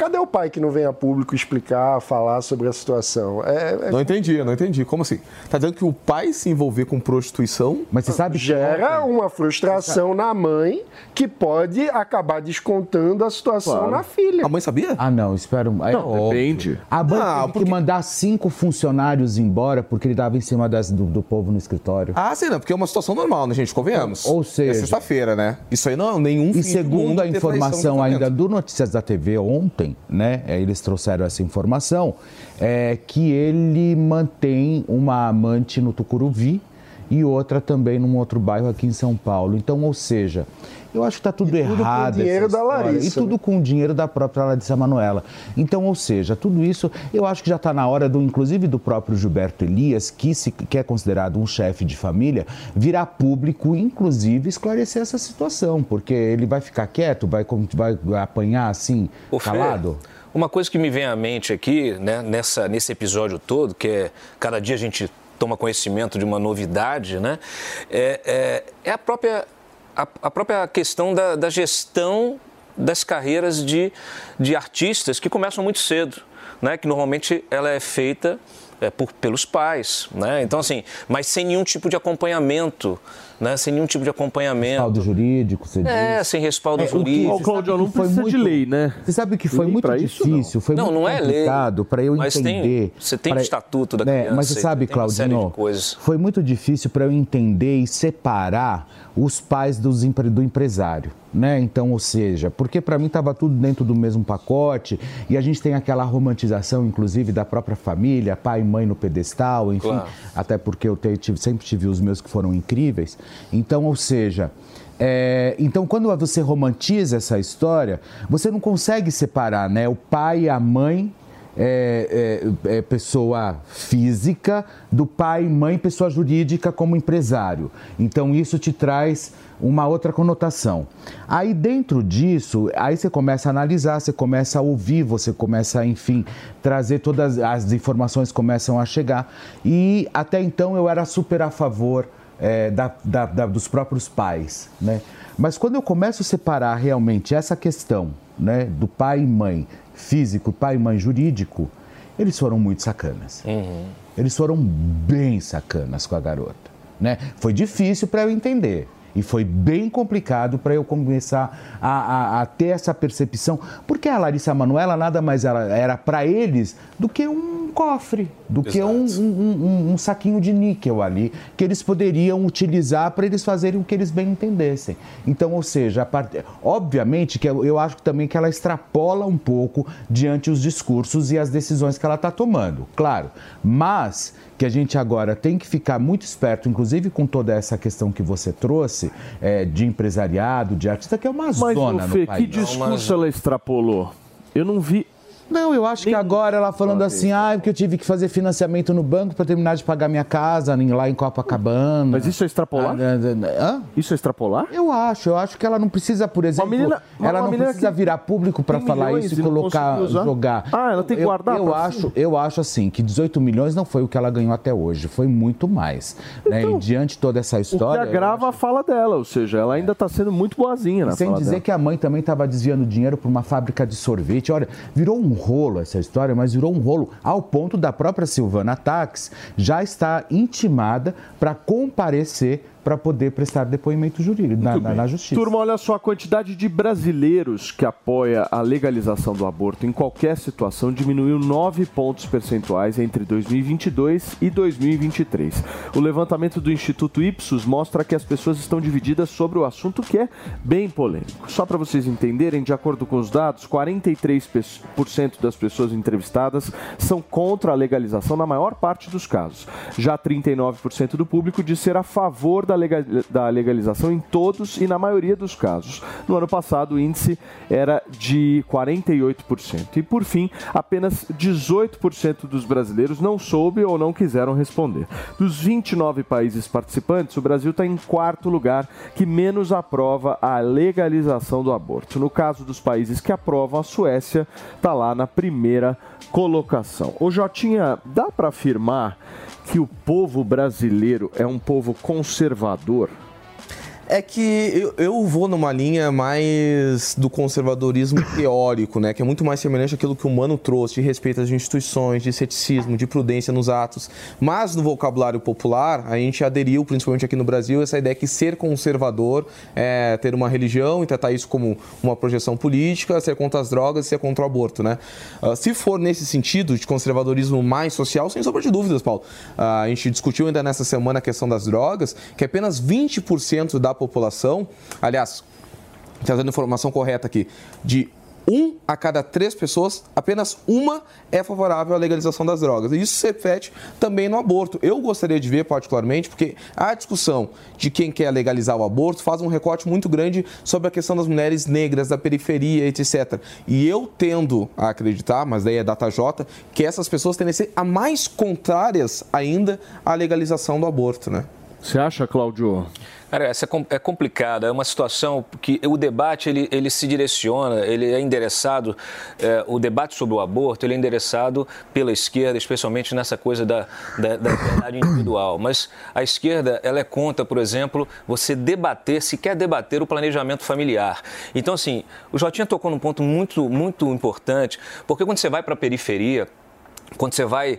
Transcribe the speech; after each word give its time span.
cadê 0.00 0.18
o 0.18 0.26
pai 0.26 0.48
que 0.50 0.58
não 0.58 0.70
vem 0.70 0.84
a 0.84 0.92
público 0.92 1.34
explicar, 1.34 2.00
falar 2.00 2.40
sobre 2.40 2.68
a 2.68 2.72
situação? 2.72 3.42
É, 3.44 3.88
é- 3.88 3.90
Não 3.90 4.00
entendi, 4.00 4.42
não 4.42 4.52
entendi. 4.54 4.84
Como 4.84 5.02
assim? 5.02 5.20
Tá 5.50 5.58
dizendo 5.58 5.74
que 5.74 5.84
o 5.84 5.92
pai 5.92 6.32
se 6.32 6.48
envolver 6.48 6.86
com 6.86 6.98
prostituição. 6.98 7.82
Mas 7.92 8.04
você 8.06 8.12
sabe 8.12 8.38
gera 8.38 9.04
uma 9.04 9.28
frustração 9.28 10.14
na 10.14 10.32
mãe 10.32 10.82
que 11.14 11.28
pode 11.28 11.88
acabar 11.90 12.40
descontando 12.40 13.24
a 13.24 13.30
situação 13.30 13.74
Claro. 13.76 13.90
na 13.90 14.02
filha. 14.02 14.44
A 14.44 14.48
mãe 14.48 14.60
sabia? 14.60 14.94
Ah, 14.96 15.10
não, 15.10 15.34
espera 15.34 15.70
um. 15.70 15.84
é 15.84 15.92
Não, 15.92 16.06
óbvio. 16.08 16.28
depende. 16.30 16.80
A 16.90 17.04
mãe 17.04 17.18
Não, 17.18 17.50
teve 17.50 17.64
que 17.64 17.70
mandar 17.70 18.02
cinco 18.02 18.48
funcionários 18.48 19.36
embora 19.38 19.82
porque 19.82 20.08
ele 20.08 20.14
dava 20.14 20.36
em 20.36 20.40
cima 20.40 20.68
das- 20.68 20.90
do, 20.90 21.04
do 21.04 21.22
povo 21.22 21.50
no 21.52 21.58
escritório. 21.58 22.14
Ah, 22.16 22.34
sim, 22.34 22.48
não, 22.48 22.58
porque 22.58 22.72
é 22.72 22.76
uma 22.76 22.86
situação 22.86 23.14
normal, 23.14 23.46
né, 23.46 23.54
gente? 23.54 23.74
Convenhamos. 23.74 24.24
Ou 24.24 24.42
seja- 24.42 24.70
É 24.70 24.74
sexta-feira, 24.74 25.36
né? 25.36 25.58
Isso 25.70 25.88
aí 25.88 25.96
não 25.96 26.16
é 26.16 26.20
nenhum 26.20 26.50
E 26.50 26.52
do 26.52 26.62
segundo 26.62 27.20
a 27.20 27.26
informação 27.26 28.02
ainda 28.02 28.30
do 28.30 28.48
Notícias 28.48 28.90
da 28.90 29.02
TV 29.02 29.36
ontem, 29.38 29.89
né? 30.08 30.42
é, 30.46 30.60
Eles 30.60 30.80
trouxeram 30.80 31.24
essa 31.24 31.42
informação, 31.42 32.14
é 32.60 32.98
que 33.06 33.30
ele 33.30 33.94
mantém 33.96 34.84
uma 34.88 35.28
amante 35.28 35.80
no 35.80 35.92
Tucuruvi 35.92 36.60
e 37.10 37.24
outra 37.24 37.60
também 37.60 37.98
num 37.98 38.16
outro 38.16 38.38
bairro 38.38 38.68
aqui 38.68 38.86
em 38.86 38.92
São 38.92 39.16
Paulo. 39.16 39.56
Então, 39.56 39.82
ou 39.82 39.92
seja, 39.92 40.46
eu 40.94 41.02
acho 41.04 41.16
que 41.16 41.20
está 41.20 41.32
tudo, 41.32 41.50
tudo 41.50 41.58
com 41.76 41.80
errado. 41.82 42.14
o 42.14 42.18
dinheiro 42.18 42.48
da. 42.48 42.62
Larissa, 42.62 43.06
E 43.06 43.10
tudo 43.10 43.38
com 43.38 43.58
o 43.58 43.62
dinheiro 43.62 43.92
da 43.94 44.06
própria 44.08 44.44
Larissa 44.44 44.76
Manoela. 44.76 45.24
Então, 45.56 45.84
ou 45.86 45.94
seja, 45.94 46.34
tudo 46.36 46.64
isso, 46.64 46.90
eu 47.12 47.26
acho 47.26 47.42
que 47.42 47.48
já 47.48 47.56
está 47.56 47.72
na 47.72 47.86
hora, 47.88 48.08
do, 48.08 48.20
inclusive 48.20 48.66
do 48.66 48.78
próprio 48.78 49.16
Gilberto 49.16 49.64
Elias, 49.64 50.10
que, 50.10 50.34
se, 50.34 50.50
que 50.50 50.78
é 50.78 50.82
considerado 50.82 51.38
um 51.38 51.46
chefe 51.46 51.84
de 51.84 51.96
família, 51.96 52.46
virar 52.74 53.06
público, 53.06 53.74
inclusive, 53.74 54.48
esclarecer 54.48 55.02
essa 55.02 55.18
situação, 55.18 55.82
porque 55.82 56.14
ele 56.14 56.46
vai 56.46 56.60
ficar 56.60 56.86
quieto, 56.86 57.26
vai, 57.26 57.44
com- 57.44 57.66
vai 57.74 57.96
apanhar 58.20 58.68
assim, 58.68 59.08
Ô, 59.30 59.38
Fê, 59.38 59.50
calado. 59.50 59.96
Uma 60.32 60.48
coisa 60.48 60.70
que 60.70 60.78
me 60.78 60.90
vem 60.90 61.04
à 61.04 61.16
mente 61.16 61.52
aqui, 61.52 61.92
né, 61.98 62.22
nessa, 62.22 62.68
nesse 62.68 62.92
episódio 62.92 63.36
todo, 63.38 63.74
que 63.74 63.88
é 63.88 64.10
cada 64.38 64.60
dia 64.60 64.76
a 64.76 64.78
gente 64.78 65.10
toma 65.40 65.56
conhecimento 65.56 66.18
de 66.18 66.24
uma 66.24 66.38
novidade, 66.38 67.18
né, 67.18 67.38
é, 67.90 68.20
é, 68.24 68.64
é 68.84 68.92
a, 68.92 68.98
própria, 68.98 69.48
a, 69.96 70.06
a 70.22 70.30
própria 70.30 70.68
questão 70.68 71.14
da, 71.14 71.34
da 71.34 71.48
gestão 71.48 72.38
das 72.76 73.02
carreiras 73.02 73.64
de, 73.64 73.90
de 74.38 74.54
artistas 74.54 75.18
que 75.18 75.28
começam 75.30 75.64
muito 75.64 75.78
cedo, 75.78 76.22
né, 76.60 76.76
que 76.76 76.86
normalmente 76.86 77.42
ela 77.50 77.70
é 77.70 77.80
feita 77.80 78.38
é, 78.80 78.90
por, 78.90 79.12
pelos 79.14 79.44
pais, 79.44 80.08
né? 80.12 80.42
Então 80.42 80.58
assim, 80.58 80.84
mas 81.08 81.26
sem 81.26 81.44
nenhum 81.44 81.64
tipo 81.64 81.88
de 81.88 81.96
acompanhamento, 81.96 82.98
né? 83.40 83.56
Sem 83.56 83.72
nenhum 83.72 83.86
tipo 83.86 84.04
de 84.04 84.10
acompanhamento. 84.10 84.72
Respaldo 84.72 85.00
jurídico, 85.00 85.66
você 85.66 85.80
É, 85.84 86.18
diz. 86.18 86.28
sem 86.28 86.40
respaldo 86.40 86.82
É, 86.82 86.86
o 86.86 86.88
que- 86.88 86.92
jurídico. 86.98 87.38
você 87.38 87.44
sabe 87.44 87.62
que 87.86 87.92
foi 87.92 88.08
muito- 88.08 88.68
né? 88.68 88.94
Você 89.04 89.12
sabe 89.12 89.36
que 89.36 89.48
foi 89.48 89.64
Lei 89.64 89.72
muito 89.72 89.86
pra 89.86 89.96
isso, 89.96 90.24
difícil, 90.24 90.60
foi 90.60 90.74
Não, 90.76 90.84
muito 90.86 90.98
não 91.00 91.08
é 91.08 91.14
lei, 91.20 91.22
complicado 91.32 91.84
para 91.84 92.02
eu 92.02 92.16
mas 92.16 92.34
tem- 92.34 92.58
entender. 92.58 92.92
você 92.98 93.16
tem 93.16 93.32
pra- 93.32 93.40
o 93.40 93.42
estatuto 93.42 93.96
da 93.96 94.04
né, 94.04 94.18
criança, 94.20 94.36
Mas 94.36 94.46
você 94.48 94.60
sabe, 94.60 94.80
tem 94.80 94.86
de 94.88 94.92
Claudinho, 94.92 95.52
foi 96.00 96.16
muito 96.18 96.42
difícil 96.42 96.90
para 96.90 97.04
eu 97.04 97.12
entender 97.12 97.78
e 97.80 97.86
separar 97.86 98.86
os 99.16 99.40
pais 99.40 99.78
dos 99.78 100.02
do 100.04 100.42
empresário. 100.42 101.10
Né? 101.32 101.60
Então, 101.60 101.92
ou 101.92 101.98
seja, 102.00 102.50
porque 102.50 102.80
para 102.80 102.98
mim 102.98 103.06
estava 103.06 103.32
tudo 103.32 103.54
dentro 103.54 103.84
do 103.84 103.94
mesmo 103.94 104.24
pacote 104.24 104.98
e 105.28 105.36
a 105.36 105.40
gente 105.40 105.62
tem 105.62 105.74
aquela 105.74 106.02
romantização, 106.02 106.84
inclusive, 106.84 107.30
da 107.30 107.44
própria 107.44 107.76
família, 107.76 108.34
pai 108.34 108.62
e 108.62 108.64
mãe 108.64 108.84
no 108.84 108.96
pedestal, 108.96 109.72
enfim, 109.72 109.86
Claro. 109.90 110.08
até 110.34 110.58
porque 110.58 110.88
eu 110.88 110.96
te- 110.96 111.16
tive- 111.16 111.38
sempre 111.38 111.64
tive 111.64 111.86
os 111.86 112.00
meus 112.00 112.20
que 112.20 112.28
foram 112.28 112.52
incríveis. 112.52 113.16
Então, 113.52 113.84
ou 113.84 113.96
seja, 113.96 114.50
é, 114.98 115.54
então 115.58 115.86
quando 115.86 116.14
você 116.16 116.40
romantiza 116.40 117.16
essa 117.16 117.38
história, 117.38 118.00
você 118.28 118.50
não 118.50 118.60
consegue 118.60 119.10
separar, 119.10 119.68
né? 119.70 119.88
O 119.88 119.94
pai 119.96 120.40
e 120.40 120.48
a 120.48 120.60
mãe 120.60 121.12
é, 121.56 122.42
é- 122.64 122.76
é 122.76 122.82
pessoa 122.82 123.56
física, 123.66 124.64
do 124.90 125.04
pai 125.04 125.44
e 125.44 125.48
mãe, 125.48 125.76
pessoa 125.78 126.08
jurídica 126.08 126.70
como 126.70 126.96
empresário. 126.96 127.70
Então 127.98 128.34
isso 128.34 128.58
te 128.58 128.72
traz 128.72 129.32
uma 129.60 129.86
outra 129.86 130.12
conotação. 130.12 130.86
Aí 131.28 131.52
dentro 131.52 132.02
disso, 132.02 132.70
aí 132.74 132.96
você 132.96 133.10
começa 133.10 133.48
a 133.48 133.50
analisar, 133.50 134.00
você 134.00 134.12
começa 134.12 134.58
a 134.58 134.62
ouvir, 134.62 135.02
você 135.02 135.32
começa 135.32 135.80
a, 135.80 135.86
enfim, 135.86 136.24
trazer 136.62 137.00
todas 137.00 137.38
as 137.38 137.72
informações 137.72 138.32
começam 138.32 138.78
a 138.78 138.86
chegar. 138.86 139.30
E 139.64 140.08
até 140.14 140.40
então 140.40 140.76
eu 140.76 140.88
era 140.88 141.04
super 141.04 141.42
a 141.42 141.50
favor 141.50 142.06
é, 142.40 142.70
da- 142.70 142.94
da- 143.04 143.26
da- 143.26 143.46
dos 143.46 143.68
próprios 143.68 144.08
pais, 144.08 144.68
né? 144.80 145.00
Mas 145.38 145.56
quando 145.58 145.74
eu 145.74 145.82
começo 145.82 146.22
a 146.22 146.24
separar 146.24 146.74
realmente 146.76 147.34
essa 147.34 147.54
questão, 147.56 148.10
né, 148.38 148.64
do 148.64 148.86
pai 148.88 149.20
e 149.20 149.26
mãe 149.26 149.66
físico, 149.94 150.52
pai 150.52 150.76
e 150.76 150.78
mãe 150.78 150.98
jurídico, 150.98 151.70
eles 152.18 152.38
foram 152.38 152.58
muito 152.58 152.82
sacanas. 152.82 153.42
Eles 154.18 154.36
foram 154.36 154.56
bem 154.56 155.40
sacanas 155.40 156.06
com 156.06 156.14
a 156.16 156.20
garota, 156.20 156.54
né? 157.00 157.16
Foi 157.36 157.52
difícil 157.52 158.08
para 158.08 158.22
eu 158.22 158.30
entender. 158.30 158.88
E 159.14 159.22
foi 159.22 159.44
bem 159.44 159.88
complicado 159.88 160.58
para 160.58 160.74
eu 160.74 160.84
começar 160.84 161.78
a, 161.80 161.88
a, 161.88 162.42
a, 162.42 162.46
ter 162.46 162.66
essa 162.66 162.94
percepção, 162.94 163.58
porque 163.86 164.08
a 164.08 164.18
Larissa 164.18 164.54
Manoela 164.54 164.96
nada 164.96 165.20
mais 165.20 165.44
era, 165.44 165.64
era 165.64 165.96
para 165.96 166.26
eles 166.26 166.76
do 166.98 167.08
que 167.08 167.26
um 167.26 167.70
cofre, 167.70 168.28
do 168.48 168.60
Exato. 168.60 168.72
que 168.72 168.82
um, 168.82 169.06
um, 169.06 169.22
um, 169.22 169.92
um, 169.92 169.98
saquinho 169.98 170.40
de 170.40 170.52
níquel 170.52 171.02
ali, 171.02 171.32
que 171.56 171.64
eles 171.64 171.82
poderiam 171.82 172.44
utilizar 172.44 173.10
para 173.12 173.26
eles 173.26 173.44
fazerem 173.44 173.80
o 173.80 173.84
que 173.84 173.94
eles 173.94 174.10
bem 174.10 174.30
entendessem. 174.30 174.96
Então, 175.26 175.52
ou 175.52 175.62
seja, 175.62 176.04
part... 176.04 176.44
obviamente 176.62 177.38
que 177.38 177.48
eu, 177.48 177.64
eu 177.64 177.78
acho 177.78 177.96
também 177.98 178.28
que 178.28 178.36
ela 178.36 178.48
extrapola 178.48 179.24
um 179.24 179.38
pouco 179.38 179.86
diante 180.08 180.50
os 180.50 180.60
discursos 180.60 181.32
e 181.32 181.38
as 181.38 181.50
decisões 181.50 181.96
que 181.96 182.04
ela 182.04 182.16
está 182.16 182.30
tomando, 182.30 182.86
claro. 182.94 183.30
Mas 183.62 184.34
que 184.60 184.66
a 184.66 184.68
gente 184.68 184.98
agora 184.98 185.34
tem 185.34 185.56
que 185.56 185.66
ficar 185.66 185.98
muito 185.98 186.20
esperto, 186.20 186.68
inclusive 186.68 187.08
com 187.08 187.26
toda 187.26 187.54
essa 187.54 187.78
questão 187.78 188.12
que 188.12 188.22
você 188.22 188.52
trouxe 188.52 189.10
é, 189.40 189.64
de 189.64 189.86
empresariado, 189.86 190.76
de 190.76 190.86
artista, 190.86 191.16
que 191.16 191.26
é 191.26 191.30
uma 191.30 191.46
Mas, 191.46 191.56
zona 191.56 192.06
Fê, 192.06 192.18
no 192.20 192.26
país. 192.26 192.44
que 192.44 192.46
discurso 192.46 193.10
ela 193.10 193.26
extrapolou? 193.26 194.12
Eu 194.54 194.66
não 194.66 194.78
vi 194.78 195.06
não, 195.50 195.74
eu 195.74 195.84
acho 195.84 196.04
que 196.04 196.14
agora 196.14 196.56
ela 196.56 196.72
falando 196.72 197.02
assim, 197.02 197.32
ah, 197.32 197.52
porque 197.54 197.70
eu 197.70 197.74
tive 197.74 197.98
que 197.98 198.04
fazer 198.04 198.28
financiamento 198.28 198.94
no 198.94 199.02
banco 199.02 199.34
para 199.34 199.44
terminar 199.44 199.76
de 199.76 199.84
pagar 199.84 200.08
minha 200.08 200.24
casa 200.24 200.76
lá 200.94 201.08
em 201.08 201.14
Copacabana. 201.14 202.04
Mas 202.04 202.26
isso 202.26 202.42
é 202.42 202.46
extrapolar? 202.46 202.96
Ah, 202.98 203.60
Hã? 203.60 203.82
Isso 203.96 204.14
é 204.14 204.16
extrapolar? 204.16 204.66
Eu 204.72 204.90
acho, 204.90 205.28
eu 205.28 205.36
acho 205.36 205.58
que 205.58 205.66
ela 205.66 205.78
não 205.78 205.88
precisa, 205.88 206.26
por 206.28 206.44
exemplo, 206.44 206.70
menina, 206.70 207.02
ela 207.20 207.42
não 207.42 207.50
precisa 207.50 207.90
virar 207.90 208.18
público 208.18 208.62
para 208.62 208.80
falar 208.80 209.12
isso 209.18 209.38
e 209.38 209.42
colocar, 209.42 210.04
jogar. 210.06 210.64
Ah, 210.72 210.92
ela 210.92 211.02
tem 211.02 211.16
que 211.16 211.24
guardar. 211.24 211.56
Eu, 211.56 211.66
eu 211.66 211.74
acho, 211.74 212.12
eu 212.14 212.36
acho 212.36 212.60
assim 212.60 212.90
que 212.90 213.02
18 213.02 213.40
milhões 213.40 213.74
não 213.74 213.84
foi 213.84 214.02
o 214.02 214.08
que 214.08 214.16
ela 214.16 214.30
ganhou 214.30 214.52
até 214.52 214.72
hoje, 214.72 215.08
foi 215.08 215.26
muito 215.26 215.66
mais. 215.68 216.16
Né? 216.46 216.60
Então, 216.60 216.72
né? 216.72 216.76
E 216.76 216.80
diante 216.80 217.10
de 217.10 217.18
toda 217.18 217.40
essa 217.40 217.60
história. 217.60 218.02
O 218.02 218.06
que 218.06 218.16
agrava 218.16 218.46
acho... 218.46 218.46
a 218.46 218.52
fala 218.52 218.82
dela, 218.82 219.16
ou 219.16 219.24
seja, 219.24 219.58
ela 219.58 219.74
ainda 219.74 219.92
está 219.92 220.08
sendo 220.08 220.30
muito 220.30 220.56
boazinha 220.56 221.06
na 221.06 221.12
Sem 221.12 221.32
dizer 221.34 221.50
dela. 221.50 221.60
que 221.60 221.70
a 221.70 221.78
mãe 221.78 221.96
também 221.96 222.20
estava 222.20 222.46
desviando 222.46 222.84
dinheiro 222.86 223.16
para 223.16 223.28
uma 223.28 223.42
fábrica 223.42 223.86
de 223.86 223.96
sorvete. 223.96 224.52
Olha, 224.52 224.68
virou 224.94 225.18
um 225.18 225.32
rolo 225.40 225.80
essa 225.80 225.98
história, 225.98 226.34
mas 226.34 226.52
virou 226.52 226.72
um 226.72 226.78
rolo 226.78 227.10
ao 227.24 227.42
ponto 227.42 227.76
da 227.76 227.92
própria 227.92 228.26
Silvana 228.26 228.76
Tax 228.76 229.30
já 229.56 229.82
estar 229.82 230.26
intimada 230.30 231.14
para 231.38 231.54
comparecer 231.54 232.69
para 232.82 232.96
poder 232.96 233.32
prestar 233.32 233.64
depoimento 233.64 234.22
jurídico 234.22 234.62
na, 234.62 234.78
na, 234.78 234.94
na, 234.94 235.06
justiça. 235.06 235.34
Turma, 235.34 235.58
olha 235.58 235.76
só 235.76 235.94
a 235.94 235.98
quantidade 235.98 236.54
de 236.54 236.68
brasileiros 236.68 237.70
que 237.70 237.84
apoia 237.84 238.48
a 238.50 238.60
legalização 238.60 239.34
do 239.34 239.46
aborto 239.46 239.86
em 239.86 239.92
qualquer 239.92 240.36
situação 240.36 240.92
diminuiu 240.92 241.38
9 241.38 241.86
pontos 241.86 242.26
percentuais 242.26 242.98
entre 242.98 243.24
2022 243.24 244.36
e 244.40 244.50
2023. 244.50 245.64
O 245.94 246.00
levantamento 246.00 246.60
do 246.60 246.72
Instituto 246.72 247.22
Ipsos 247.22 247.64
mostra 247.64 248.04
que 248.04 248.14
as 248.14 248.24
pessoas 248.24 248.58
estão 248.58 248.80
divididas 248.80 249.30
sobre 249.30 249.58
o 249.58 249.64
assunto 249.64 250.02
que 250.02 250.18
é 250.18 250.28
bem 250.64 250.88
polêmico. 250.88 251.50
Só 251.50 251.66
para 251.66 251.78
vocês 251.78 252.06
entenderem, 252.06 252.62
de 252.62 252.72
acordo 252.72 253.06
com 253.06 253.16
os 253.16 253.30
dados, 253.30 253.66
43% 253.66 255.40
das 255.40 255.56
pessoas 255.56 255.92
entrevistadas 255.92 256.72
são 256.98 257.20
contra 257.20 257.72
a 257.72 257.74
legalização 257.74 258.36
na 258.36 258.46
maior 258.46 258.74
parte 258.74 259.10
dos 259.10 259.26
casos. 259.26 259.66
Já 259.98 260.16
39% 260.16 261.16
do 261.16 261.26
público 261.26 261.62
diz 261.62 261.78
ser 261.78 261.96
a 261.96 262.02
favor 262.02 262.66
da 263.30 263.48
legalização 263.48 264.12
em 264.12 264.20
todos 264.20 264.80
e 264.80 264.86
na 264.86 264.98
maioria 264.98 265.36
dos 265.36 265.54
casos. 265.54 266.02
No 266.28 266.36
ano 266.36 266.48
passado, 266.48 266.94
o 266.94 267.00
índice 267.00 267.38
era 267.68 268.02
de 268.08 268.64
48%. 268.70 269.96
E, 269.96 270.02
por 270.02 270.24
fim, 270.24 270.50
apenas 270.72 271.24
18% 271.32 272.46
dos 272.46 272.64
brasileiros 272.64 273.20
não 273.20 273.38
soube 273.38 273.84
ou 273.84 273.98
não 273.98 274.12
quiseram 274.12 274.54
responder. 274.54 275.06
Dos 275.38 275.60
29 275.60 276.22
países 276.22 276.66
participantes, 276.66 277.36
o 277.36 277.42
Brasil 277.42 277.70
está 277.70 277.86
em 277.86 277.96
quarto 277.96 278.48
lugar, 278.48 278.88
que 279.14 279.26
menos 279.26 279.72
aprova 279.72 280.38
a 280.40 280.58
legalização 280.60 281.62
do 281.62 281.72
aborto. 281.72 282.18
No 282.18 282.30
caso 282.30 282.64
dos 282.64 282.80
países 282.80 283.20
que 283.20 283.32
aprovam, 283.32 283.80
a 283.80 283.84
Suécia 283.84 284.46
está 284.76 284.92
lá 284.92 285.14
na 285.14 285.26
primeira 285.26 285.96
colocação. 286.30 287.14
O 287.20 287.30
Jotinha, 287.30 287.98
dá 288.04 288.30
para 288.30 288.48
afirmar 288.48 289.16
que 289.70 289.78
o 289.78 289.86
povo 289.86 290.42
brasileiro 290.42 291.30
é 291.36 291.46
um 291.46 291.58
povo 291.58 291.94
conservador? 291.94 293.08
É 294.12 294.20
que 294.20 294.72
eu, 294.74 294.92
eu, 294.98 295.24
vou 295.24 295.46
numa 295.46 295.72
linha 295.72 296.10
mais 296.10 297.14
do 297.16 297.30
conservadorismo 297.30 298.20
teórico, 298.34 298.98
né? 298.98 299.14
Que 299.14 299.22
é 299.22 299.24
muito 299.24 299.44
mais 299.44 299.60
semelhante 299.60 299.94
àquilo 299.94 300.16
que 300.16 300.26
o 300.26 300.30
Mano 300.30 300.58
trouxe, 300.58 300.94
de 300.94 301.00
respeito 301.00 301.40
às 301.40 301.48
instituições, 301.48 302.20
de 302.20 302.32
ceticismo, 302.32 302.96
de 302.96 303.06
prudência 303.06 303.52
nos 303.52 303.68
atos. 303.68 304.10
Mas 304.40 304.74
no 304.74 304.82
vocabulário 304.82 305.38
popular, 305.38 306.08
a 306.08 306.16
gente 306.16 306.42
aderiu, 306.42 306.84
principalmente 306.84 307.24
aqui 307.24 307.36
no 307.36 307.44
Brasil, 307.44 307.82
essa 307.82 307.98
ideia 307.98 308.12
que 308.16 308.26
ser 308.26 308.56
conservador 308.56 309.46
é 309.76 310.16
ter 310.16 310.34
uma 310.34 310.48
religião 310.48 311.04
e 311.04 311.06
tratar 311.06 311.30
isso 311.30 311.46
como 311.46 311.78
uma 312.02 312.16
projeção 312.16 312.56
política, 312.56 313.20
ser 313.20 313.36
contra 313.36 313.60
as 313.60 313.70
drogas 313.70 314.08
ser 314.08 314.18
contra 314.18 314.42
o 314.42 314.46
aborto, 314.46 314.82
né? 314.82 314.98
Uh, 315.40 315.54
se 315.54 315.72
for 315.72 316.00
nesse 316.00 316.26
sentido 316.26 316.76
de 316.76 316.84
conservadorismo 316.84 317.62
mais 317.62 317.92
social, 317.92 318.28
sem 318.28 318.42
sombra 318.42 318.60
de 318.60 318.72
dúvidas, 318.72 319.02
Paulo. 319.02 319.22
Uh, 319.56 319.62
a 319.62 319.88
gente 319.88 320.10
discutiu 320.10 320.48
ainda 320.48 320.64
nessa 320.64 320.82
semana 320.82 321.20
a 321.20 321.22
questão 321.22 321.48
das 321.48 321.66
drogas, 321.66 322.16
que 322.36 322.44
apenas 322.44 322.82
20% 322.82 323.78
da 323.78 323.99
população, 324.00 324.66
aliás, 325.00 325.44
trazendo 326.24 326.48
informação 326.48 326.90
correta 326.90 327.26
aqui, 327.26 327.46
de 327.84 328.10
um 328.48 328.76
a 328.88 328.96
cada 328.96 329.22
três 329.22 329.54
pessoas, 329.54 330.02
apenas 330.16 330.58
uma 330.66 331.02
é 331.30 331.42
favorável 331.42 331.94
à 331.94 331.98
legalização 331.98 332.44
das 332.44 332.60
drogas. 332.60 332.90
E 332.90 333.00
isso 333.00 333.14
se 333.14 333.26
repete 333.26 333.72
também 334.00 334.28
no 334.28 334.38
aborto. 334.38 334.78
Eu 334.82 335.00
gostaria 335.00 335.38
de 335.38 335.48
ver, 335.48 335.64
particularmente, 335.64 336.28
porque 336.28 336.56
a 336.76 336.94
discussão 336.94 337.50
de 337.76 337.90
quem 337.90 338.10
quer 338.10 338.30
legalizar 338.30 338.76
o 338.76 338.82
aborto 338.82 339.22
faz 339.22 339.40
um 339.40 339.46
recorte 339.46 339.86
muito 339.86 340.08
grande 340.08 340.44
sobre 340.64 340.88
a 340.88 340.90
questão 340.90 341.14
das 341.14 341.28
mulheres 341.28 341.66
negras, 341.66 342.08
da 342.08 342.18
periferia, 342.18 342.88
etc. 342.88 343.38
E 343.68 343.86
eu 343.86 344.10
tendo 344.18 344.68
a 344.76 344.88
acreditar, 344.88 345.46
mas 345.46 345.62
daí 345.62 345.76
é 345.76 345.84
data 345.84 346.10
J, 346.10 346.44
que 346.74 346.84
essas 346.84 347.08
pessoas 347.08 347.36
tendem 347.36 347.50
a 347.50 347.54
ser 347.54 347.72
a 347.76 347.84
mais 347.84 348.26
contrárias 348.26 349.22
ainda 349.32 349.78
à 350.04 350.14
legalização 350.14 350.80
do 350.80 350.86
aborto, 350.86 351.30
né? 351.30 351.44
Você 351.80 351.98
acha, 351.98 352.26
Cláudio? 352.26 352.86
Cara, 353.30 353.46
essa 353.46 353.64
é, 353.64 353.94
é 353.94 353.98
complicada, 353.98 354.66
é 354.66 354.70
uma 354.72 354.84
situação 354.84 355.44
que 355.60 355.80
o 355.86 355.96
debate 355.96 356.48
ele, 356.48 356.68
ele 356.72 356.90
se 356.90 357.06
direciona, 357.06 357.86
ele 357.86 358.12
é 358.12 358.18
endereçado, 358.18 358.96
é, 359.38 359.64
o 359.68 359.78
debate 359.78 360.16
sobre 360.16 360.34
o 360.34 360.40
aborto 360.40 360.84
ele 360.84 360.94
é 360.94 360.96
endereçado 360.96 361.66
pela 361.94 362.10
esquerda, 362.10 362.58
especialmente 362.58 363.14
nessa 363.14 363.36
coisa 363.36 363.64
da, 363.64 363.86
da, 364.18 364.36
da 364.36 364.50
liberdade 364.50 364.98
individual. 364.98 365.58
Mas 365.58 365.88
a 366.12 366.24
esquerda, 366.24 366.80
ela 366.82 366.98
é 366.98 367.04
contra, 367.04 367.44
por 367.44 367.58
exemplo, 367.58 368.08
você 368.26 368.56
debater, 368.56 369.22
se 369.22 369.36
quer 369.36 369.54
debater 369.54 370.02
o 370.02 370.06
planejamento 370.06 370.64
familiar. 370.64 371.22
Então, 371.54 371.74
assim, 371.74 372.02
o 372.32 372.38
Jotinha 372.38 372.66
tocou 372.66 372.90
num 372.90 372.98
ponto 372.98 373.22
muito, 373.22 373.68
muito 373.68 374.12
importante, 374.12 374.80
porque 375.06 375.24
quando 375.24 375.38
você 375.38 375.48
vai 375.48 375.62
para 375.62 375.74
a 375.74 375.76
periferia, 375.76 376.48
quando 377.16 377.34
você 377.34 377.44
vai 377.44 377.78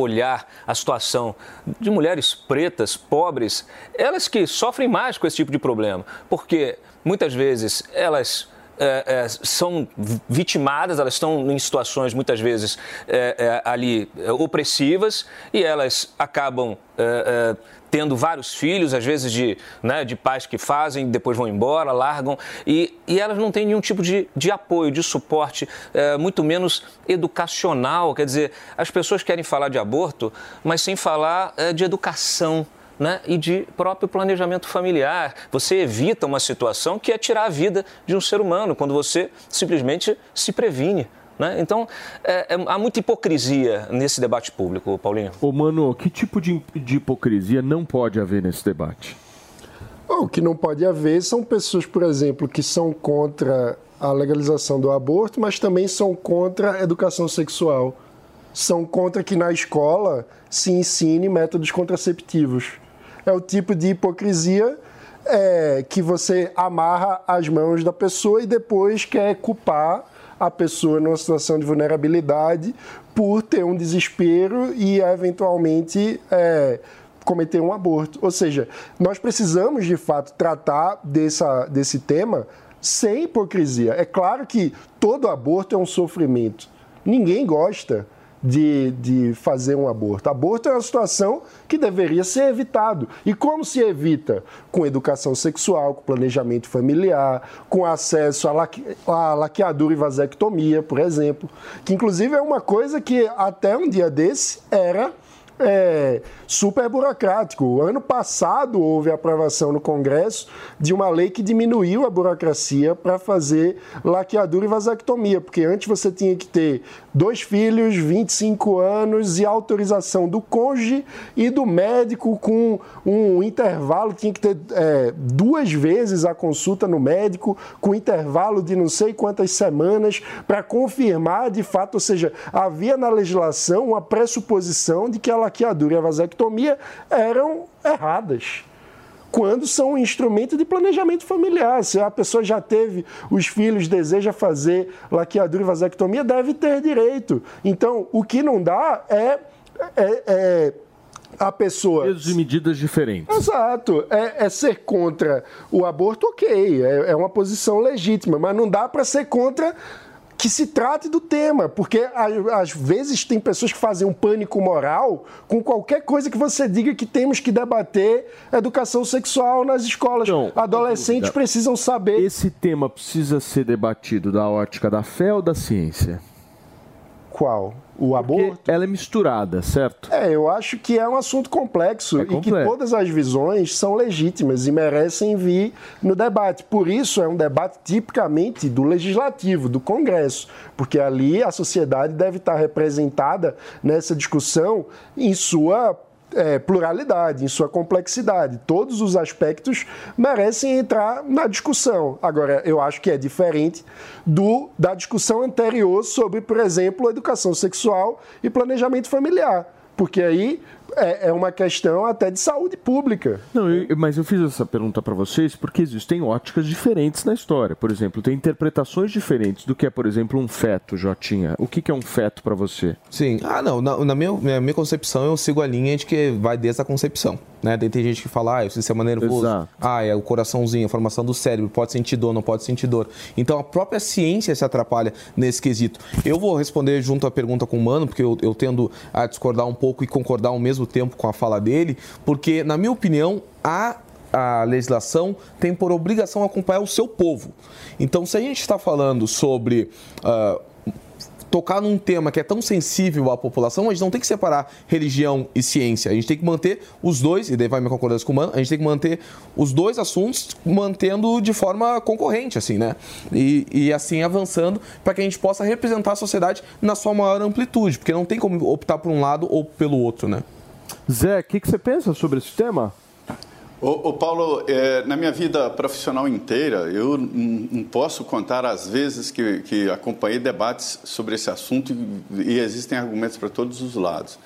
Olhar 0.00 0.46
a 0.66 0.74
situação 0.74 1.34
de 1.80 1.90
mulheres 1.90 2.34
pretas, 2.34 2.96
pobres, 2.96 3.66
elas 3.94 4.28
que 4.28 4.46
sofrem 4.46 4.88
mais 4.88 5.18
com 5.18 5.26
esse 5.26 5.36
tipo 5.36 5.50
de 5.50 5.58
problema, 5.58 6.04
porque 6.28 6.78
muitas 7.04 7.34
vezes 7.34 7.82
elas 7.92 8.48
é, 8.80 9.24
é, 9.24 9.28
são 9.28 9.88
vitimadas, 10.28 11.00
elas 11.00 11.14
estão 11.14 11.50
em 11.50 11.58
situações 11.58 12.14
muitas 12.14 12.38
vezes 12.38 12.78
é, 13.08 13.60
ali 13.64 14.08
opressivas 14.38 15.26
e 15.52 15.64
elas 15.64 16.14
acabam 16.16 16.76
tendo 17.90 18.16
vários 18.16 18.54
filhos, 18.54 18.94
às 18.94 19.04
vezes 19.04 19.32
de, 19.32 19.56
né, 19.82 20.04
de 20.04 20.16
pais 20.16 20.46
que 20.46 20.58
fazem, 20.58 21.10
depois 21.10 21.36
vão 21.36 21.48
embora, 21.48 21.92
largam, 21.92 22.38
e, 22.66 22.94
e 23.06 23.20
elas 23.20 23.38
não 23.38 23.50
têm 23.50 23.66
nenhum 23.66 23.80
tipo 23.80 24.02
de, 24.02 24.28
de 24.36 24.50
apoio, 24.50 24.90
de 24.90 25.02
suporte, 25.02 25.68
é, 25.94 26.16
muito 26.16 26.44
menos 26.44 26.82
educacional. 27.08 28.14
Quer 28.14 28.26
dizer, 28.26 28.52
as 28.76 28.90
pessoas 28.90 29.22
querem 29.22 29.44
falar 29.44 29.68
de 29.68 29.78
aborto, 29.78 30.32
mas 30.62 30.82
sem 30.82 30.96
falar 30.96 31.52
é, 31.56 31.72
de 31.72 31.84
educação. 31.84 32.66
Né, 32.98 33.20
e 33.28 33.38
de 33.38 33.64
próprio 33.76 34.08
planejamento 34.08 34.66
familiar. 34.66 35.32
Você 35.52 35.76
evita 35.76 36.26
uma 36.26 36.40
situação 36.40 36.98
que 36.98 37.12
é 37.12 37.16
tirar 37.16 37.44
a 37.44 37.48
vida 37.48 37.86
de 38.04 38.16
um 38.16 38.20
ser 38.20 38.40
humano, 38.40 38.74
quando 38.74 38.92
você 38.92 39.30
simplesmente 39.48 40.18
se 40.34 40.50
previne. 40.50 41.06
Né? 41.38 41.60
Então, 41.60 41.86
é, 42.24 42.54
é, 42.54 42.64
há 42.66 42.78
muita 42.78 42.98
hipocrisia 42.98 43.86
nesse 43.90 44.20
debate 44.20 44.50
público, 44.50 44.98
Paulinho. 44.98 45.30
Ô, 45.40 45.52
Mano, 45.52 45.94
que 45.94 46.10
tipo 46.10 46.40
de, 46.40 46.62
de 46.74 46.96
hipocrisia 46.96 47.62
não 47.62 47.84
pode 47.84 48.18
haver 48.18 48.42
nesse 48.42 48.64
debate? 48.64 49.16
Não, 50.08 50.24
o 50.24 50.28
que 50.28 50.40
não 50.40 50.56
pode 50.56 50.84
haver 50.84 51.22
são 51.22 51.44
pessoas, 51.44 51.86
por 51.86 52.02
exemplo, 52.02 52.48
que 52.48 52.62
são 52.62 52.92
contra 52.92 53.78
a 54.00 54.10
legalização 54.12 54.80
do 54.80 54.90
aborto, 54.90 55.40
mas 55.40 55.58
também 55.58 55.86
são 55.86 56.14
contra 56.14 56.72
a 56.72 56.82
educação 56.82 57.28
sexual. 57.28 57.94
São 58.52 58.84
contra 58.84 59.22
que 59.22 59.36
na 59.36 59.52
escola 59.52 60.26
se 60.50 60.72
ensine 60.72 61.28
métodos 61.28 61.70
contraceptivos. 61.70 62.72
É 63.24 63.30
o 63.30 63.40
tipo 63.40 63.74
de 63.74 63.88
hipocrisia 63.88 64.78
é, 65.26 65.84
que 65.88 66.00
você 66.00 66.50
amarra 66.56 67.20
as 67.26 67.48
mãos 67.48 67.84
da 67.84 67.92
pessoa 67.92 68.42
e 68.42 68.46
depois 68.46 69.04
quer 69.04 69.36
culpar 69.36 70.04
a 70.38 70.50
pessoa 70.50 71.00
numa 71.00 71.16
situação 71.16 71.58
de 71.58 71.66
vulnerabilidade 71.66 72.74
por 73.14 73.42
ter 73.42 73.64
um 73.64 73.76
desespero 73.76 74.72
e 74.74 75.00
eventualmente 75.00 76.20
é, 76.30 76.80
cometer 77.24 77.60
um 77.60 77.72
aborto. 77.72 78.18
Ou 78.22 78.30
seja, 78.30 78.68
nós 78.98 79.18
precisamos 79.18 79.84
de 79.84 79.96
fato 79.96 80.32
tratar 80.34 81.00
dessa, 81.02 81.66
desse 81.66 81.98
tema 81.98 82.46
sem 82.80 83.24
hipocrisia. 83.24 83.94
É 83.94 84.04
claro 84.04 84.46
que 84.46 84.72
todo 85.00 85.28
aborto 85.28 85.74
é 85.74 85.78
um 85.78 85.86
sofrimento. 85.86 86.68
Ninguém 87.04 87.44
gosta 87.44 88.06
de, 88.42 88.90
de 88.92 89.34
fazer 89.34 89.74
um 89.74 89.88
aborto. 89.88 90.28
Aborto 90.30 90.68
é 90.68 90.72
uma 90.72 90.80
situação 90.80 91.42
que 91.66 91.76
deveria 91.76 92.24
ser 92.24 92.48
evitado. 92.48 93.08
E 93.24 93.34
como 93.34 93.64
se 93.64 93.80
evita? 93.80 94.44
Com 94.70 94.86
educação 94.86 95.34
sexual, 95.34 95.94
com 95.94 96.02
planejamento 96.02 96.68
familiar, 96.68 97.42
com 97.68 97.84
acesso 97.84 98.48
à, 98.48 98.52
laqui, 98.52 98.84
à 99.06 99.34
laqueadura 99.34 99.94
e 99.94 99.96
vasectomia, 99.96 100.82
por 100.82 100.98
exemplo, 100.98 101.48
que 101.84 101.94
inclusive 101.94 102.34
é 102.34 102.40
uma 102.40 102.60
coisa 102.60 103.00
que 103.00 103.28
até 103.36 103.76
um 103.76 103.88
dia 103.88 104.10
desse 104.10 104.60
era 104.70 105.12
é, 105.58 106.22
super 106.46 106.88
burocrático. 106.88 107.80
Ano 107.82 108.00
passado 108.00 108.80
houve 108.80 109.10
aprovação 109.10 109.72
no 109.72 109.80
Congresso 109.80 110.48
de 110.78 110.92
uma 110.92 111.08
lei 111.08 111.30
que 111.30 111.42
diminuiu 111.42 112.06
a 112.06 112.10
burocracia 112.10 112.94
para 112.94 113.18
fazer 113.18 113.76
laqueadura 114.04 114.64
e 114.64 114.68
vasectomia, 114.68 115.40
porque 115.40 115.64
antes 115.64 115.88
você 115.88 116.10
tinha 116.10 116.34
que 116.36 116.46
ter 116.46 116.82
dois 117.12 117.42
filhos, 117.42 117.96
25 117.96 118.78
anos 118.78 119.38
e 119.38 119.44
autorização 119.44 120.28
do 120.28 120.40
cônjuge 120.40 121.04
e 121.36 121.50
do 121.50 121.66
médico 121.66 122.38
com 122.38 122.78
um 123.04 123.42
intervalo, 123.42 124.12
tinha 124.12 124.32
que 124.32 124.40
ter 124.40 124.56
é, 124.72 125.12
duas 125.16 125.72
vezes 125.72 126.24
a 126.24 126.34
consulta 126.34 126.86
no 126.86 127.00
médico, 127.00 127.56
com 127.80 127.94
intervalo 127.94 128.62
de 128.62 128.76
não 128.76 128.88
sei 128.88 129.12
quantas 129.12 129.50
semanas, 129.50 130.22
para 130.46 130.62
confirmar 130.62 131.50
de 131.50 131.62
fato, 131.62 131.94
ou 131.94 132.00
seja, 132.00 132.32
havia 132.52 132.96
na 132.96 133.08
legislação 133.08 133.88
uma 133.88 134.00
pressuposição 134.00 135.08
de 135.08 135.18
que 135.18 135.30
a 135.30 135.36
laqueadura 135.48 135.94
e 135.94 135.96
a 135.96 136.00
vasectomia 136.00 136.78
eram 137.10 137.64
erradas 137.84 138.64
quando 139.30 139.66
são 139.66 139.92
um 139.92 139.98
instrumento 139.98 140.56
de 140.56 140.64
planejamento 140.64 141.24
familiar. 141.24 141.84
Se 141.84 142.00
a 142.00 142.10
pessoa 142.10 142.42
já 142.42 142.60
teve 142.60 143.04
os 143.30 143.46
filhos, 143.46 143.86
deseja 143.86 144.32
fazer 144.32 144.88
laqueadura 145.10 145.62
e 145.62 145.66
vasectomia, 145.66 146.24
deve 146.24 146.54
ter 146.54 146.80
direito. 146.80 147.42
Então, 147.62 148.08
o 148.10 148.24
que 148.24 148.42
não 148.42 148.62
dá 148.62 149.04
é, 149.08 149.38
é, 149.96 150.22
é 150.26 150.72
a 151.38 151.52
pessoa. 151.52 152.04
Pesos 152.04 152.28
e 152.28 152.34
medidas 152.34 152.78
diferentes. 152.78 153.36
Exato. 153.36 154.06
É, 154.08 154.46
é 154.46 154.48
ser 154.48 154.78
contra 154.84 155.44
o 155.70 155.84
aborto, 155.84 156.26
ok. 156.28 156.82
É, 156.82 157.10
é 157.10 157.16
uma 157.16 157.28
posição 157.28 157.80
legítima, 157.80 158.38
mas 158.38 158.56
não 158.56 158.68
dá 158.68 158.88
para 158.88 159.04
ser 159.04 159.26
contra 159.26 159.74
que 160.38 160.48
se 160.48 160.68
trate 160.68 161.08
do 161.08 161.20
tema, 161.20 161.68
porque 161.68 162.08
às 162.54 162.70
vezes 162.70 163.24
tem 163.24 163.40
pessoas 163.40 163.72
que 163.72 163.78
fazem 163.78 164.06
um 164.06 164.12
pânico 164.12 164.60
moral 164.60 165.24
com 165.48 165.60
qualquer 165.60 166.02
coisa 166.02 166.30
que 166.30 166.38
você 166.38 166.68
diga 166.68 166.94
que 166.94 167.04
temos 167.04 167.40
que 167.40 167.50
debater 167.50 168.26
educação 168.52 169.04
sexual 169.04 169.64
nas 169.64 169.82
escolas. 169.82 170.28
Então, 170.28 170.52
Adolescentes 170.54 171.30
precisam 171.30 171.76
saber. 171.76 172.20
Esse 172.20 172.50
tema 172.50 172.88
precisa 172.88 173.40
ser 173.40 173.64
debatido 173.64 174.30
da 174.30 174.48
ótica 174.48 174.88
da 174.88 175.02
fé 175.02 175.34
ou 175.34 175.42
da 175.42 175.56
ciência? 175.56 176.20
Qual? 177.30 177.74
O 177.98 178.14
aborto? 178.14 178.56
Porque 178.56 178.70
ela 178.70 178.84
é 178.84 178.86
misturada, 178.86 179.60
certo? 179.60 180.08
É, 180.12 180.30
eu 180.30 180.48
acho 180.48 180.78
que 180.78 180.96
é 180.98 181.08
um 181.08 181.16
assunto 181.16 181.50
complexo, 181.50 182.20
É 182.20 182.22
e 182.22 182.26
que 182.26 182.34
complexo. 182.34 182.70
todas 182.70 182.94
as 182.94 183.08
visões 183.08 183.76
são 183.76 183.94
legítimas 183.96 184.66
e 184.68 184.72
merecem 184.72 185.34
vir 185.36 185.72
no 186.00 186.14
debate. 186.14 186.62
Por 186.62 186.88
isso, 186.88 187.20
é 187.20 187.26
um 187.26 187.34
debate 187.36 187.78
tipicamente 187.84 188.68
do 188.68 188.84
legislativo, 188.84 189.68
do 189.68 189.80
Congresso, 189.80 190.46
porque 190.76 191.00
ali 191.00 191.42
a 191.42 191.50
sociedade 191.50 192.14
deve 192.14 192.36
estar 192.36 192.54
representada 192.54 193.56
nessa 193.82 194.14
discussão 194.14 194.86
em 195.16 195.34
sua 195.34 195.98
é, 196.38 196.58
pluralidade, 196.58 197.44
em 197.44 197.48
sua 197.48 197.68
complexidade. 197.68 198.60
Todos 198.66 199.00
os 199.00 199.16
aspectos 199.16 199.84
merecem 200.16 200.78
entrar 200.78 201.24
na 201.24 201.46
discussão. 201.46 202.18
Agora, 202.22 202.62
eu 202.64 202.80
acho 202.80 203.00
que 203.00 203.10
é 203.10 203.18
diferente 203.18 203.84
do 204.24 204.70
da 204.78 204.94
discussão 204.94 205.42
anterior 205.42 206.04
sobre, 206.04 206.40
por 206.40 206.58
exemplo, 206.58 207.10
educação 207.10 207.52
sexual 207.52 208.22
e 208.42 208.48
planejamento 208.48 209.08
familiar. 209.08 209.66
Porque 209.96 210.22
aí 210.22 210.62
é, 210.96 211.28
é 211.28 211.32
uma 211.32 211.50
questão 211.52 212.04
até 212.06 212.30
de 212.30 212.38
saúde 212.38 212.76
pública. 212.76 213.40
Não, 213.52 213.68
eu- 213.70 213.96
mas 213.96 214.16
eu 214.16 214.24
fiz 214.24 214.40
essa 214.40 214.64
pergunta 214.66 215.00
para 215.02 215.14
vocês 215.14 215.54
porque 215.56 215.82
existem 215.82 216.22
óticas 216.22 216.66
diferentes 216.66 217.24
na 217.24 217.34
história. 217.34 217.74
Por 217.76 217.90
exemplo, 217.90 218.20
tem 218.22 218.34
interpretações 218.34 219.10
diferentes 219.10 219.64
do 219.64 219.74
que 219.74 219.86
é, 219.86 219.90
por 219.90 220.06
exemplo, 220.06 220.38
um 220.40 220.48
feto, 220.48 220.96
Jotinha. 220.96 221.54
O 221.58 221.66
que 221.66 221.80
que 221.82 221.90
é 221.90 221.94
um 221.94 222.02
feto 222.02 222.42
para 222.42 222.54
você? 222.54 222.96
Sim. 223.10 223.38
Ah, 223.42 223.62
não. 223.62 223.80
Na, 223.80 223.96
na 224.04 224.14
minha, 224.14 224.32
na 224.32 224.60
minha 224.60 224.74
concepção, 224.74 225.24
eu 225.26 225.36
sigo 225.36 225.60
a 225.62 225.66
linha 225.66 225.96
de 225.96 226.06
que 226.06 226.30
vai 226.40 226.56
desde 226.56 226.80
a 226.82 226.84
concepção. 226.84 227.38
Né? 227.62 227.76
Daí 227.76 227.90
tem 227.90 228.02
gente 228.04 228.22
que 228.22 228.28
fala, 228.28 228.62
ah, 228.62 228.66
o 228.66 228.70
sistema 228.70 229.02
nervoso. 229.02 229.44
Exato. 229.46 229.68
Ah, 229.80 230.04
é 230.04 230.14
o 230.14 230.22
coraçãozinho, 230.22 230.86
a 230.86 230.88
formação 230.88 231.24
do 231.24 231.34
cérebro, 231.34 231.68
pode 231.68 231.90
sentir 231.92 232.16
dor, 232.16 232.32
não 232.32 232.42
pode 232.42 232.62
sentir 232.62 232.86
dor. 232.86 233.08
Então 233.36 233.58
a 233.58 233.64
própria 233.64 233.98
ciência 233.98 234.54
se 234.54 234.64
atrapalha 234.64 235.12
nesse 235.36 235.60
quesito. 235.60 235.98
Eu 236.24 236.38
vou 236.38 236.54
responder 236.56 237.02
junto 237.02 237.26
à 237.26 237.30
pergunta 237.30 237.66
com 237.66 237.76
o 237.78 237.82
Mano, 237.82 238.06
porque 238.06 238.22
eu, 238.22 238.38
eu 238.42 238.54
tendo 238.54 238.90
a 239.12 239.26
discordar 239.26 239.66
um 239.66 239.74
pouco 239.74 240.04
e 240.04 240.06
concordar 240.06 240.50
ao 240.50 240.58
mesmo 240.58 240.77
tempo 240.86 241.16
com 241.16 241.28
a 241.28 241.32
fala 241.32 241.60
dele, 241.60 241.96
porque, 242.24 242.62
na 242.64 242.76
minha 242.76 242.92
opinião, 242.92 243.42
a 243.62 243.96
a 244.30 244.62
legislação 244.64 245.34
tem 245.58 245.74
por 245.74 245.90
obrigação 245.90 246.44
acompanhar 246.44 246.80
o 246.80 246.86
seu 246.86 247.08
povo. 247.08 247.50
Então, 247.98 248.26
se 248.26 248.36
a 248.36 248.40
gente 248.40 248.60
está 248.60 248.78
falando 248.78 249.26
sobre 249.26 249.88
ah, 250.22 250.60
tocar 251.50 251.80
num 251.80 251.96
tema 251.96 252.30
que 252.30 252.40
é 252.40 252.42
tão 252.42 252.60
sensível 252.60 253.30
à 253.30 253.36
população, 253.36 253.88
a 253.88 253.92
gente 253.92 254.00
não 254.00 254.10
tem 254.10 254.20
que 254.20 254.26
separar 254.26 254.70
religião 254.86 255.48
e 255.54 255.62
ciência. 255.62 256.10
A 256.10 256.14
gente 256.14 256.26
tem 256.26 256.36
que 256.36 256.44
manter 256.44 256.80
os 257.02 257.20
dois, 257.20 257.50
e 257.50 257.56
daí 257.56 257.68
vai 257.68 257.80
minha 257.80 257.90
concordância 257.90 258.26
com 258.26 258.32
o 258.32 258.36
Mano, 258.36 258.52
a 258.54 258.58
gente 258.58 258.68
tem 258.68 258.78
que 258.78 258.84
manter 258.84 259.18
os 259.56 259.72
dois 259.72 259.98
assuntos 259.98 260.50
mantendo 260.64 261.40
de 261.40 261.52
forma 261.52 262.00
concorrente, 262.00 262.58
assim, 262.58 262.78
né? 262.78 262.94
E, 263.32 263.66
e 263.72 263.92
assim 263.92 264.22
avançando 264.22 264.80
para 265.02 265.14
que 265.14 265.20
a 265.20 265.24
gente 265.24 265.38
possa 265.38 265.64
representar 265.64 266.12
a 266.12 266.16
sociedade 266.16 266.62
na 266.80 266.94
sua 266.94 267.14
maior 267.14 267.40
amplitude, 267.42 267.98
porque 267.98 268.12
não 268.12 268.24
tem 268.24 268.38
como 268.38 268.70
optar 268.70 268.98
por 268.98 269.10
um 269.10 269.20
lado 269.20 269.46
ou 269.50 269.64
pelo 269.64 269.98
outro, 269.98 270.28
né? 270.28 270.42
Zé, 271.10 271.40
o 271.40 271.44
que, 271.44 271.60
que 271.60 271.68
você 271.68 271.78
pensa 271.78 272.12
sobre 272.14 272.38
esse 272.38 272.52
tema? 272.52 272.92
Ô, 273.80 274.12
Paulo, 274.12 274.64
é, 274.66 275.04
na 275.06 275.16
minha 275.16 275.30
vida 275.30 275.70
profissional 275.70 276.26
inteira, 276.26 276.90
eu 276.90 277.16
não 277.16 277.84
posso 277.84 278.24
contar 278.24 278.66
as 278.66 278.88
vezes 278.88 279.30
que, 279.30 279.60
que 279.60 279.88
acompanhei 279.88 280.40
debates 280.40 280.98
sobre 281.04 281.36
esse 281.36 281.48
assunto 281.48 281.92
e, 282.32 282.42
e 282.54 282.58
existem 282.58 282.98
argumentos 282.98 283.36
para 283.36 283.48
todos 283.48 283.80
os 283.80 283.94
lados. 283.94 284.36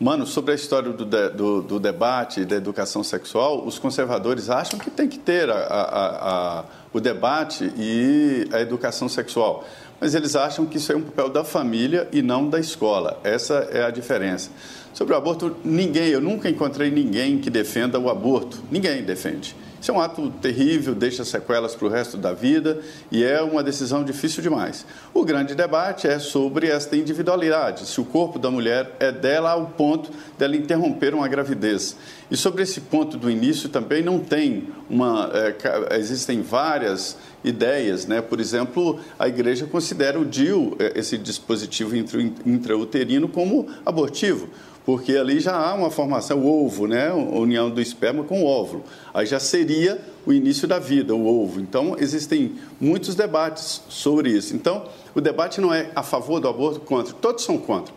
Mano, 0.00 0.26
sobre 0.26 0.52
a 0.52 0.54
história 0.54 0.90
do, 0.90 1.04
de- 1.04 1.28
do, 1.30 1.60
do 1.60 1.78
debate 1.78 2.44
da 2.46 2.56
educação 2.56 3.04
sexual, 3.04 3.66
os 3.66 3.78
conservadores 3.78 4.48
acham 4.48 4.78
que 4.78 4.90
tem 4.90 5.06
que 5.08 5.18
ter 5.18 5.50
a- 5.50 5.54
a- 5.54 6.60
a- 6.60 6.64
o 6.92 6.98
debate 7.00 7.70
e 7.76 8.48
a 8.52 8.60
educação 8.60 9.08
sexual. 9.08 9.64
Mas 10.00 10.14
eles 10.14 10.36
acham 10.36 10.64
que 10.64 10.76
isso 10.76 10.92
é 10.92 10.96
um 10.96 11.02
papel 11.02 11.28
da 11.28 11.42
família 11.42 12.08
e 12.12 12.22
não 12.22 12.48
da 12.48 12.60
escola. 12.60 13.20
Essa 13.24 13.68
é 13.72 13.84
a 13.84 13.90
diferença. 13.90 14.50
Sobre 14.94 15.14
o 15.14 15.16
aborto, 15.16 15.56
ninguém, 15.64 16.08
eu 16.08 16.20
nunca 16.20 16.48
encontrei 16.48 16.90
ninguém 16.90 17.38
que 17.38 17.50
defenda 17.50 17.98
o 17.98 18.08
aborto. 18.08 18.62
Ninguém 18.70 19.02
defende. 19.02 19.54
Isso 19.80 19.90
é 19.90 19.94
um 19.94 20.00
ato 20.00 20.30
terrível, 20.42 20.94
deixa 20.94 21.24
sequelas 21.24 21.74
para 21.74 21.86
o 21.86 21.90
resto 21.90 22.16
da 22.16 22.32
vida 22.32 22.80
e 23.12 23.22
é 23.22 23.40
uma 23.40 23.62
decisão 23.62 24.02
difícil 24.04 24.42
demais. 24.42 24.84
O 25.14 25.24
grande 25.24 25.54
debate 25.54 26.06
é 26.08 26.18
sobre 26.18 26.66
esta 26.66 26.96
individualidade, 26.96 27.86
se 27.86 28.00
o 28.00 28.04
corpo 28.04 28.38
da 28.38 28.50
mulher 28.50 28.96
é 28.98 29.12
dela 29.12 29.50
ao 29.52 29.66
ponto 29.66 30.10
dela 30.36 30.56
interromper 30.56 31.14
uma 31.14 31.28
gravidez. 31.28 31.96
E 32.30 32.36
sobre 32.36 32.62
esse 32.62 32.80
ponto 32.80 33.16
do 33.16 33.30
início 33.30 33.68
também 33.68 34.02
não 34.02 34.18
tem 34.18 34.68
uma. 34.90 35.30
é, 35.32 35.96
existem 35.96 36.42
várias 36.42 37.16
ideias, 37.44 38.06
né? 38.06 38.20
Por 38.20 38.40
exemplo, 38.40 38.98
a 39.18 39.28
igreja 39.28 39.66
considera 39.66 40.18
o 40.18 40.24
DIU, 40.24 40.76
é, 40.78 40.98
esse 40.98 41.16
dispositivo 41.16 41.96
intra- 41.96 42.20
intrauterino, 42.44 43.28
como 43.28 43.68
abortivo 43.86 44.48
porque 44.88 45.18
ali 45.18 45.38
já 45.38 45.54
há 45.54 45.74
uma 45.74 45.90
formação, 45.90 46.38
o 46.38 46.64
ovo, 46.64 46.86
né? 46.86 47.08
A 47.08 47.14
união 47.14 47.68
do 47.68 47.78
esperma 47.78 48.24
com 48.24 48.42
o 48.42 48.46
óvulo. 48.46 48.84
Aí 49.12 49.26
já 49.26 49.38
seria 49.38 50.00
o 50.24 50.32
início 50.32 50.66
da 50.66 50.78
vida, 50.78 51.14
o 51.14 51.26
ovo. 51.26 51.60
Então, 51.60 51.94
existem 51.98 52.54
muitos 52.80 53.14
debates 53.14 53.82
sobre 53.90 54.30
isso. 54.30 54.56
Então, 54.56 54.86
o 55.14 55.20
debate 55.20 55.60
não 55.60 55.74
é 55.74 55.90
a 55.94 56.02
favor 56.02 56.40
do 56.40 56.48
aborto, 56.48 56.80
contra. 56.80 57.12
Todos 57.12 57.44
são 57.44 57.58
contra. 57.58 57.92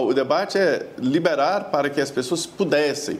O 0.00 0.14
debate 0.14 0.56
é 0.56 0.86
liberar 0.96 1.72
para 1.72 1.90
que 1.90 2.00
as 2.00 2.12
pessoas 2.12 2.46
pudessem 2.46 3.18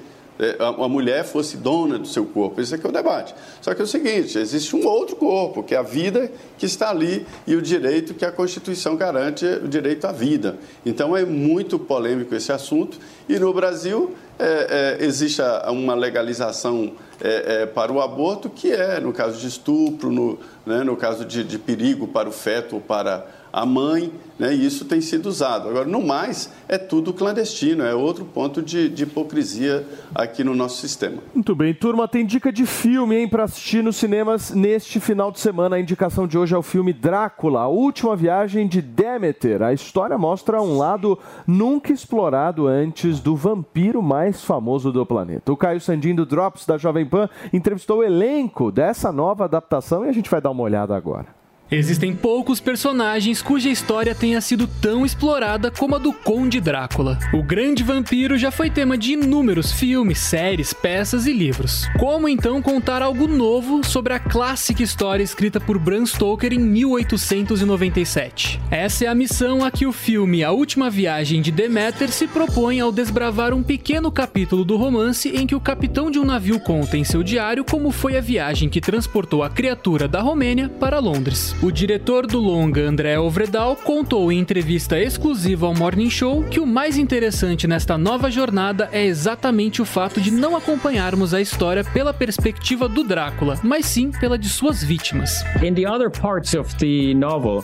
a, 0.59 0.85
a 0.85 0.89
mulher 0.89 1.25
fosse 1.25 1.57
dona 1.57 1.99
do 1.99 2.07
seu 2.07 2.25
corpo. 2.25 2.61
Esse 2.61 2.75
aqui 2.75 2.87
é 2.87 2.89
o 2.89 2.93
debate. 2.93 3.35
Só 3.61 3.75
que 3.75 3.81
é 3.81 3.85
o 3.85 3.87
seguinte: 3.87 4.39
existe 4.39 4.75
um 4.75 4.87
outro 4.87 5.17
corpo, 5.17 5.63
que 5.63 5.75
é 5.75 5.79
a 5.79 5.83
vida 5.83 6.31
que 6.59 6.67
está 6.67 6.91
ali 6.91 7.27
e 7.47 7.55
o 7.55 7.63
direito 7.63 8.15
que 8.15 8.25
a 8.25 8.33
Constituição 8.33 8.97
garante, 8.97 9.45
o 9.45 9.69
direito 9.69 10.07
à 10.07 10.13
vida. 10.13 10.57
Então 10.85 11.17
é 11.17 11.25
muito 11.25 11.79
polêmico 11.79 12.35
esse 12.35 12.53
assunto. 12.53 12.99
E 13.29 13.39
no 13.39 13.53
Brasil 13.53 14.15
é, 14.39 14.99
é, 15.01 15.05
existe 15.05 15.41
uma 15.69 15.95
legalização 15.95 16.93
é, 17.21 17.63
é, 17.63 17.67
para 17.67 17.93
o 17.93 18.01
aborto, 18.01 18.51
que 18.51 18.73
é 18.73 18.99
no 18.99 19.13
caso 19.13 19.39
de 19.39 19.47
estupro, 19.47 20.11
no, 20.11 20.39
né, 20.67 20.83
no 20.83 20.97
caso 20.97 21.25
de, 21.25 21.45
de 21.45 21.59
perigo 21.59 22.09
para 22.09 22.29
o 22.29 22.33
feto 22.33 22.77
ou 22.77 22.81
para 22.81 23.25
a 23.53 23.67
mãe, 23.67 24.11
né, 24.39 24.55
e 24.55 24.65
isso 24.65 24.87
tem 24.87 25.01
sido 25.01 25.27
usado. 25.27 25.69
Agora, 25.69 25.85
no 25.85 26.01
mais, 26.01 26.51
é 26.67 26.79
tudo 26.79 27.13
clandestino, 27.13 27.85
é 27.85 27.95
outro 27.95 28.25
ponto 28.25 28.63
de, 28.63 28.89
de 28.89 29.03
hipocrisia 29.03 29.87
aqui 30.15 30.43
no 30.43 30.55
nosso 30.55 30.81
sistema. 30.81 31.19
Muito 31.35 31.55
bem, 31.55 31.75
turma, 31.75 32.09
tem 32.09 32.25
dica 32.25 32.51
de 32.51 32.65
filme, 32.65 33.29
pra 33.29 33.45
assistir 33.45 33.85
nos 33.85 33.97
cinemas 33.97 34.51
neste 34.51 34.99
final 34.99 35.31
de 35.31 35.39
semana. 35.39 35.77
A 35.77 35.81
indicação 35.81 36.27
de 36.27 36.39
hoje 36.39 36.55
é 36.55 36.59
o 36.59 36.63
filme 36.63 36.93
Drácula, 36.93 37.61
a 37.61 37.69
última 37.69 38.17
viagem 38.17 38.67
de 38.67 38.81
Demeter. 38.81 39.63
A 39.63 39.73
história 39.73 40.17
mostra 40.17 40.63
um 40.63 40.79
lado 40.79 41.19
nunca 41.47 41.93
explorado 41.93 42.67
antes 42.67 43.21
do 43.21 43.37
vampiro 43.37 44.03
mais 44.03 44.43
famoso 44.43 44.91
do 44.91 45.05
planeta. 45.05 45.53
O 45.53 45.57
Caio 45.57 45.81
Sandin 45.81 46.15
do 46.15 46.25
Drops 46.25 46.65
da 46.65 46.79
Jovem 46.79 47.05
Pan 47.05 47.29
entrevistou 47.53 47.99
o 47.99 48.05
elenco 48.05 48.73
dessa 48.73 49.13
nova 49.13 49.45
adaptação 49.45 50.07
e 50.07 50.09
a 50.09 50.13
gente 50.13 50.31
vai 50.31 50.41
dar 50.41 50.51
uma 50.51 50.63
olhada 50.63 50.97
agora. 50.97 51.42
Existem 51.73 52.15
poucos 52.15 52.61
personagens 52.61 53.41
cuja 53.41 53.71
história 53.71 54.15
tenha 54.15 54.43
sido 54.43 54.67
tão 54.67 55.07
explorada 55.07 55.71
como 55.71 55.95
a 55.95 55.99
do 55.99 56.13
Conde 56.13 56.61
Drácula. 56.61 57.19
O 57.33 57.43
grande 57.43 57.83
vampiro 57.83 58.37
já 58.37 58.51
foi 58.51 58.69
tema 58.69 58.99
de 58.99 59.15
inúmeros 59.15 59.73
filmes, 59.73 60.19
séries, 60.19 60.75
peças 60.75 61.27
e 61.27 61.33
livros. 61.33 61.89
Como 61.99 62.29
então 62.29 62.61
contar 62.61 63.01
algo 63.01 63.27
novo 63.27 63.83
sobre 63.83 64.13
a 64.13 64.19
clássica 64.19 64.83
história 64.83 65.23
escrita 65.23 65.59
por 65.59 65.79
Bram 65.79 66.05
Stoker 66.05 66.53
em 66.53 66.59
1897? 66.59 68.61
Essa 68.71 69.07
é 69.07 69.09
a 69.09 69.15
missão 69.15 69.65
a 69.65 69.71
que 69.71 69.87
o 69.87 69.93
filme 69.93 70.45
A 70.45 70.53
Última 70.53 70.91
Viagem 70.91 71.41
de 71.41 71.51
Deméter 71.51 72.11
se 72.11 72.27
propõe 72.27 72.81
ao 72.81 72.93
desbravar 72.93 73.55
um 73.55 73.63
pequeno 73.63 74.13
capítulo 74.13 74.63
do 74.63 74.77
romance 74.77 75.31
em 75.31 75.47
que 75.47 75.55
o 75.55 75.61
capitão 75.61 76.11
de 76.11 76.19
um 76.19 76.25
navio 76.27 76.61
conta 76.61 76.99
em 76.99 77.05
seu 77.05 77.23
diário 77.23 77.65
como 77.65 77.91
foi 77.91 78.19
a 78.19 78.21
viagem 78.21 78.69
que 78.69 78.79
transportou 78.79 79.43
a 79.43 79.49
criatura 79.49 80.07
da 80.07 80.21
Romênia 80.21 80.69
para 80.69 80.99
Londres. 80.99 81.57
O 81.63 81.71
diretor 81.71 82.27
do 82.27 82.41
longa, 82.41 82.81
André 82.81 83.17
Ovredal, 83.21 83.77
contou 83.77 84.33
em 84.33 84.41
entrevista 84.41 84.99
exclusiva 84.99 85.65
ao 85.65 85.73
Morning 85.73 86.11
Show 86.11 86.43
que 86.43 86.59
o 86.59 86.67
mais 86.67 86.99
interessante 86.99 87.69
nesta 87.69 87.97
nova 87.97 88.29
jornada 88.29 88.89
é 88.91 89.07
exatamente 89.07 89.81
o 89.81 89.85
fato 89.85 90.21
de 90.21 90.33
não 90.33 90.57
acompanharmos 90.57 91.33
a 91.33 91.41
história 91.41 91.85
pela 91.85 92.13
perspectiva 92.13 92.89
do 92.89 93.05
Drácula, 93.05 93.61
mas 93.63 93.87
sim 93.87 94.11
pela 94.11 94.37
de 94.37 94.49
suas 94.49 94.83
vítimas. 94.83 95.45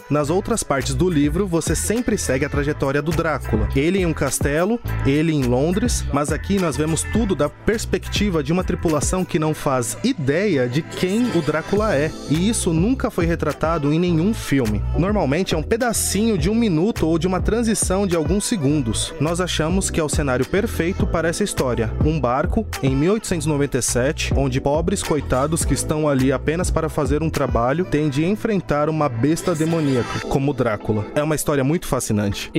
Nas 0.08 0.30
outras 0.30 0.62
partes 0.62 0.94
do 0.94 1.10
livro, 1.10 1.44
você 1.44 1.74
sempre 1.74 2.16
segue 2.16 2.44
a 2.44 2.48
trajetória 2.48 3.02
do 3.02 3.10
Drácula. 3.10 3.68
Ele 3.74 3.98
em 3.98 4.06
um 4.06 4.14
castelo, 4.14 4.78
ele 5.04 5.32
em 5.32 5.42
Londres, 5.42 6.04
mas 6.12 6.30
aqui 6.30 6.56
nós 6.60 6.76
vemos 6.76 7.02
tudo 7.02 7.34
da 7.34 7.48
perspectiva 7.48 8.44
de 8.44 8.52
uma 8.52 8.62
tripulação 8.62 9.24
que 9.24 9.40
não 9.40 9.52
faz 9.52 9.98
ideia 10.04 10.68
de 10.68 10.82
quem 10.82 11.36
o 11.36 11.42
Drácula 11.42 11.96
é. 11.96 12.12
E 12.30 12.48
isso 12.48 12.72
nunca 12.72 13.10
foi 13.10 13.26
retratado 13.26 13.87
em 13.92 13.98
nenhum 13.98 14.32
filme. 14.34 14.82
Normalmente 14.98 15.54
é 15.54 15.58
um 15.58 15.62
pedacinho 15.62 16.36
de 16.38 16.50
um 16.50 16.54
minuto 16.54 17.06
ou 17.06 17.18
de 17.18 17.26
uma 17.26 17.40
transição 17.40 18.06
de 18.06 18.16
alguns 18.16 18.44
segundos. 18.44 19.12
Nós 19.20 19.40
achamos 19.40 19.90
que 19.90 20.00
é 20.00 20.02
o 20.02 20.08
cenário 20.08 20.46
perfeito 20.46 21.06
para 21.06 21.28
essa 21.28 21.44
história. 21.44 21.92
Um 22.04 22.18
barco 22.20 22.66
em 22.82 22.94
1897, 22.94 24.32
onde 24.36 24.60
pobres 24.60 25.02
coitados 25.02 25.64
que 25.64 25.74
estão 25.74 26.08
ali 26.08 26.32
apenas 26.32 26.70
para 26.70 26.88
fazer 26.88 27.22
um 27.22 27.30
trabalho 27.30 27.84
têm 27.84 28.08
de 28.08 28.24
enfrentar 28.24 28.88
uma 28.88 29.08
besta 29.08 29.54
demoníaca, 29.54 30.20
como 30.28 30.52
Drácula. 30.52 31.06
É 31.14 31.22
uma 31.22 31.34
história 31.34 31.64
muito 31.64 31.86
fascinante. 31.86 32.50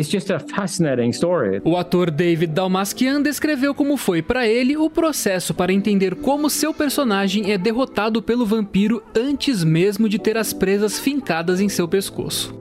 O 1.64 1.78
ator 1.78 2.12
David 2.12 2.54
Dalmasquian 2.54 3.22
descreveu 3.22 3.74
como 3.74 3.98
foi 3.98 4.22
para 4.22 4.48
ele 4.48 4.78
o 4.78 4.90
processo 4.90 5.54
para 5.54 5.74
entender 5.74 6.16
como 6.16 6.50
seu 6.50 6.74
personagem 6.74 7.52
é 7.52 7.58
derrotado 7.58 8.22
pelo 8.22 8.46
vampiro 8.46 9.04
antes 9.16 9.64
mesmo 9.64 10.08
de 10.08 10.20
ter 10.20 10.38
as 10.38 10.54
presas 10.54 11.00
fincadas 11.10 11.60
em 11.60 11.68
seu 11.68 11.88
pescoço. 11.88 12.54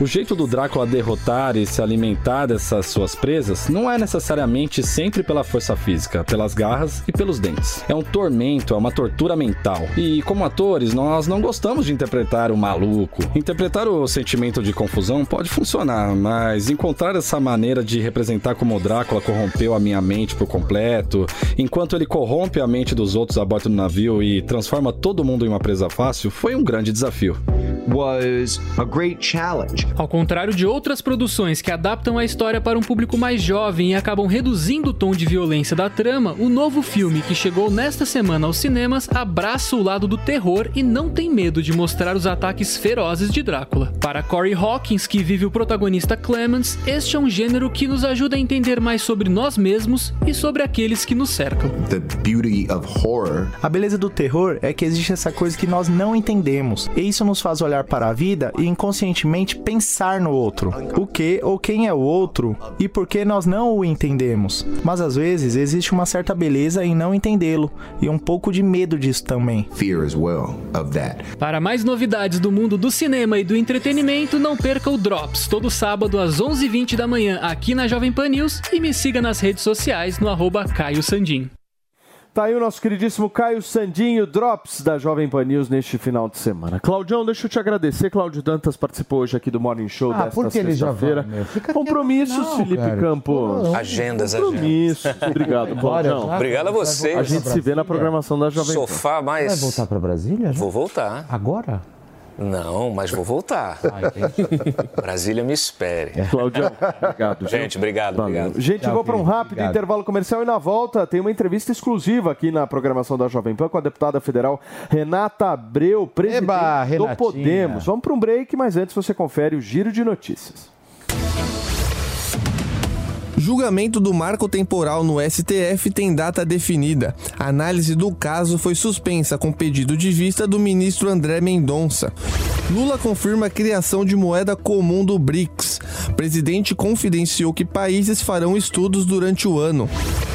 O 0.00 0.06
jeito 0.06 0.34
do 0.34 0.46
Drácula 0.46 0.86
derrotar 0.86 1.56
e 1.56 1.64
se 1.64 1.80
alimentar 1.80 2.46
dessas 2.46 2.86
suas 2.86 3.14
presas 3.14 3.68
não 3.68 3.90
é 3.90 3.96
necessariamente 3.96 4.82
sempre 4.82 5.22
pela 5.22 5.44
força 5.44 5.76
física, 5.76 6.24
pelas 6.24 6.54
garras 6.54 7.02
e 7.06 7.12
pelos 7.12 7.38
dentes. 7.38 7.84
É 7.88 7.94
um 7.94 8.02
tormento, 8.02 8.74
é 8.74 8.76
uma 8.76 8.90
tortura 8.90 9.36
mental. 9.36 9.82
E 9.96 10.22
como 10.22 10.44
atores, 10.44 10.92
nós 10.92 11.26
não 11.26 11.40
gostamos 11.40 11.86
de 11.86 11.92
interpretar 11.92 12.50
o 12.50 12.56
maluco. 12.56 13.22
Interpretar 13.34 13.86
o 13.86 14.06
sentimento 14.08 14.62
de 14.62 14.72
confusão 14.72 15.24
pode 15.24 15.48
funcionar, 15.48 16.14
mas 16.16 16.70
encontrar 16.70 17.14
essa 17.16 17.38
maneira 17.38 17.84
de 17.84 18.00
representar 18.00 18.54
como 18.54 18.76
o 18.76 18.80
Drácula 18.80 19.20
corrompeu 19.20 19.74
a 19.74 19.80
minha 19.80 20.00
mente 20.00 20.34
por 20.34 20.46
completo, 20.46 21.26
enquanto 21.56 21.94
ele 21.94 22.06
corrompe 22.06 22.60
a 22.60 22.66
mente 22.66 22.94
dos 22.94 23.14
outros 23.14 23.38
a 23.38 23.44
bordo 23.44 23.68
do 23.68 23.74
navio 23.74 24.22
e 24.22 24.42
transforma 24.42 24.92
todo 24.92 25.24
mundo 25.24 25.44
em 25.44 25.48
uma 25.48 25.58
presa 25.58 25.88
fácil, 25.90 26.30
foi 26.30 26.54
um 26.54 26.64
grande 26.64 26.92
desafio. 26.92 27.36
Ao 29.96 30.06
contrário 30.06 30.54
de 30.54 30.66
outras 30.66 31.00
produções 31.00 31.60
que 31.60 31.70
adaptam 31.70 32.18
a 32.18 32.24
história 32.24 32.60
para 32.60 32.78
um 32.78 32.82
público 32.82 33.16
mais 33.16 33.42
jovem 33.42 33.92
e 33.92 33.94
acabam 33.94 34.26
reduzindo 34.26 34.90
o 34.90 34.94
tom 34.94 35.12
de 35.12 35.26
violência 35.26 35.74
da 35.74 35.88
trama, 35.88 36.34
o 36.38 36.48
novo 36.48 36.82
filme 36.82 37.22
que 37.22 37.34
chegou 37.34 37.70
nesta 37.70 38.04
semana 38.04 38.46
aos 38.46 38.58
cinemas 38.58 39.08
abraça 39.14 39.74
o 39.74 39.82
lado 39.82 40.06
do 40.06 40.16
terror 40.16 40.68
e 40.74 40.82
não 40.82 41.08
tem 41.08 41.32
medo 41.32 41.62
de 41.62 41.72
mostrar 41.72 42.16
os 42.16 42.26
ataques 42.26 42.76
ferozes 42.76 43.30
de 43.30 43.42
Drácula. 43.42 43.92
Para 44.00 44.22
Corey 44.22 44.54
Hawkins, 44.54 45.06
que 45.06 45.22
vive 45.22 45.46
o 45.46 45.50
protagonista 45.50 46.16
Clemens, 46.16 46.78
este 46.86 47.16
é 47.16 47.18
um 47.18 47.28
gênero 47.28 47.70
que 47.70 47.88
nos 47.88 48.04
ajuda 48.04 48.36
a 48.36 48.38
entender 48.38 48.80
mais 48.80 49.02
sobre 49.02 49.28
nós 49.28 49.56
mesmos 49.56 50.12
e 50.26 50.34
sobre 50.34 50.62
aqueles 50.62 51.04
que 51.04 51.14
nos 51.14 51.30
cercam. 51.30 51.70
A 53.62 53.68
beleza 53.68 53.98
do 53.98 54.10
terror 54.10 54.58
é 54.62 54.72
que 54.72 54.84
existe 54.84 55.12
essa 55.12 55.32
coisa 55.32 55.56
que 55.56 55.66
nós 55.66 55.88
não 55.88 56.14
entendemos. 56.14 56.88
E 56.96 57.08
isso 57.08 57.24
nos 57.24 57.40
faz 57.40 57.57
olhar 57.60 57.84
para 57.84 58.08
a 58.08 58.12
vida 58.12 58.52
e 58.58 58.66
inconscientemente 58.66 59.56
pensar 59.56 60.20
no 60.20 60.30
outro. 60.30 60.72
O 60.96 61.06
que 61.06 61.40
ou 61.42 61.58
quem 61.58 61.86
é 61.86 61.92
o 61.92 61.98
outro 61.98 62.56
e 62.78 62.88
por 62.88 63.06
que 63.06 63.24
nós 63.24 63.46
não 63.46 63.76
o 63.76 63.84
entendemos. 63.84 64.66
Mas 64.84 65.00
às 65.00 65.16
vezes 65.16 65.56
existe 65.56 65.92
uma 65.92 66.06
certa 66.06 66.34
beleza 66.34 66.84
em 66.84 66.94
não 66.94 67.14
entendê-lo 67.14 67.70
e 68.00 68.08
um 68.08 68.18
pouco 68.18 68.52
de 68.52 68.62
medo 68.62 68.98
disso 68.98 69.24
também. 69.24 69.68
Para 71.38 71.60
mais 71.60 71.84
novidades 71.84 72.40
do 72.40 72.52
mundo 72.52 72.76
do 72.76 72.90
cinema 72.90 73.38
e 73.38 73.44
do 73.44 73.56
entretenimento, 73.56 74.38
não 74.38 74.56
perca 74.56 74.90
o 74.90 74.98
Drops, 74.98 75.46
todo 75.46 75.70
sábado 75.70 76.18
às 76.18 76.40
11h20 76.40 76.96
da 76.96 77.06
manhã 77.06 77.38
aqui 77.42 77.74
na 77.74 77.86
Jovem 77.88 78.12
Pan 78.12 78.28
News 78.28 78.60
e 78.72 78.80
me 78.80 78.92
siga 78.92 79.20
nas 79.20 79.40
redes 79.40 79.62
sociais 79.62 80.18
no 80.18 80.28
arroba 80.28 80.64
Caio 80.64 81.02
Sandin. 81.02 81.50
Tá 82.38 82.44
aí 82.44 82.54
o 82.54 82.60
nosso 82.60 82.80
queridíssimo 82.80 83.28
Caio 83.28 83.60
Sandinho, 83.60 84.24
Drops 84.24 84.80
da 84.80 84.96
Jovem 84.96 85.28
Pan 85.28 85.42
News 85.42 85.68
neste 85.68 85.98
final 85.98 86.28
de 86.28 86.38
semana. 86.38 86.78
Claudião, 86.78 87.26
deixa 87.26 87.46
eu 87.46 87.50
te 87.50 87.58
agradecer. 87.58 88.10
Cláudio 88.10 88.40
Dantas 88.44 88.76
participou 88.76 89.22
hoje 89.22 89.36
aqui 89.36 89.50
do 89.50 89.58
Morning 89.58 89.88
Show 89.88 90.12
Ah, 90.12 90.26
desta 90.26 90.48
sexta-feira. 90.48 91.26
Compromissos, 91.74 92.36
não, 92.38 92.58
Felipe 92.58 92.76
cara. 92.76 92.96
Campos. 92.96 93.74
Agendas, 93.74 94.34
Compromissos. 94.36 95.12
Obrigado, 95.20 95.74
Claudião. 95.80 96.32
Obrigado 96.32 96.68
a 96.68 96.70
vocês. 96.70 97.18
A 97.18 97.24
gente 97.24 97.48
se 97.48 97.60
vê 97.60 97.74
na 97.74 97.84
programação 97.84 98.38
da 98.38 98.48
Jovem 98.50 98.72
Pan. 98.72 98.80
Sofá 98.82 99.20
mais. 99.20 99.48
Vai 99.48 99.56
voltar 99.56 99.86
para 99.88 99.98
Brasília? 99.98 100.52
já? 100.52 100.60
Vou 100.60 100.70
voltar. 100.70 101.26
Agora? 101.28 101.82
Não, 102.38 102.90
mas 102.90 103.10
vou 103.10 103.24
voltar. 103.24 103.80
Brasília 104.94 105.42
me 105.42 105.52
espere. 105.52 106.12
Claudião, 106.30 106.70
obrigado. 107.02 107.48
Gente, 107.48 107.76
obrigado, 107.76 108.20
obrigado. 108.20 108.60
Gente, 108.60 108.82
Tchau, 108.82 108.94
vou 108.94 109.04
para 109.04 109.16
um 109.16 109.22
rápido 109.22 109.52
Obrigado. 109.52 109.70
intervalo 109.70 110.04
comercial 110.04 110.42
e 110.42 110.44
na 110.44 110.56
volta 110.56 111.06
tem 111.06 111.20
uma 111.20 111.30
entrevista 111.30 111.72
exclusiva 111.72 112.30
aqui 112.30 112.52
na 112.52 112.66
programação 112.66 113.18
da 113.18 113.26
Jovem 113.26 113.56
Pan 113.56 113.68
com 113.68 113.78
a 113.78 113.80
deputada 113.80 114.20
federal 114.20 114.60
Renata 114.88 115.50
Abreu, 115.50 116.06
presidente 116.06 116.44
Eba, 116.44 116.84
do. 116.96 117.16
Podemos. 117.16 117.84
Vamos 117.84 118.02
para 118.02 118.12
um 118.12 118.20
break, 118.20 118.56
mas 118.56 118.76
antes 118.76 118.94
você 118.94 119.12
confere 119.12 119.56
o 119.56 119.60
giro 119.60 119.90
de 119.90 120.04
notícias. 120.04 120.77
Julgamento 123.38 124.00
do 124.00 124.12
marco 124.12 124.48
temporal 124.48 125.04
no 125.04 125.18
STF 125.20 125.90
tem 125.92 126.12
data 126.12 126.44
definida. 126.44 127.14
A 127.38 127.46
análise 127.46 127.94
do 127.94 128.12
caso 128.12 128.58
foi 128.58 128.74
suspensa 128.74 129.38
com 129.38 129.52
pedido 129.52 129.96
de 129.96 130.10
vista 130.10 130.44
do 130.44 130.58
ministro 130.58 131.08
André 131.08 131.40
Mendonça. 131.40 132.12
Lula 132.68 132.98
confirma 132.98 133.46
a 133.46 133.50
criação 133.50 134.04
de 134.04 134.16
moeda 134.16 134.56
comum 134.56 135.04
do 135.04 135.16
BRICS. 135.18 135.78
Presidente 136.16 136.74
confidenciou 136.74 137.54
que 137.54 137.64
países 137.64 138.20
farão 138.20 138.56
estudos 138.56 139.06
durante 139.06 139.46
o 139.46 139.58
ano. 139.58 139.88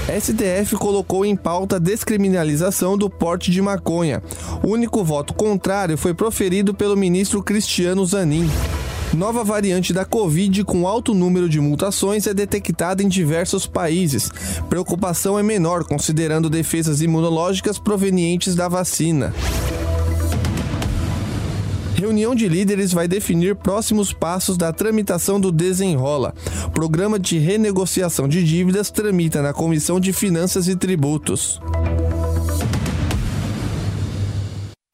STF 0.07 0.77
colocou 0.77 1.25
em 1.25 1.35
pauta 1.35 1.75
a 1.75 1.79
descriminalização 1.79 2.97
do 2.97 3.09
porte 3.09 3.51
de 3.51 3.61
maconha. 3.61 4.23
O 4.63 4.69
único 4.69 5.03
voto 5.03 5.33
contrário 5.33 5.97
foi 5.97 6.13
proferido 6.13 6.73
pelo 6.73 6.95
ministro 6.95 7.43
Cristiano 7.43 8.05
Zanin. 8.05 8.49
Nova 9.15 9.43
variante 9.43 9.93
da 9.93 10.05
Covid 10.05 10.63
com 10.63 10.87
alto 10.87 11.13
número 11.13 11.47
de 11.47 11.59
mutações 11.59 12.25
é 12.25 12.33
detectada 12.33 13.03
em 13.03 13.07
diversos 13.07 13.67
países. 13.67 14.31
Preocupação 14.67 15.37
é 15.37 15.43
menor 15.43 15.83
considerando 15.83 16.49
defesas 16.49 16.99
imunológicas 16.99 17.77
provenientes 17.77 18.55
da 18.55 18.67
vacina. 18.67 19.31
Reunião 21.95 22.33
de 22.33 22.49
líderes 22.49 22.91
vai 22.91 23.07
definir 23.07 23.55
próximos 23.55 24.11
passos 24.11 24.57
da 24.57 24.73
tramitação 24.73 25.39
do 25.39 25.51
Desenrola. 25.51 26.33
Programa 26.73 27.19
de 27.19 27.37
renegociação 27.37 28.27
de 28.27 28.43
dívidas 28.43 28.89
tramita 28.89 29.43
na 29.43 29.53
Comissão 29.53 29.99
de 29.99 30.11
Finanças 30.11 30.67
e 30.67 30.75
Tributos. 30.75 31.61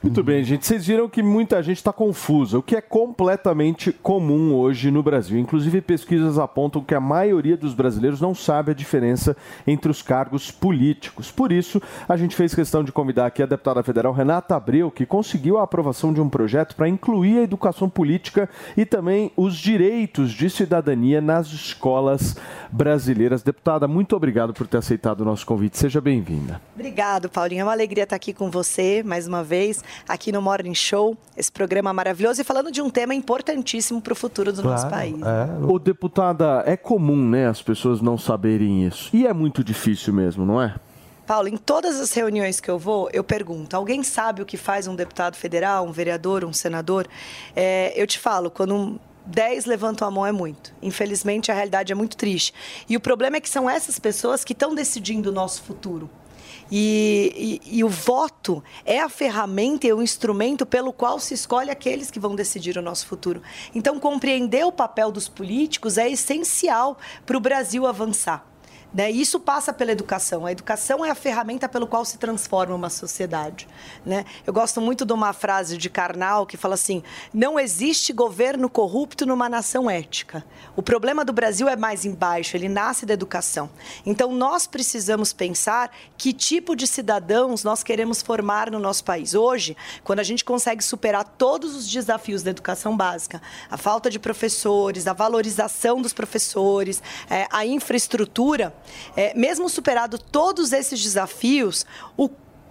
Muito 0.01 0.23
bem, 0.23 0.41
gente. 0.45 0.65
Vocês 0.65 0.87
viram 0.87 1.09
que 1.09 1.21
muita 1.21 1.61
gente 1.61 1.75
está 1.75 1.91
confusa, 1.91 2.57
o 2.57 2.63
que 2.63 2.73
é 2.73 2.79
completamente 2.79 3.91
comum 3.91 4.55
hoje 4.55 4.89
no 4.89 5.03
Brasil. 5.03 5.37
Inclusive, 5.37 5.81
pesquisas 5.81 6.39
apontam 6.39 6.81
que 6.81 6.95
a 6.95 7.01
maioria 7.01 7.57
dos 7.57 7.73
brasileiros 7.73 8.21
não 8.21 8.33
sabe 8.33 8.71
a 8.71 8.73
diferença 8.73 9.35
entre 9.67 9.91
os 9.91 10.01
cargos 10.01 10.51
políticos. 10.51 11.31
Por 11.31 11.51
isso, 11.51 11.81
a 12.07 12.15
gente 12.15 12.33
fez 12.33 12.55
questão 12.55 12.81
de 12.81 12.93
convidar 12.93 13.25
aqui 13.25 13.43
a 13.43 13.45
deputada 13.45 13.83
federal 13.83 14.13
Renata 14.13 14.55
Abreu, 14.55 14.89
que 14.89 15.05
conseguiu 15.05 15.57
a 15.57 15.63
aprovação 15.63 16.13
de 16.13 16.21
um 16.21 16.29
projeto 16.29 16.77
para 16.77 16.87
incluir 16.87 17.39
a 17.39 17.43
educação 17.43 17.89
política 17.89 18.49
e 18.77 18.85
também 18.85 19.33
os 19.35 19.57
direitos 19.57 20.31
de 20.31 20.49
cidadania 20.49 21.19
nas 21.19 21.47
escolas 21.47 22.37
brasileiras. 22.71 23.43
Deputada, 23.43 23.85
muito 23.85 24.15
obrigado 24.15 24.53
por 24.53 24.65
ter 24.65 24.77
aceitado 24.77 25.19
o 25.21 25.25
nosso 25.25 25.45
convite. 25.45 25.77
Seja 25.77 25.99
bem-vinda. 25.99 26.61
Obrigado, 26.73 27.27
Paulinho. 27.27 27.59
É 27.59 27.63
uma 27.65 27.73
alegria 27.73 28.05
estar 28.05 28.15
aqui 28.15 28.31
com 28.31 28.49
você 28.49 29.03
mais 29.03 29.27
uma 29.27 29.43
vez, 29.43 29.83
aqui 30.07 30.31
no 30.31 30.41
Morning 30.41 30.75
Show, 30.75 31.17
esse 31.35 31.51
programa 31.51 31.93
maravilhoso 31.93 32.41
e 32.41 32.43
falando 32.43 32.71
de 32.71 32.81
um 32.81 32.89
tema 32.89 33.13
importantíssimo 33.13 34.01
para 34.01 34.13
o 34.13 34.15
futuro 34.15 34.51
do 34.51 34.63
nosso 34.63 34.89
país. 34.89 35.15
Ô, 35.67 35.77
deputada, 35.79 36.63
é 36.65 36.75
comum, 36.75 37.29
né, 37.29 37.47
as 37.47 37.61
pessoas 37.61 38.01
não 38.01 38.17
saberem 38.17 38.85
isso. 38.85 39.09
E 39.15 39.25
é 39.25 39.33
muito 39.33 39.63
difícil 39.63 40.13
mesmo, 40.13 40.45
não 40.45 40.61
é? 40.61 40.75
Paulo, 41.29 41.47
em 41.47 41.57
todas 41.57 41.99
as 41.99 42.11
reuniões 42.11 42.59
que 42.59 42.71
eu 42.71 42.79
vou, 42.79 43.07
eu 43.13 43.23
pergunto: 43.23 43.75
alguém 43.75 44.01
sabe 44.01 44.41
o 44.41 44.45
que 44.45 44.57
faz 44.57 44.87
um 44.87 44.95
deputado 44.95 45.35
federal, 45.35 45.85
um 45.85 45.91
vereador, 45.91 46.43
um 46.43 46.51
senador? 46.51 47.07
É, 47.55 47.93
eu 47.95 48.07
te 48.07 48.17
falo, 48.17 48.49
quando 48.49 48.73
um, 48.73 48.99
10 49.27 49.65
levantam 49.65 50.07
a 50.07 50.11
mão 50.11 50.25
é 50.25 50.31
muito. 50.31 50.73
Infelizmente, 50.81 51.51
a 51.51 51.53
realidade 51.53 51.91
é 51.91 51.95
muito 51.95 52.17
triste. 52.17 52.51
E 52.89 52.97
o 52.97 52.99
problema 52.99 53.37
é 53.37 53.39
que 53.39 53.49
são 53.49 53.69
essas 53.69 53.99
pessoas 53.99 54.43
que 54.43 54.53
estão 54.53 54.73
decidindo 54.73 55.29
o 55.29 55.31
nosso 55.31 55.61
futuro. 55.61 56.09
E, 56.71 57.61
e, 57.63 57.79
e, 57.79 57.83
o 57.83 57.89
voto 57.89 58.63
é 58.85 58.99
a 58.99 59.09
ferramenta 59.09 59.87
e 59.87 59.93
o 59.93 60.01
instrumento 60.01 60.65
pelo 60.65 60.93
qual 60.93 61.19
se 61.19 61.33
escolhe 61.33 61.71
aqueles 61.71 62.11
que 62.11 62.19
vão 62.19 62.35
decidir 62.35 62.77
o 62.77 62.81
nosso 62.81 63.07
futuro. 63.07 63.41
Então, 63.73 63.99
compreender 63.99 64.65
o 64.65 64.71
papel 64.71 65.11
dos 65.11 65.27
políticos 65.27 65.97
é 65.97 66.09
essencial 66.09 66.97
para 67.25 67.37
o 67.37 67.39
Brasil 67.39 67.85
avançar. 67.85 68.48
Né? 68.93 69.11
Isso 69.11 69.39
passa 69.39 69.71
pela 69.71 69.91
educação. 69.91 70.45
A 70.45 70.51
educação 70.51 71.05
é 71.05 71.11
a 71.11 71.15
ferramenta 71.15 71.69
pelo 71.69 71.85
qual 71.85 72.03
se 72.03 72.17
transforma 72.17 72.73
uma 72.73 72.89
sociedade. 72.89 73.67
Né? 74.03 74.25
Eu 74.47 74.51
gosto 74.51 74.81
muito 74.81 75.05
de 75.05 75.13
uma 75.13 75.31
frase 75.31 75.77
de 75.77 75.89
Karnal 75.89 76.45
que 76.45 76.57
fala 76.57 76.73
assim: 76.73 77.03
não 77.33 77.59
existe 77.59 78.11
governo 78.11 78.67
corrupto 78.69 79.25
numa 79.25 79.47
nação 79.47 79.89
ética. 79.89 80.43
O 80.75 80.81
problema 80.81 81.23
do 81.23 81.31
Brasil 81.31 81.67
é 81.67 81.75
mais 81.75 82.03
embaixo, 82.03 82.57
ele 82.57 82.67
nasce 82.67 83.05
da 83.05 83.13
educação. 83.13 83.69
Então 84.05 84.33
nós 84.33 84.65
precisamos 84.65 85.33
pensar 85.33 85.91
que 86.17 86.33
tipo 86.33 86.75
de 86.75 86.87
cidadãos 86.87 87.63
nós 87.63 87.83
queremos 87.83 88.21
formar 88.21 88.71
no 88.71 88.79
nosso 88.79 89.03
país. 89.03 89.35
Hoje, 89.35 89.77
quando 90.03 90.19
a 90.19 90.23
gente 90.23 90.43
consegue 90.43 90.83
superar 90.83 91.23
todos 91.23 91.75
os 91.75 91.87
desafios 91.87 92.41
da 92.41 92.49
educação 92.49 92.97
básica, 92.97 93.39
a 93.69 93.77
falta 93.77 94.09
de 94.09 94.17
professores, 94.17 95.05
a 95.05 95.13
valorização 95.13 96.01
dos 96.01 96.13
professores, 96.13 97.03
é, 97.29 97.47
a 97.51 97.65
infraestrutura, 97.65 98.73
é, 99.15 99.33
mesmo 99.33 99.69
superado 99.69 100.17
todos 100.17 100.73
esses 100.73 101.01
desafios, 101.01 101.85
o 102.17 102.29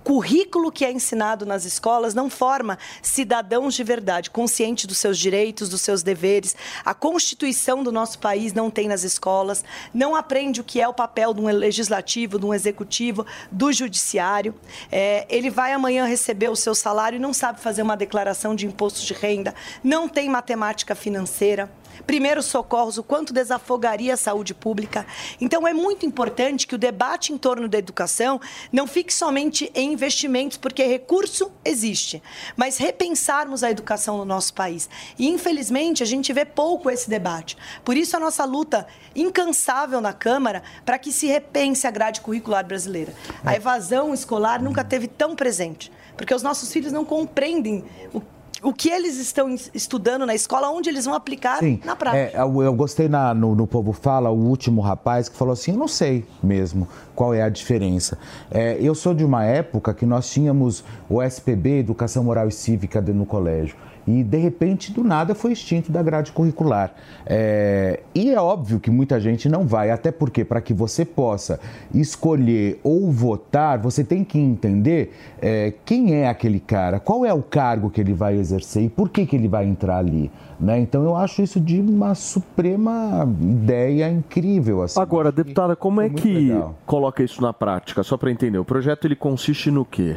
currículo 0.08 0.72
que 0.72 0.86
é 0.86 0.90
ensinado 0.90 1.44
nas 1.44 1.66
escolas 1.66 2.14
não 2.14 2.30
forma 2.30 2.78
cidadãos 3.02 3.74
de 3.74 3.84
verdade, 3.84 4.30
conscientes 4.30 4.86
dos 4.86 4.96
seus 4.96 5.18
direitos, 5.18 5.68
dos 5.68 5.82
seus 5.82 6.02
deveres. 6.02 6.56
A 6.82 6.94
Constituição 6.94 7.82
do 7.82 7.92
nosso 7.92 8.18
país 8.18 8.54
não 8.54 8.70
tem 8.70 8.88
nas 8.88 9.04
escolas, 9.04 9.62
não 9.92 10.16
aprende 10.16 10.62
o 10.62 10.64
que 10.64 10.80
é 10.80 10.88
o 10.88 10.94
papel 10.94 11.34
de 11.34 11.42
um 11.42 11.46
legislativo, 11.46 12.38
de 12.38 12.46
um 12.46 12.54
executivo, 12.54 13.26
do 13.52 13.70
judiciário. 13.70 14.54
É, 14.90 15.26
ele 15.28 15.50
vai 15.50 15.74
amanhã 15.74 16.06
receber 16.06 16.48
o 16.48 16.56
seu 16.56 16.74
salário 16.74 17.16
e 17.16 17.20
não 17.20 17.34
sabe 17.34 17.60
fazer 17.60 17.82
uma 17.82 17.94
declaração 17.94 18.54
de 18.54 18.64
imposto 18.64 19.04
de 19.04 19.12
renda, 19.12 19.54
não 19.84 20.08
tem 20.08 20.26
matemática 20.30 20.94
financeira 20.94 21.70
primeiros 22.06 22.46
socorros, 22.46 22.98
o 22.98 23.02
quanto 23.02 23.32
desafogaria 23.32 24.14
a 24.14 24.16
saúde 24.16 24.54
pública. 24.54 25.06
Então, 25.40 25.66
é 25.66 25.72
muito 25.72 26.06
importante 26.06 26.66
que 26.66 26.74
o 26.74 26.78
debate 26.78 27.32
em 27.32 27.38
torno 27.38 27.68
da 27.68 27.78
educação 27.78 28.40
não 28.72 28.86
fique 28.86 29.12
somente 29.12 29.70
em 29.74 29.92
investimentos, 29.92 30.56
porque 30.56 30.84
recurso 30.84 31.50
existe, 31.64 32.22
mas 32.56 32.78
repensarmos 32.78 33.62
a 33.62 33.70
educação 33.70 34.16
no 34.16 34.24
nosso 34.24 34.54
país. 34.54 34.88
E, 35.18 35.28
infelizmente, 35.28 36.02
a 36.02 36.06
gente 36.06 36.32
vê 36.32 36.44
pouco 36.44 36.90
esse 36.90 37.08
debate. 37.08 37.56
Por 37.84 37.96
isso, 37.96 38.16
a 38.16 38.20
nossa 38.20 38.44
luta 38.44 38.86
incansável 39.14 40.00
na 40.00 40.12
Câmara 40.12 40.62
para 40.84 40.98
que 40.98 41.12
se 41.12 41.26
repense 41.26 41.86
a 41.86 41.90
grade 41.90 42.20
curricular 42.20 42.66
brasileira. 42.66 43.12
A 43.44 43.54
evasão 43.54 44.14
escolar 44.14 44.62
nunca 44.62 44.84
teve 44.84 45.06
tão 45.06 45.34
presente, 45.34 45.92
porque 46.16 46.34
os 46.34 46.42
nossos 46.42 46.72
filhos 46.72 46.92
não 46.92 47.04
compreendem 47.04 47.84
o 48.12 48.20
o 48.62 48.72
que 48.72 48.88
eles 48.88 49.18
estão 49.18 49.54
estudando 49.74 50.26
na 50.26 50.34
escola, 50.34 50.70
onde 50.70 50.88
eles 50.88 51.04
vão 51.04 51.14
aplicar 51.14 51.58
Sim, 51.58 51.80
na 51.84 51.94
prática. 51.94 52.38
É, 52.38 52.42
eu, 52.42 52.62
eu 52.62 52.74
gostei 52.74 53.08
na, 53.08 53.34
no, 53.34 53.54
no 53.54 53.66
Povo 53.66 53.92
Fala, 53.92 54.30
o 54.30 54.38
último 54.38 54.80
rapaz 54.80 55.28
que 55.28 55.36
falou 55.36 55.52
assim: 55.52 55.72
eu 55.72 55.78
não 55.78 55.88
sei 55.88 56.24
mesmo 56.42 56.88
qual 57.14 57.34
é 57.34 57.42
a 57.42 57.48
diferença. 57.48 58.18
É, 58.50 58.76
eu 58.80 58.94
sou 58.94 59.14
de 59.14 59.24
uma 59.24 59.44
época 59.44 59.94
que 59.94 60.06
nós 60.06 60.30
tínhamos 60.30 60.84
o 61.08 61.22
SPB, 61.22 61.80
Educação 61.80 62.24
Moral 62.24 62.48
e 62.48 62.52
Cívica, 62.52 63.00
no 63.00 63.24
colégio 63.24 63.76
e 64.08 64.24
de 64.24 64.38
repente 64.38 64.90
do 64.90 65.04
nada 65.04 65.34
foi 65.34 65.52
extinto 65.52 65.92
da 65.92 66.02
grade 66.02 66.32
curricular. 66.32 66.94
É, 67.26 68.00
e 68.14 68.30
é 68.30 68.40
óbvio 68.40 68.80
que 68.80 68.90
muita 68.90 69.20
gente 69.20 69.48
não 69.48 69.66
vai, 69.66 69.90
até 69.90 70.10
porque 70.10 70.44
para 70.44 70.62
que 70.62 70.72
você 70.72 71.04
possa 71.04 71.60
escolher 71.92 72.80
ou 72.82 73.12
votar, 73.12 73.78
você 73.78 74.02
tem 74.02 74.24
que 74.24 74.38
entender 74.38 75.12
é, 75.42 75.74
quem 75.84 76.14
é 76.14 76.28
aquele 76.28 76.58
cara, 76.58 76.98
qual 76.98 77.26
é 77.26 77.34
o 77.34 77.42
cargo 77.42 77.90
que 77.90 78.00
ele 78.00 78.14
vai 78.14 78.36
exercer 78.36 78.84
e 78.84 78.88
por 78.88 79.10
que, 79.10 79.26
que 79.26 79.36
ele 79.36 79.46
vai 79.48 79.66
entrar 79.66 79.98
ali. 79.98 80.30
Né? 80.58 80.80
Então 80.80 81.04
eu 81.04 81.14
acho 81.14 81.42
isso 81.42 81.60
de 81.60 81.78
uma 81.78 82.14
suprema 82.14 83.28
ideia 83.42 84.10
incrível. 84.10 84.82
Assim. 84.82 84.98
Agora, 84.98 85.30
deputada, 85.30 85.76
como 85.76 86.00
é 86.00 86.08
que 86.08 86.32
legal. 86.32 86.74
coloca 86.86 87.22
isso 87.22 87.42
na 87.42 87.52
prática? 87.52 88.02
Só 88.02 88.16
para 88.16 88.30
entender, 88.30 88.58
o 88.58 88.64
projeto 88.64 89.06
ele 89.06 89.14
consiste 89.14 89.70
no 89.70 89.84
quê? 89.84 90.16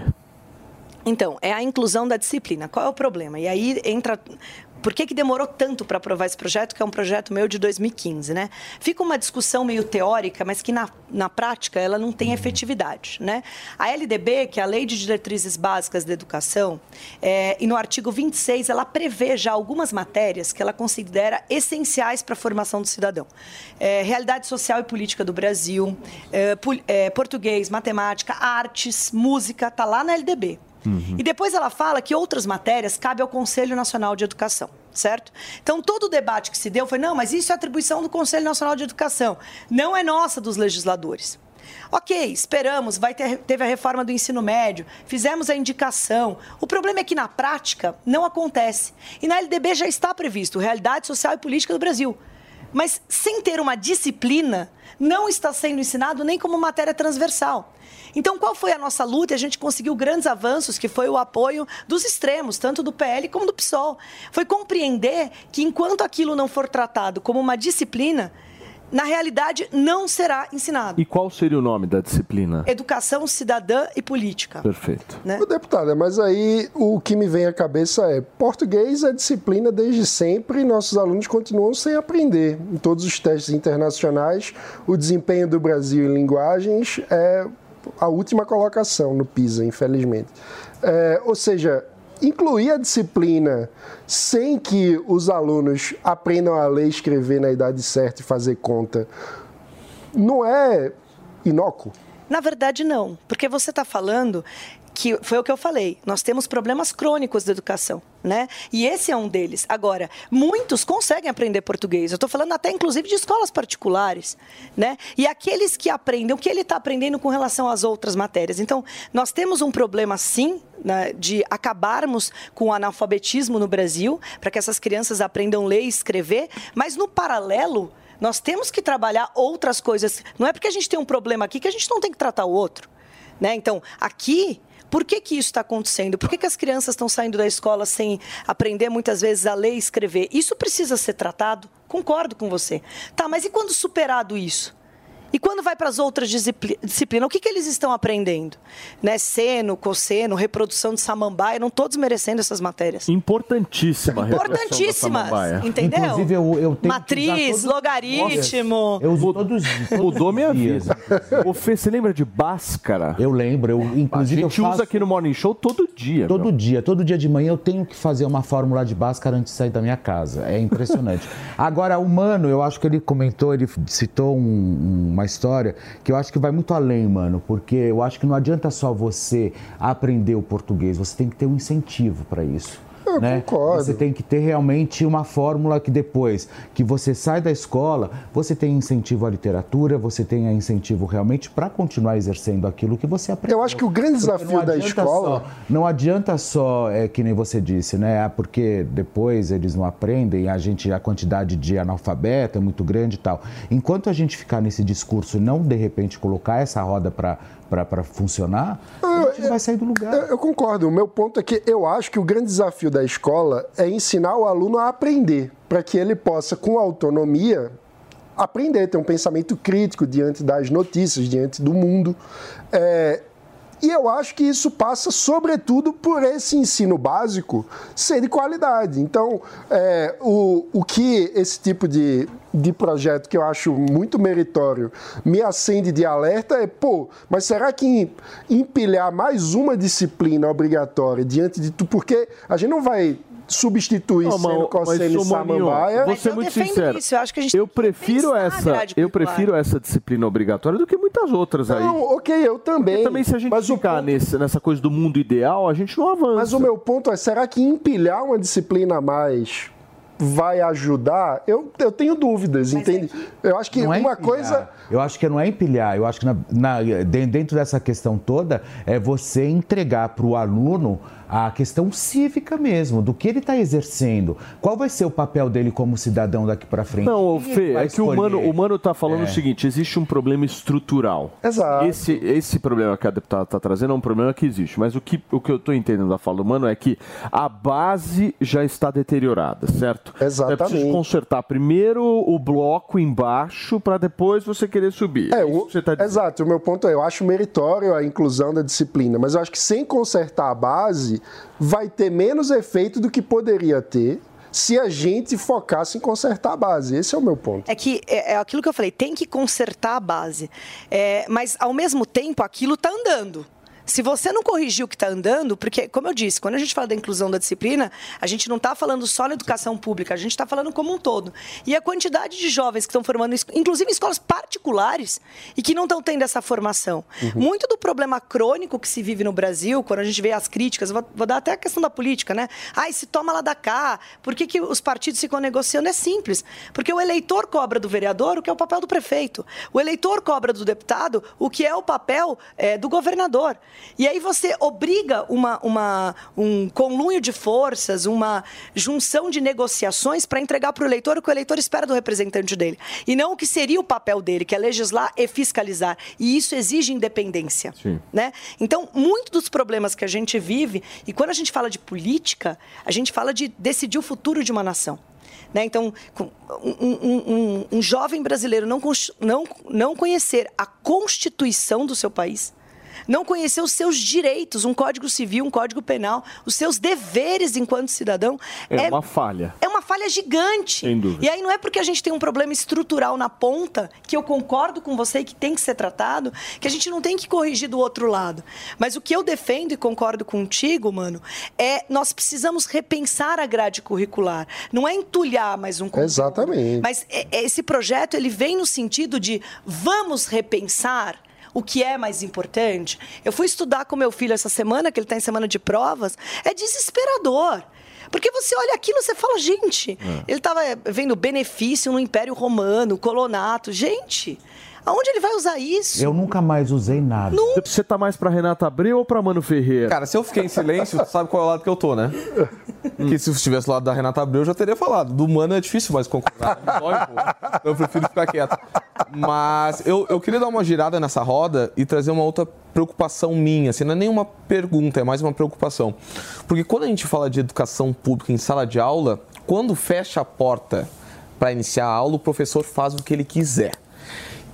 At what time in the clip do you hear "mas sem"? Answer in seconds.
52.74-53.42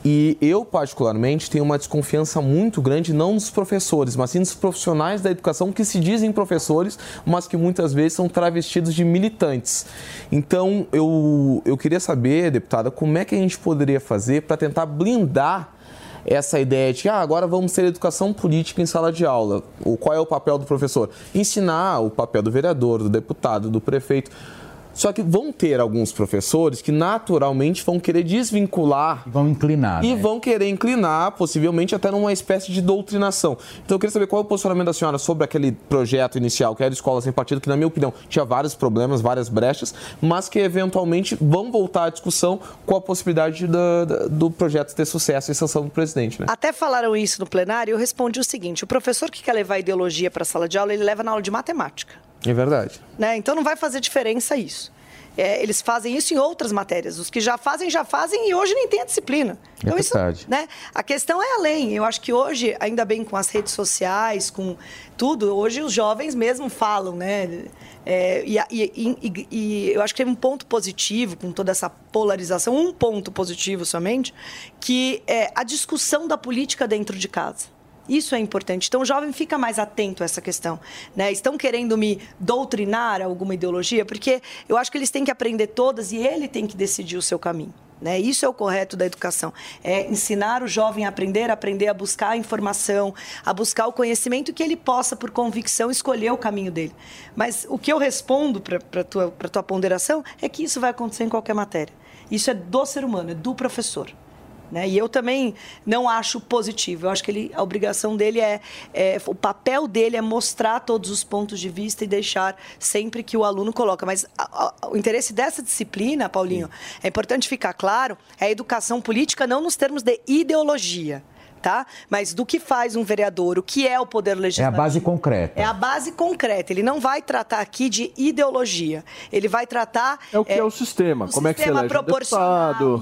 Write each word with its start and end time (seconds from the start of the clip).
E 0.10 0.38
eu, 0.40 0.64
particularmente, 0.64 1.52
tenho 1.52 1.66
uma 1.66 1.78
desconfiança 1.78 2.42
muito 2.42 2.82
grande, 2.82 3.12
não 3.12 3.34
dos 3.34 3.50
professores, 3.50 4.16
mas 4.16 4.30
sim 4.30 4.40
dos 4.40 4.54
profissionais 4.54 5.20
da 5.20 5.30
educação 5.30 5.70
que 5.70 5.84
se 5.84 6.00
dizem 6.00 6.32
professores, 6.32 6.98
mas 7.26 7.46
que 7.46 7.58
muitas 7.58 7.94
vezes 7.94 8.14
são 8.14 8.30
travestidos 8.30 8.96
de 8.96 9.04
militantes. 9.04 9.86
Então, 10.32 10.88
eu, 10.94 11.62
eu 11.66 11.76
queria 11.76 12.00
saber, 12.00 12.52
deputada, 12.52 12.90
como 12.90 13.18
é 13.18 13.26
que 13.26 13.36
a 13.36 13.38
gente 13.38 13.60
poderia 13.60 14.00
fazer 14.00 14.44
para 14.44 14.56
tentar 14.56 14.86
blindar 14.86 15.74
essa 16.26 16.58
ideia 16.58 16.94
de 16.94 17.02
que 17.02 17.10
ah, 17.10 17.20
agora 17.20 17.46
vamos 17.46 17.74
ter 17.74 17.84
educação 17.84 18.32
política 18.32 18.82
em 18.82 18.86
sala 18.86 19.12
de 19.12 19.26
aula. 19.26 19.62
O, 19.84 19.98
qual 19.98 20.16
é 20.16 20.20
o 20.22 20.26
papel 20.26 20.58
do 20.58 20.66
professor? 20.66 21.10
Ensinar 21.36 22.00
o 22.00 22.10
papel 22.10 22.42
do 22.42 22.50
vereador, 22.50 23.00
do 23.00 23.10
deputado, 23.10 23.70
do 23.70 23.82
prefeito. 23.82 24.32
Só 24.98 25.14
que 25.14 25.22
vão 25.22 25.52
ter 25.52 25.80
alguns 25.80 26.12
professores 26.12 26.82
que 26.82 26.92
naturalmente 26.92 27.84
vão 27.86 28.00
querer 28.00 28.24
desvincular. 28.24 29.22
Vão 29.28 29.48
inclinar. 29.48 30.04
E 30.04 30.16
né? 30.16 30.20
vão 30.22 30.40
querer 30.40 30.68
inclinar, 30.70 31.34
possivelmente 31.34 31.94
até 31.94 32.10
numa 32.10 32.34
espécie 32.34 32.72
de 32.72 32.82
doutrinação. 32.82 33.56
Então 33.86 33.94
eu 33.96 34.00
queria 34.00 34.12
saber 34.12 34.26
qual 34.26 34.42
é 34.42 34.46
o 34.46 34.48
posicionamento 34.48 34.88
da 34.88 34.94
senhora 34.94 35.20
sobre 35.20 35.44
aquele 35.44 35.72
projeto 35.72 36.36
inicial, 36.40 36.76
que 36.76 36.84
era 36.84 36.92
Escola 36.92 37.22
Sem 37.22 37.32
Partido, 37.32 37.62
que 37.62 37.70
na 37.70 37.76
minha 37.76 37.86
opinião 37.88 38.12
tinha 38.28 38.44
vários 38.44 38.74
problemas, 38.74 39.22
várias 39.22 39.50
brechas, 39.50 39.94
mas 40.20 40.50
que 40.50 40.58
eventualmente 40.58 41.38
vão 41.40 41.72
voltar 41.72 42.06
à 42.06 42.10
discussão 42.10 42.60
com 42.84 42.96
a 42.96 43.02
possibilidade 43.02 43.68
da- 43.68 44.06
da- 44.06 44.28
do 44.28 44.50
projeto 44.50 44.96
ter 44.96 45.06
sucesso 45.06 45.52
e 45.52 45.56
sanção 45.56 45.84
do 45.84 45.92
presidente, 45.92 46.40
né? 46.40 46.48
Até 46.50 46.74
falaram 46.74 47.16
isso 47.16 47.40
no 47.40 47.46
plenário, 47.48 47.92
eu 47.92 47.98
respondi 48.00 48.40
o 48.40 48.44
seguinte: 48.44 48.84
o 48.84 48.88
professor 48.88 49.30
que 49.30 49.44
quer 49.44 49.54
levar 49.54 49.78
ideologia 49.78 50.32
para 50.32 50.42
a 50.42 50.46
sala 50.46 50.68
de 50.68 50.76
aula, 50.78 50.92
ele 50.92 51.04
leva 51.04 51.22
na 51.22 51.30
aula 51.32 51.42
de 51.44 51.52
matemática. 51.52 52.16
É 52.46 52.54
verdade. 52.54 53.00
né? 53.18 53.36
Então 53.38 53.56
não 53.56 53.64
vai 53.64 53.76
fazer 53.76 54.00
diferença 54.00 54.56
isso. 54.56 54.96
É, 55.40 55.62
eles 55.62 55.84
fazem 55.84 56.16
isso 56.18 56.34
em 56.34 56.38
outras 56.40 56.72
matérias. 56.72 57.20
Os 57.20 57.30
que 57.30 57.40
já 57.40 57.60
fazem, 57.60 57.92
já 57.92 58.04
fazem 58.04 58.50
e 58.50 58.56
hoje 58.56 58.74
nem 58.74 58.88
tem 58.88 59.02
a 59.02 59.06
disciplina. 59.06 59.56
É 59.84 59.86
Então, 59.86 59.98
isso, 60.00 60.12
verdade. 60.16 60.48
né? 60.50 60.68
A 60.96 61.04
questão 61.04 61.40
é 61.44 61.54
além. 61.58 61.94
Eu 61.94 62.04
acho 62.04 62.20
que 62.22 62.34
hoje, 62.34 62.76
ainda 62.80 63.06
bem 63.06 63.24
com 63.24 63.38
as 63.38 63.48
redes 63.50 63.72
sociais, 63.72 64.50
com 64.50 64.76
tudo, 65.16 65.56
hoje 65.56 65.80
os 65.84 65.94
jovens 65.94 66.34
mesmo 66.34 66.70
falam, 66.70 67.16
né? 67.16 67.66
É, 68.04 68.44
e, 68.48 68.58
e- 68.72 69.16
e- 69.22 69.48
e 69.52 69.92
eu 69.92 70.02
acho 70.02 70.12
que 70.16 70.18
teve 70.18 70.32
um 70.32 70.36
ponto 70.36 70.66
positivo 70.66 71.38
com 71.38 71.52
toda 71.52 71.70
essa 71.72 71.88
polarização, 71.88 72.76
um 72.76 72.92
ponto 72.92 73.32
positivo 73.32 73.86
somente, 73.86 74.34
que 74.80 75.22
é 75.28 75.52
a 75.54 75.64
discussão 75.64 76.28
da 76.28 76.36
política 76.38 76.88
dentro 76.88 77.16
de 77.16 77.28
casa. 77.28 77.68
Isso 78.08 78.36
é 78.36 78.40
importante. 78.40 78.88
Então, 78.88 79.02
o 79.02 79.06
jovem 79.06 79.32
fica 79.34 79.58
mais 79.58 79.78
atento 79.80 80.24
a 80.24 80.26
essa 80.26 80.42
questão. 80.42 80.80
Né? 81.16 81.32
Estão 81.32 81.58
querendo 81.58 81.98
me 81.98 82.22
doutrinar 82.40 83.22
alguma 83.22 83.54
ideologia? 83.54 84.06
Porque 84.06 84.42
eu 84.68 84.78
acho 84.78 84.92
que 84.92 84.98
eles 84.98 85.10
têm 85.10 85.26
que 85.26 85.32
aprender 85.32 85.68
todas 85.68 86.12
e 86.12 86.18
ele 86.18 86.48
tem 86.48 86.66
que 86.66 86.78
decidir 86.78 87.18
o 87.18 87.22
seu 87.22 87.38
caminho. 87.38 87.74
Né? 88.02 88.20
Isso 88.20 88.46
é 88.46 88.48
o 88.50 88.54
correto 88.54 88.96
da 88.96 89.06
educação. 89.06 89.54
É 89.84 90.08
ensinar 90.08 90.62
o 90.64 90.68
jovem 90.68 91.06
a 91.06 91.10
aprender, 91.10 91.50
a 91.50 91.54
aprender 91.54 91.88
a 91.88 91.94
buscar 91.94 92.30
a 92.30 92.38
informação, 92.38 93.14
a 93.46 93.54
buscar 93.54 93.88
o 93.88 93.94
conhecimento 93.94 94.54
que 94.54 94.62
ele 94.62 94.76
possa, 94.76 95.16
por 95.16 95.32
convicção, 95.32 95.90
escolher 95.90 96.32
o 96.32 96.38
caminho 96.38 96.72
dele. 96.72 96.94
Mas 97.36 97.66
o 97.70 97.78
que 97.78 97.92
eu 97.92 97.98
respondo 97.98 98.62
para 98.62 99.02
a 99.02 99.04
tua, 99.04 99.32
tua 99.32 99.64
ponderação 99.64 100.24
é 100.42 100.48
que 100.48 100.64
isso 100.64 100.80
vai 100.80 100.92
acontecer 100.92 101.24
em 101.24 101.30
qualquer 101.30 101.54
matéria. 101.54 101.94
Isso 102.30 102.52
é 102.52 102.54
do 102.54 102.86
ser 102.86 103.04
humano, 103.04 103.32
é 103.32 103.34
do 103.34 103.56
professor. 103.56 104.12
Né? 104.72 104.88
E 104.88 104.98
eu 104.98 105.08
também 105.08 105.54
não 105.86 106.10
acho 106.10 106.42
positivo. 106.42 107.06
Eu 107.06 107.10
acho 107.10 107.24
que 107.24 107.32
ele, 107.32 107.52
a 107.56 107.64
obrigação 107.64 108.18
dele 108.18 108.42
é, 108.42 108.60
é- 108.94 109.22
o 109.26 109.34
papel 109.34 109.88
dele 109.88 110.18
é 110.18 110.22
mostrar 110.22 110.82
todos 110.82 111.10
os 111.10 111.24
pontos 111.24 111.60
de 111.60 111.70
vista 111.70 112.04
e 112.04 112.08
deixar 112.08 112.56
sempre 112.78 113.24
que 113.24 113.38
o 113.38 113.46
aluno 113.46 113.72
coloca. 113.72 114.06
Mas 114.06 114.26
a- 114.38 114.74
a- 114.82 114.88
o 114.90 114.98
interesse 114.98 115.32
dessa 115.32 115.64
disciplina, 115.64 116.28
Paulinho, 116.28 116.70
é 117.02 117.08
importante 117.08 117.48
ficar 117.48 117.74
claro, 117.74 118.18
é 118.40 118.46
a 118.48 118.52
educação 118.52 119.00
política 119.00 119.48
não 119.48 119.62
nos 119.62 119.76
termos 119.78 120.04
de 120.04 120.20
ideologia, 120.28 121.24
tá? 121.62 121.86
Mas 122.10 122.34
do 122.34 122.46
que 122.46 122.60
faz 122.60 122.96
um 122.96 123.04
vereador, 123.04 123.58
o 123.58 123.64
que 123.64 123.88
é 123.88 124.00
o 124.00 124.06
poder 124.06 124.32
É 124.32 124.34
a 124.34 124.38
legislativo. 124.40 124.78
base 124.78 125.00
concreta. 125.02 125.60
É 125.62 125.64
a 125.64 125.74
base 125.74 126.12
concreta. 126.12 126.74
Ele 126.74 126.84
não 126.84 127.00
vai 127.00 127.22
tratar 127.22 127.60
aqui 127.60 127.88
de 127.90 128.12
ideologia. 128.18 129.04
Ele 129.32 129.48
vai 129.48 129.66
tratar. 129.66 130.20
É 130.34 130.38
o 130.40 130.44
que 130.46 130.52
é, 130.54 130.64
o 130.64 130.70
sistema, 130.70 131.28
como 131.30 131.48
é 131.48 131.54
que 131.54 131.60
você 131.62 131.64
sistema 131.66 131.80
elege 131.86 131.94
um 131.96 132.04
proporcional, 132.04 133.02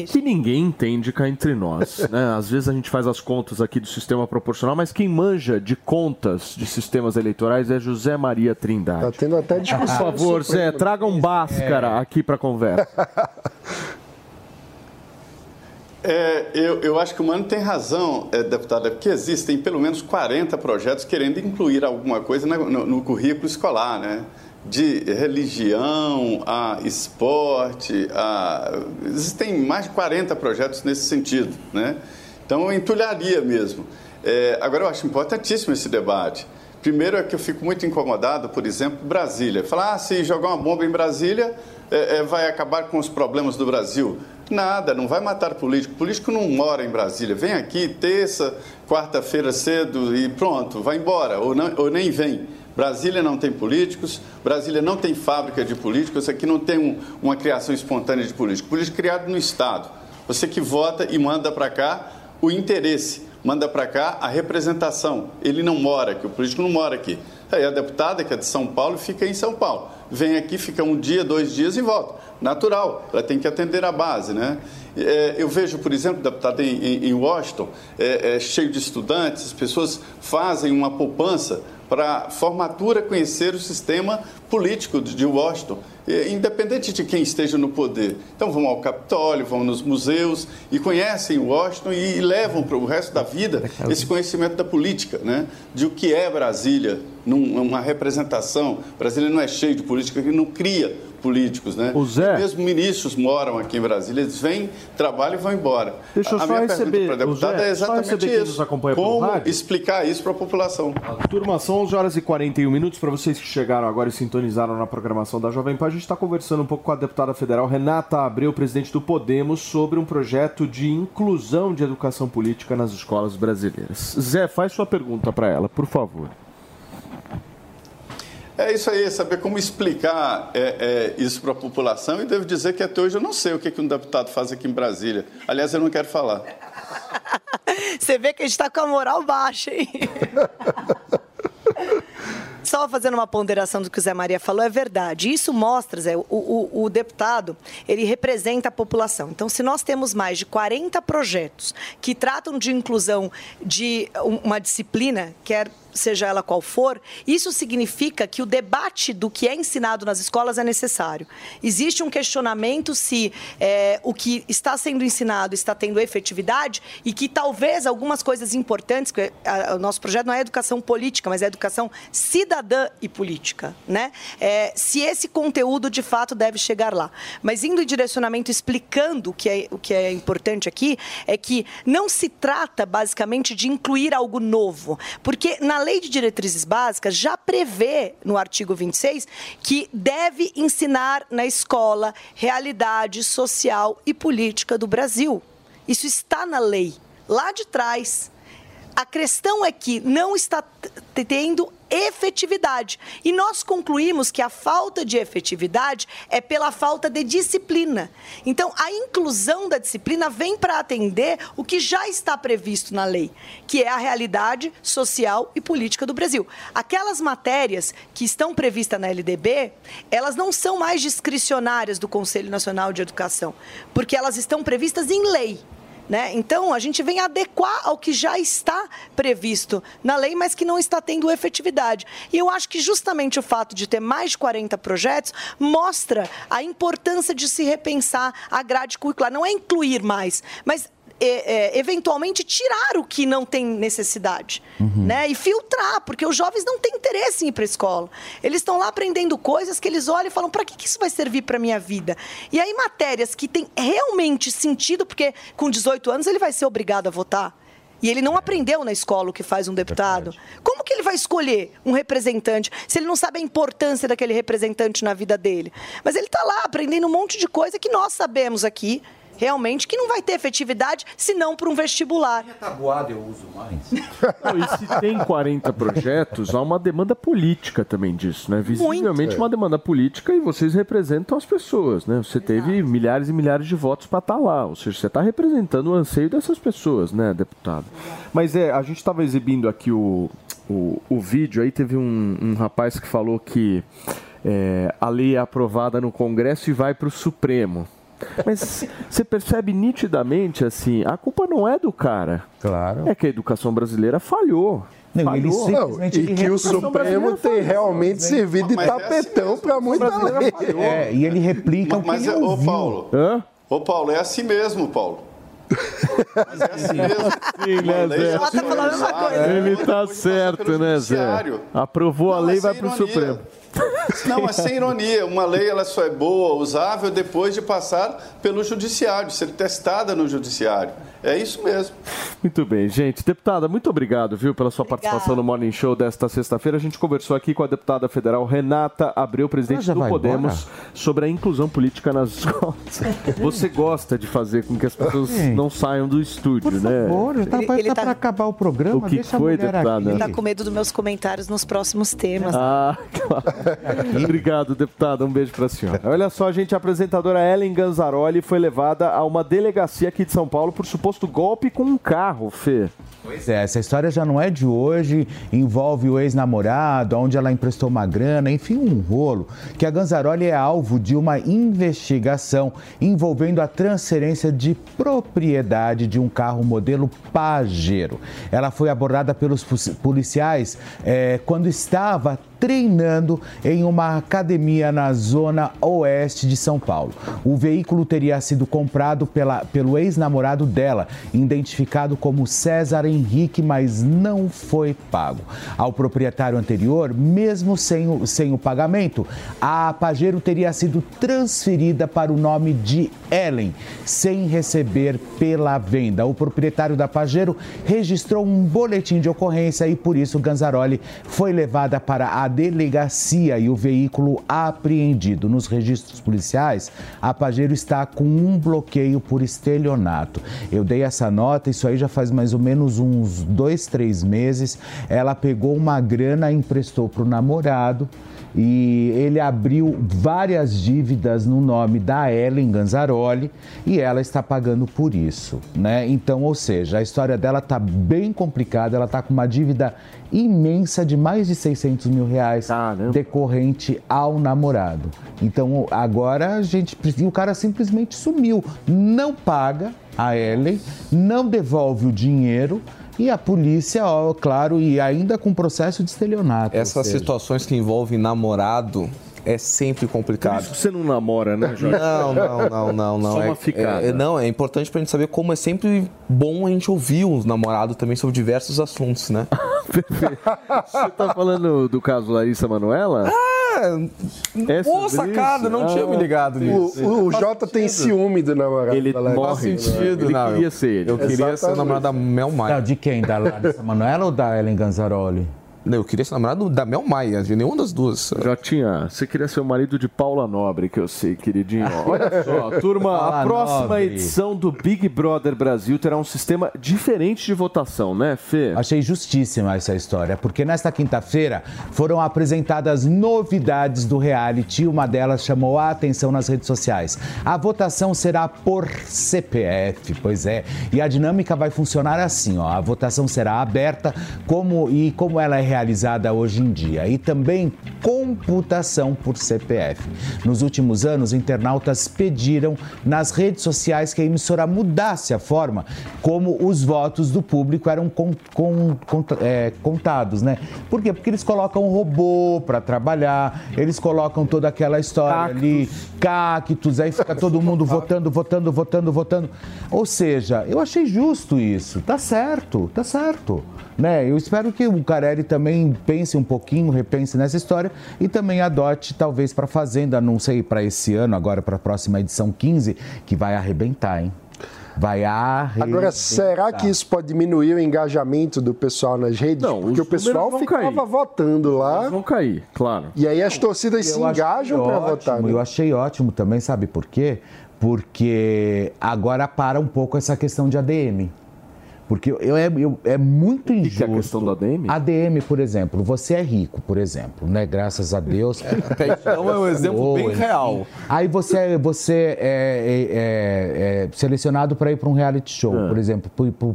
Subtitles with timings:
[0.00, 0.12] deputado.
[0.12, 2.34] Que ninguém entende cá entre nós, né?
[2.36, 5.74] Às vezes a gente faz as contas aqui do sistema proporcional, mas quem manja de
[5.76, 9.02] contas de sistemas eleitorais é José Maria Trindade.
[9.02, 10.72] Tá tendo até Por discussão favor, no Supremo.
[10.72, 12.88] Zé, traga um Bhaskara aqui pra conversa.
[16.06, 20.02] É, eu, eu acho que o Mano tem razão, é, deputada, porque existem pelo menos
[20.02, 24.22] 40 projetos querendo incluir alguma coisa na- no, no currículo escolar, né?
[24.66, 28.80] De religião, a esporte, a...
[29.04, 31.96] existem mais de 40 projetos nesse sentido, né?
[32.46, 33.86] Então, entulharia mesmo.
[34.22, 36.46] É, agora, eu acho importantíssimo esse debate.
[36.84, 39.64] Primeiro é que eu fico muito incomodado, por exemplo, Brasília.
[39.64, 41.54] Falar, ah, se jogar uma bomba em Brasília,
[41.90, 44.18] é, é, vai acabar com os problemas do Brasil.
[44.50, 45.94] Nada, não vai matar político.
[45.94, 47.34] Político não mora em Brasília.
[47.34, 48.54] Vem aqui terça,
[48.86, 52.46] quarta-feira cedo e pronto, vai embora, ou, não, ou nem vem.
[52.76, 57.36] Brasília não tem políticos, Brasília não tem fábrica de políticos, aqui não tem um- uma
[57.36, 58.68] criação espontânea de político.
[58.68, 59.88] Político criado no Estado.
[60.26, 62.10] Você que vota e manda para cá
[62.40, 65.28] o interesse, manda para cá a representação.
[65.42, 67.18] Ele não mora aqui, o político não mora aqui.
[67.52, 69.88] Aí a deputada, que é de São Paulo, fica em São Paulo.
[70.10, 72.14] Vem aqui, fica um dia, dois dias e volta.
[72.40, 74.58] Natural, ela tem que atender a base, né?
[74.96, 77.68] É, eu vejo, por exemplo, deputada, em, em- em Washington,
[77.98, 81.62] é, é cheio de estudantes, as pessoas fazem uma poupança
[81.94, 84.18] para formatura conhecer o sistema
[84.50, 85.78] político de Washington,
[86.28, 88.16] independente de quem esteja no poder.
[88.34, 93.14] Então vão ao Capitólio, vão nos museus e conhecem Washington e levam para o resto
[93.14, 95.46] da vida esse conhecimento da política, né?
[95.72, 98.80] de o que é Brasília, num- uma representação.
[98.98, 101.90] Brasília não é cheio de política, ele não cria políticos, né?
[101.94, 105.94] O Zé- Mesmo ministros moram aqui em Brasília, eles vêm, trabalham e vão embora.
[106.14, 108.66] Deixa eu a só minha receber- pergunta para a deputada Zé, é exatamente isso.
[108.66, 110.92] Como explicar isso para a população?
[111.30, 112.98] Turma, são 11 horas e 41 minutos.
[112.98, 116.14] Para vocês que chegaram agora e sintonizaram na programação da Jovem Pan, a gente está
[116.14, 120.66] conversando um pouco com a deputada federal Renata Abreu, presidente do Podemos, sobre um projeto
[120.66, 124.14] de inclusão de educação política nas escolas brasileiras.
[124.20, 126.28] Zé, faz sua pergunta para ela, por favor.
[128.56, 132.22] É isso aí, saber como explicar é, é, isso para a população.
[132.22, 134.52] E devo dizer que até hoje eu não sei o que, que um deputado faz
[134.52, 135.26] aqui em Brasília.
[135.48, 136.42] Aliás, eu não quero falar.
[137.98, 139.88] Você vê que a gente está com a moral baixa, hein?
[142.62, 145.30] Só fazendo uma ponderação do que o Zé Maria falou, é verdade.
[145.30, 147.56] Isso mostra, Zé, o, o- o deputado,
[147.86, 149.30] ele representa a população.
[149.30, 154.58] Então, se nós temos mais de 40 projetos que tratam de inclusão de um- uma
[154.58, 160.04] disciplina, quer seja ela qual for, isso significa que o debate do que é ensinado
[160.04, 161.26] nas escolas é necessário.
[161.62, 167.28] Existe um questionamento se é, o que está sendo ensinado está tendo efetividade e que
[167.28, 171.46] talvez algumas coisas importantes, que a- o nosso projeto não é educação política, mas é
[171.46, 174.10] educação cidadã e política, né?
[174.40, 177.10] É, se esse conteúdo de fato deve chegar lá.
[177.42, 180.96] Mas indo em direcionamento explicando o que é, o que é importante aqui,
[181.26, 186.64] é que não se trata basicamente de incluir algo novo, porque na Lei de Diretrizes
[186.64, 189.28] Básicas já prevê, no artigo 26,
[189.62, 195.42] que deve ensinar na escola realidade social e política do Brasil.
[195.86, 196.94] Isso está na lei,
[197.28, 198.30] lá de trás.
[198.96, 200.64] A questão é que não está
[201.28, 202.98] tendo efetividade.
[203.24, 208.10] E nós concluímos que a falta de efetividade é pela falta de disciplina.
[208.44, 213.30] Então, a inclusão da disciplina vem para atender o que já está previsto na lei,
[213.66, 216.46] que é a realidade social e política do Brasil.
[216.74, 219.72] Aquelas matérias que estão previstas na LDB,
[220.10, 223.54] elas não são mais discricionárias do Conselho Nacional de Educação,
[223.92, 225.73] porque elas estão previstas em lei.
[226.08, 226.32] Né?
[226.34, 230.78] Então, a gente vem adequar ao que já está previsto na lei, mas que não
[230.78, 232.04] está tendo efetividade.
[232.32, 236.62] E eu acho que justamente o fato de ter mais de 40 projetos mostra a
[236.62, 239.32] importância de se repensar a grade curricular.
[239.32, 240.90] Não é incluir mais, mas
[241.20, 244.62] é, é, eventualmente tirar o que não tem necessidade.
[244.96, 245.28] Né?
[245.28, 248.10] E filtrar, porque os jovens não têm interesse em ir para a escola.
[248.42, 251.10] Eles estão lá aprendendo coisas que eles olham e falam: para que, que isso vai
[251.10, 252.16] servir para a minha vida?
[252.52, 257.06] E aí, matérias que têm realmente sentido, porque com 18 anos ele vai ser obrigado
[257.06, 257.56] a votar.
[258.02, 260.34] E ele não aprendeu na escola o que faz um deputado.
[260.62, 265.02] Como que ele vai escolher um representante se ele não sabe a importância daquele representante
[265.02, 265.72] na vida dele?
[266.04, 269.02] Mas ele está lá aprendendo um monte de coisa que nós sabemos aqui,
[269.36, 272.44] realmente, que não vai ter efetividade se não para um vestibular.
[272.60, 273.92] Tabuada eu uso mais.
[274.44, 278.60] Não, e se tem 40 projetos, há uma demanda política também disso, né?
[278.60, 279.36] Visivelmente Muito.
[279.36, 282.18] uma demanda política e vocês representam as pessoas, né?
[282.22, 285.88] Você teve milhares e milhares de votos para estar lá, ou seja, você está representando
[285.88, 287.86] o anseio dessas pessoas, né, deputado?
[288.32, 290.30] Mas é, a gente estava exibindo aqui o,
[290.68, 293.82] o, o vídeo, aí teve um, um rapaz que falou que
[294.44, 297.88] é, a lei é aprovada no Congresso e vai para o Supremo.
[298.44, 302.44] Mas você percebe nitidamente assim, a culpa não é do cara.
[302.60, 303.08] Claro.
[303.08, 304.84] É que a educação brasileira falhou.
[305.14, 305.52] Não, Falhou.
[305.52, 310.08] simplesmente e que o Supremo tem realmente servido de Mas é assim tapetão para muita
[310.24, 310.52] lei.
[310.76, 312.66] É, e ele replica o que Mas, ele é, ô ouviu.
[312.66, 313.10] Paulo.
[313.70, 315.20] Ô Paulo, é assim mesmo, Paulo.
[316.34, 317.30] Mas é assim mesmo.
[317.64, 318.32] Sim, né, lei Zé?
[318.32, 321.24] já foi usada, Ele tá certo, né, Zé?
[321.72, 323.06] Aprovou a Não, lei, é vai pro ironia.
[323.06, 323.38] Supremo.
[324.26, 325.26] Não, é sem ironia.
[325.26, 330.28] Uma lei ela só é boa, usável depois de passar pelo judiciário, ser testada no
[330.28, 330.92] judiciário.
[331.26, 331.96] É isso mesmo.
[332.42, 333.24] Muito bem, gente.
[333.24, 336.76] Deputada, muito obrigado, viu, pela sua participação no Morning Show desta sexta-feira.
[336.76, 341.24] A gente conversou aqui com a deputada federal Renata Abreu, presidente já do Podemos, sobre
[341.24, 342.74] a inclusão política nas escolas.
[343.38, 345.54] Você gosta de fazer com que as pessoas Gente.
[345.56, 347.06] não saiam do estúdio, né?
[347.08, 349.56] Por favor, tá, Ele- tá tá- para acabar o programa, O que deixa foi, a
[349.56, 349.96] mulher deputada?
[349.98, 350.08] aqui.
[350.08, 352.54] Ele está com medo dos meus comentários nos próximos temas.
[352.54, 353.44] Ah, claro.
[354.22, 355.24] Obrigado, deputada.
[355.24, 356.02] Um beijo pra senhora.
[356.04, 360.46] Olha só, gente, a apresentadora Ellen Ganzaroli foi levada a uma delegacia aqui de São
[360.46, 362.88] Paulo por suposto golpe com um carro, Fê.
[363.22, 367.88] Pois é, essa história já não é de hoje, envolve o ex-namorado, onde ela emprestou
[367.88, 373.66] uma grana, enfim, um rolo, que a Ganzaroli é alvo de uma investigação envolvendo a
[373.66, 378.20] transferência de propriedade de um carro modelo Pajero.
[378.52, 379.64] Ela foi abordada pelos
[380.02, 387.12] policiais eh, quando estava treinando em uma academia na zona oeste de São Paulo.
[387.44, 394.48] O veículo teria sido comprado pela, pelo ex-namorado dela, identificado como César Henrique, mas não
[394.48, 395.42] foi pago.
[395.76, 399.26] Ao proprietário anterior, mesmo sem o, sem o pagamento,
[399.60, 403.74] a Pajero teria sido transferida para o nome de Ellen,
[404.06, 406.24] sem receber pela venda.
[406.24, 412.00] O proprietário da Pajero registrou um boletim de ocorrência e por isso Ganzaroli foi levada
[412.00, 415.48] para a delegacia e o veículo apreendido.
[415.48, 416.90] Nos registros policiais,
[417.20, 420.40] a Pajero está com um bloqueio por estelionato.
[420.70, 424.78] Eu dei essa nota, isso aí já faz mais ou menos uns dois, três meses.
[425.08, 428.08] Ela pegou uma grana emprestou para o namorado
[428.54, 433.50] e ele abriu várias dívidas no nome da Ellen Ganzaroli
[433.84, 436.06] e ela está pagando por isso, né?
[436.06, 439.94] Então, ou seja, a história dela está bem complicada, ela está com uma dívida
[440.32, 442.68] imensa de mais de 600 mil reais
[443.12, 445.10] decorrente ao namorado.
[445.42, 452.12] Então, agora a gente o cara simplesmente sumiu, não paga a Ellen, não devolve o
[452.12, 452.80] dinheiro
[453.18, 456.76] e a polícia, ó, claro, e ainda com processo de estelionato.
[456.76, 459.08] Essas situações que envolvem namorado
[459.44, 460.64] é sempre complicado.
[460.64, 461.98] Por isso você não namora, né, Jorge?
[461.98, 463.32] Não, não, não, não, não.
[463.32, 464.06] Só uma é, ficada.
[464.06, 467.44] é- não, é importante pra gente saber como é sempre bom a gente ouvir os
[467.44, 469.46] namorados também sobre diversos assuntos, né?
[469.86, 473.28] Você tá falando do caso Larissa Manoela?
[473.28, 473.53] Ah,
[474.68, 477.04] É boa sacada, não tinha me ligado nisso.
[477.04, 479.78] O, o Jota tem ciúme do namorado Ele morre.
[479.78, 481.10] Sentido, Ele queria eu, ser ele.
[481.10, 482.80] Eu queria ser o namorado da Mel Maia.
[482.80, 483.22] De quem?
[483.22, 485.46] Da Larissa Manoela ou da Ellen Ganzaroli?
[485.84, 488.32] Não, eu queria ser namorado da Mel Maia, de nenhuma das duas.
[488.42, 491.86] Jotinha, você queria ser o marido de Paula Nobre, que eu sei, queridinho.
[492.06, 494.04] Olha só, turma, a Paula próxima Nobre.
[494.04, 498.72] edição do Big Brother Brasil terá um sistema diferente de votação, né, Fê?
[498.74, 501.62] Achei justíssima essa história, porque nesta quinta-feira
[501.92, 507.18] foram apresentadas novidades do reality e uma delas chamou a atenção nas redes sociais.
[507.44, 512.68] A votação será por CPF, pois é, e a dinâmica vai funcionar assim, ó.
[512.68, 514.14] A votação será aberta
[514.46, 520.08] como e como ela é realizada hoje em dia e também computação por CPF.
[520.44, 525.84] Nos últimos anos, internautas pediram nas redes sociais que a emissora mudasse a forma
[526.22, 530.58] como os votos do público eram con- con- cont- é, contados, né?
[530.88, 531.12] Por quê?
[531.12, 535.90] Porque eles colocam um robô para trabalhar, eles colocam toda aquela história ali,
[536.20, 539.50] cactos, aí fica todo mundo votando, votando, votando, votando.
[539.90, 542.00] Ou seja, eu achei justo isso.
[542.00, 543.62] Tá certo, tá certo.
[543.96, 544.28] Né?
[544.28, 549.14] Eu espero que o Carelli também pense um pouquinho, repense nessa história e também adote,
[549.14, 553.36] talvez, para Fazenda, não sei, para esse ano, agora para a próxima edição 15, que
[553.36, 554.32] vai arrebentar, hein?
[554.96, 555.88] Vai arrebentar.
[555.88, 559.62] Agora, será que isso pode diminuir o engajamento do pessoal nas redes?
[559.62, 561.06] Não, Porque os o pessoal ficava cair.
[561.06, 562.00] votando lá.
[562.00, 563.06] Eles vão cair, claro.
[563.16, 565.42] E aí as torcidas se Eu achei engajam para ótimo, votar.
[565.42, 565.50] né?
[565.52, 567.38] Eu achei ótimo também, sabe por quê?
[567.80, 571.28] Porque agora para um pouco essa questão de ADM.
[572.08, 573.96] Porque eu, eu- eu- é muito injusto.
[573.98, 574.86] que é a questão do ADM?
[574.88, 577.64] ADM, por exemplo, você é rico, por exemplo, né?
[577.66, 578.62] Graças a Deus.
[579.24, 580.86] Então é um exemplo bem real.
[581.08, 585.88] Aí você, você é, é- é- é selecionado para ir para um reality show, Ah.
[585.88, 586.30] por exemplo,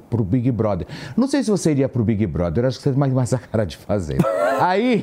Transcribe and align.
para 0.09 0.21
o 0.21 0.23
Big 0.23 0.51
Brother. 0.51 0.87
Não 1.15 1.27
sei 1.27 1.43
se 1.43 1.51
você 1.51 1.71
iria 1.71 1.87
para 1.89 2.01
o 2.01 2.05
Big 2.05 2.25
Brother, 2.25 2.65
acho 2.65 2.77
que 2.77 2.83
você 2.83 2.89
tem 2.91 2.99
mais, 2.99 3.13
mais 3.13 3.33
a 3.33 3.37
cara 3.37 3.65
de 3.65 3.77
fazer. 3.77 4.17
Aí, 4.59 5.01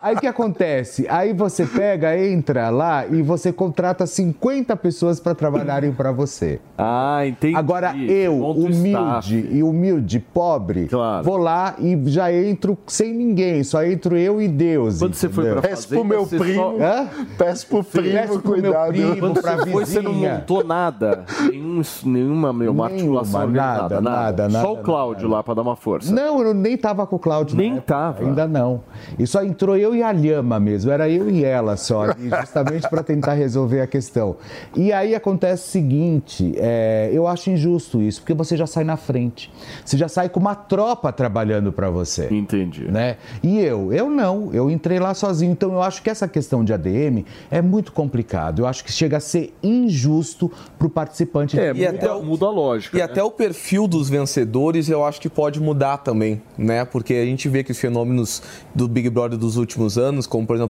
aí 0.00 0.14
o 0.14 0.20
que 0.20 0.26
acontece? 0.26 1.06
Aí 1.08 1.32
você 1.32 1.66
pega, 1.66 2.16
entra 2.18 2.70
lá 2.70 3.06
e 3.06 3.20
você 3.22 3.52
contrata 3.52 4.06
50 4.06 4.76
pessoas 4.76 5.18
para 5.18 5.34
trabalharem 5.34 5.92
para 5.92 6.12
você. 6.12 6.60
Ah, 6.78 7.26
entendi. 7.26 7.56
Agora 7.56 7.96
eu, 7.96 8.38
humilde 8.38 8.88
staff. 8.88 9.48
E 9.62 9.64
humilde, 9.64 10.18
pobre, 10.18 10.88
vou 11.22 11.36
lá 11.36 11.74
e 11.78 11.98
já 12.06 12.32
entro 12.32 12.76
sem 12.86 13.14
ninguém, 13.14 13.62
só 13.62 13.84
entro 13.84 14.16
eu 14.16 14.42
e 14.42 14.48
Deus. 14.48 14.98
Quando 14.98 15.14
você 15.14 15.28
foi 15.28 15.44
entendeu? 15.44 15.60
pra 15.62 15.70
Peço 15.70 15.88
pro 15.88 16.04
meu 16.04 16.26
primo, 16.26 16.76
Hã? 16.82 17.08
peço 17.38 17.66
pro 17.68 17.84
primo, 17.84 18.12
Peço 18.12 18.40
pro 18.40 18.52
meu 18.52 18.62
cuidado. 18.72 18.88
primo, 18.88 19.16
Quando 19.18 19.40
pra 19.40 19.56
você 19.56 19.70
foi, 19.70 19.84
você 19.86 20.02
não 20.02 20.12
montou 20.12 20.64
nada. 20.64 21.24
Nenhum, 21.48 21.82
nenhuma, 22.04 22.52
meu, 22.52 22.72
uma 22.72 22.88
Nenhuma, 22.88 23.20
articulação, 23.20 23.46
nada, 23.50 24.00
nada, 24.00 24.48
nada, 24.48 24.60
Só 24.62 24.72
o 24.72 24.78
Cláudio 24.78 25.28
lá 25.28 25.42
pra 25.42 25.54
dar 25.54 25.62
uma 25.62 25.76
força. 25.76 26.12
Não, 26.12 26.40
eu 26.42 26.52
nem 26.54 26.76
tava 26.76 27.06
com 27.06 27.16
o 27.16 27.18
Cláudio. 27.18 27.56
Nem 27.56 27.78
tava. 27.80 28.24
Ainda 28.24 28.46
não. 28.48 28.80
E 29.18 29.26
só 29.26 29.44
entrou 29.44 29.76
eu 29.76 29.94
e 29.94 30.02
a 30.02 30.10
Lhama 30.12 30.58
mesmo. 30.58 30.90
Era 30.90 31.08
eu 31.08 31.30
e 31.30 31.44
ela 31.44 31.76
só, 31.76 32.06
justamente 32.18 32.88
para 32.88 33.02
tentar 33.02 33.34
resolver 33.34 33.80
a 33.80 33.86
questão. 33.86 34.36
E 34.74 34.92
aí 34.92 35.14
acontece 35.14 35.68
o 35.68 35.70
seguinte: 35.70 36.52
é, 36.56 37.10
eu 37.12 37.26
acho 37.26 37.50
injusto 37.50 38.00
isso, 38.00 38.20
porque 38.20 38.34
você 38.34 38.56
já 38.56 38.66
sai 38.66 38.84
na 38.84 38.96
frente. 38.96 39.51
Você 39.84 39.96
já 39.96 40.08
sai 40.08 40.28
com 40.28 40.38
uma 40.40 40.54
tropa 40.54 41.12
trabalhando 41.12 41.72
para 41.72 41.90
você. 41.90 42.28
Entendi. 42.30 42.84
Né? 42.90 43.16
E 43.42 43.58
eu? 43.58 43.92
Eu 43.92 44.08
não. 44.10 44.50
Eu 44.52 44.70
entrei 44.70 44.98
lá 44.98 45.14
sozinho. 45.14 45.52
Então 45.52 45.72
eu 45.72 45.82
acho 45.82 46.02
que 46.02 46.10
essa 46.10 46.26
questão 46.28 46.64
de 46.64 46.72
ADM 46.72 47.24
é 47.50 47.60
muito 47.62 47.92
complicado. 47.92 48.62
Eu 48.62 48.66
acho 48.66 48.84
que 48.84 48.92
chega 48.92 49.16
a 49.16 49.20
ser 49.20 49.54
injusto 49.62 50.50
para 50.78 50.86
o 50.86 50.90
participante. 50.90 51.58
É, 51.58 51.70
E 51.70 51.74
muda, 51.74 51.88
até 51.90 52.12
o- 52.12 52.22
muda 52.22 52.46
a 52.46 52.50
lógica. 52.50 52.96
E 52.96 53.00
né? 53.00 53.04
até 53.04 53.22
o 53.22 53.30
perfil 53.30 53.86
dos 53.86 54.08
vencedores 54.08 54.88
eu 54.88 55.04
acho 55.04 55.20
que 55.20 55.28
pode 55.28 55.60
mudar 55.60 55.98
também, 55.98 56.40
né? 56.56 56.84
Porque 56.84 57.14
a 57.14 57.24
gente 57.24 57.48
vê 57.48 57.62
que 57.62 57.72
os 57.72 57.78
fenômenos 57.78 58.42
do 58.74 58.88
Big 58.88 59.08
Brother 59.10 59.38
dos 59.38 59.56
últimos 59.56 59.98
anos, 59.98 60.26
como 60.26 60.46
por 60.46 60.56
exemplo 60.56 60.71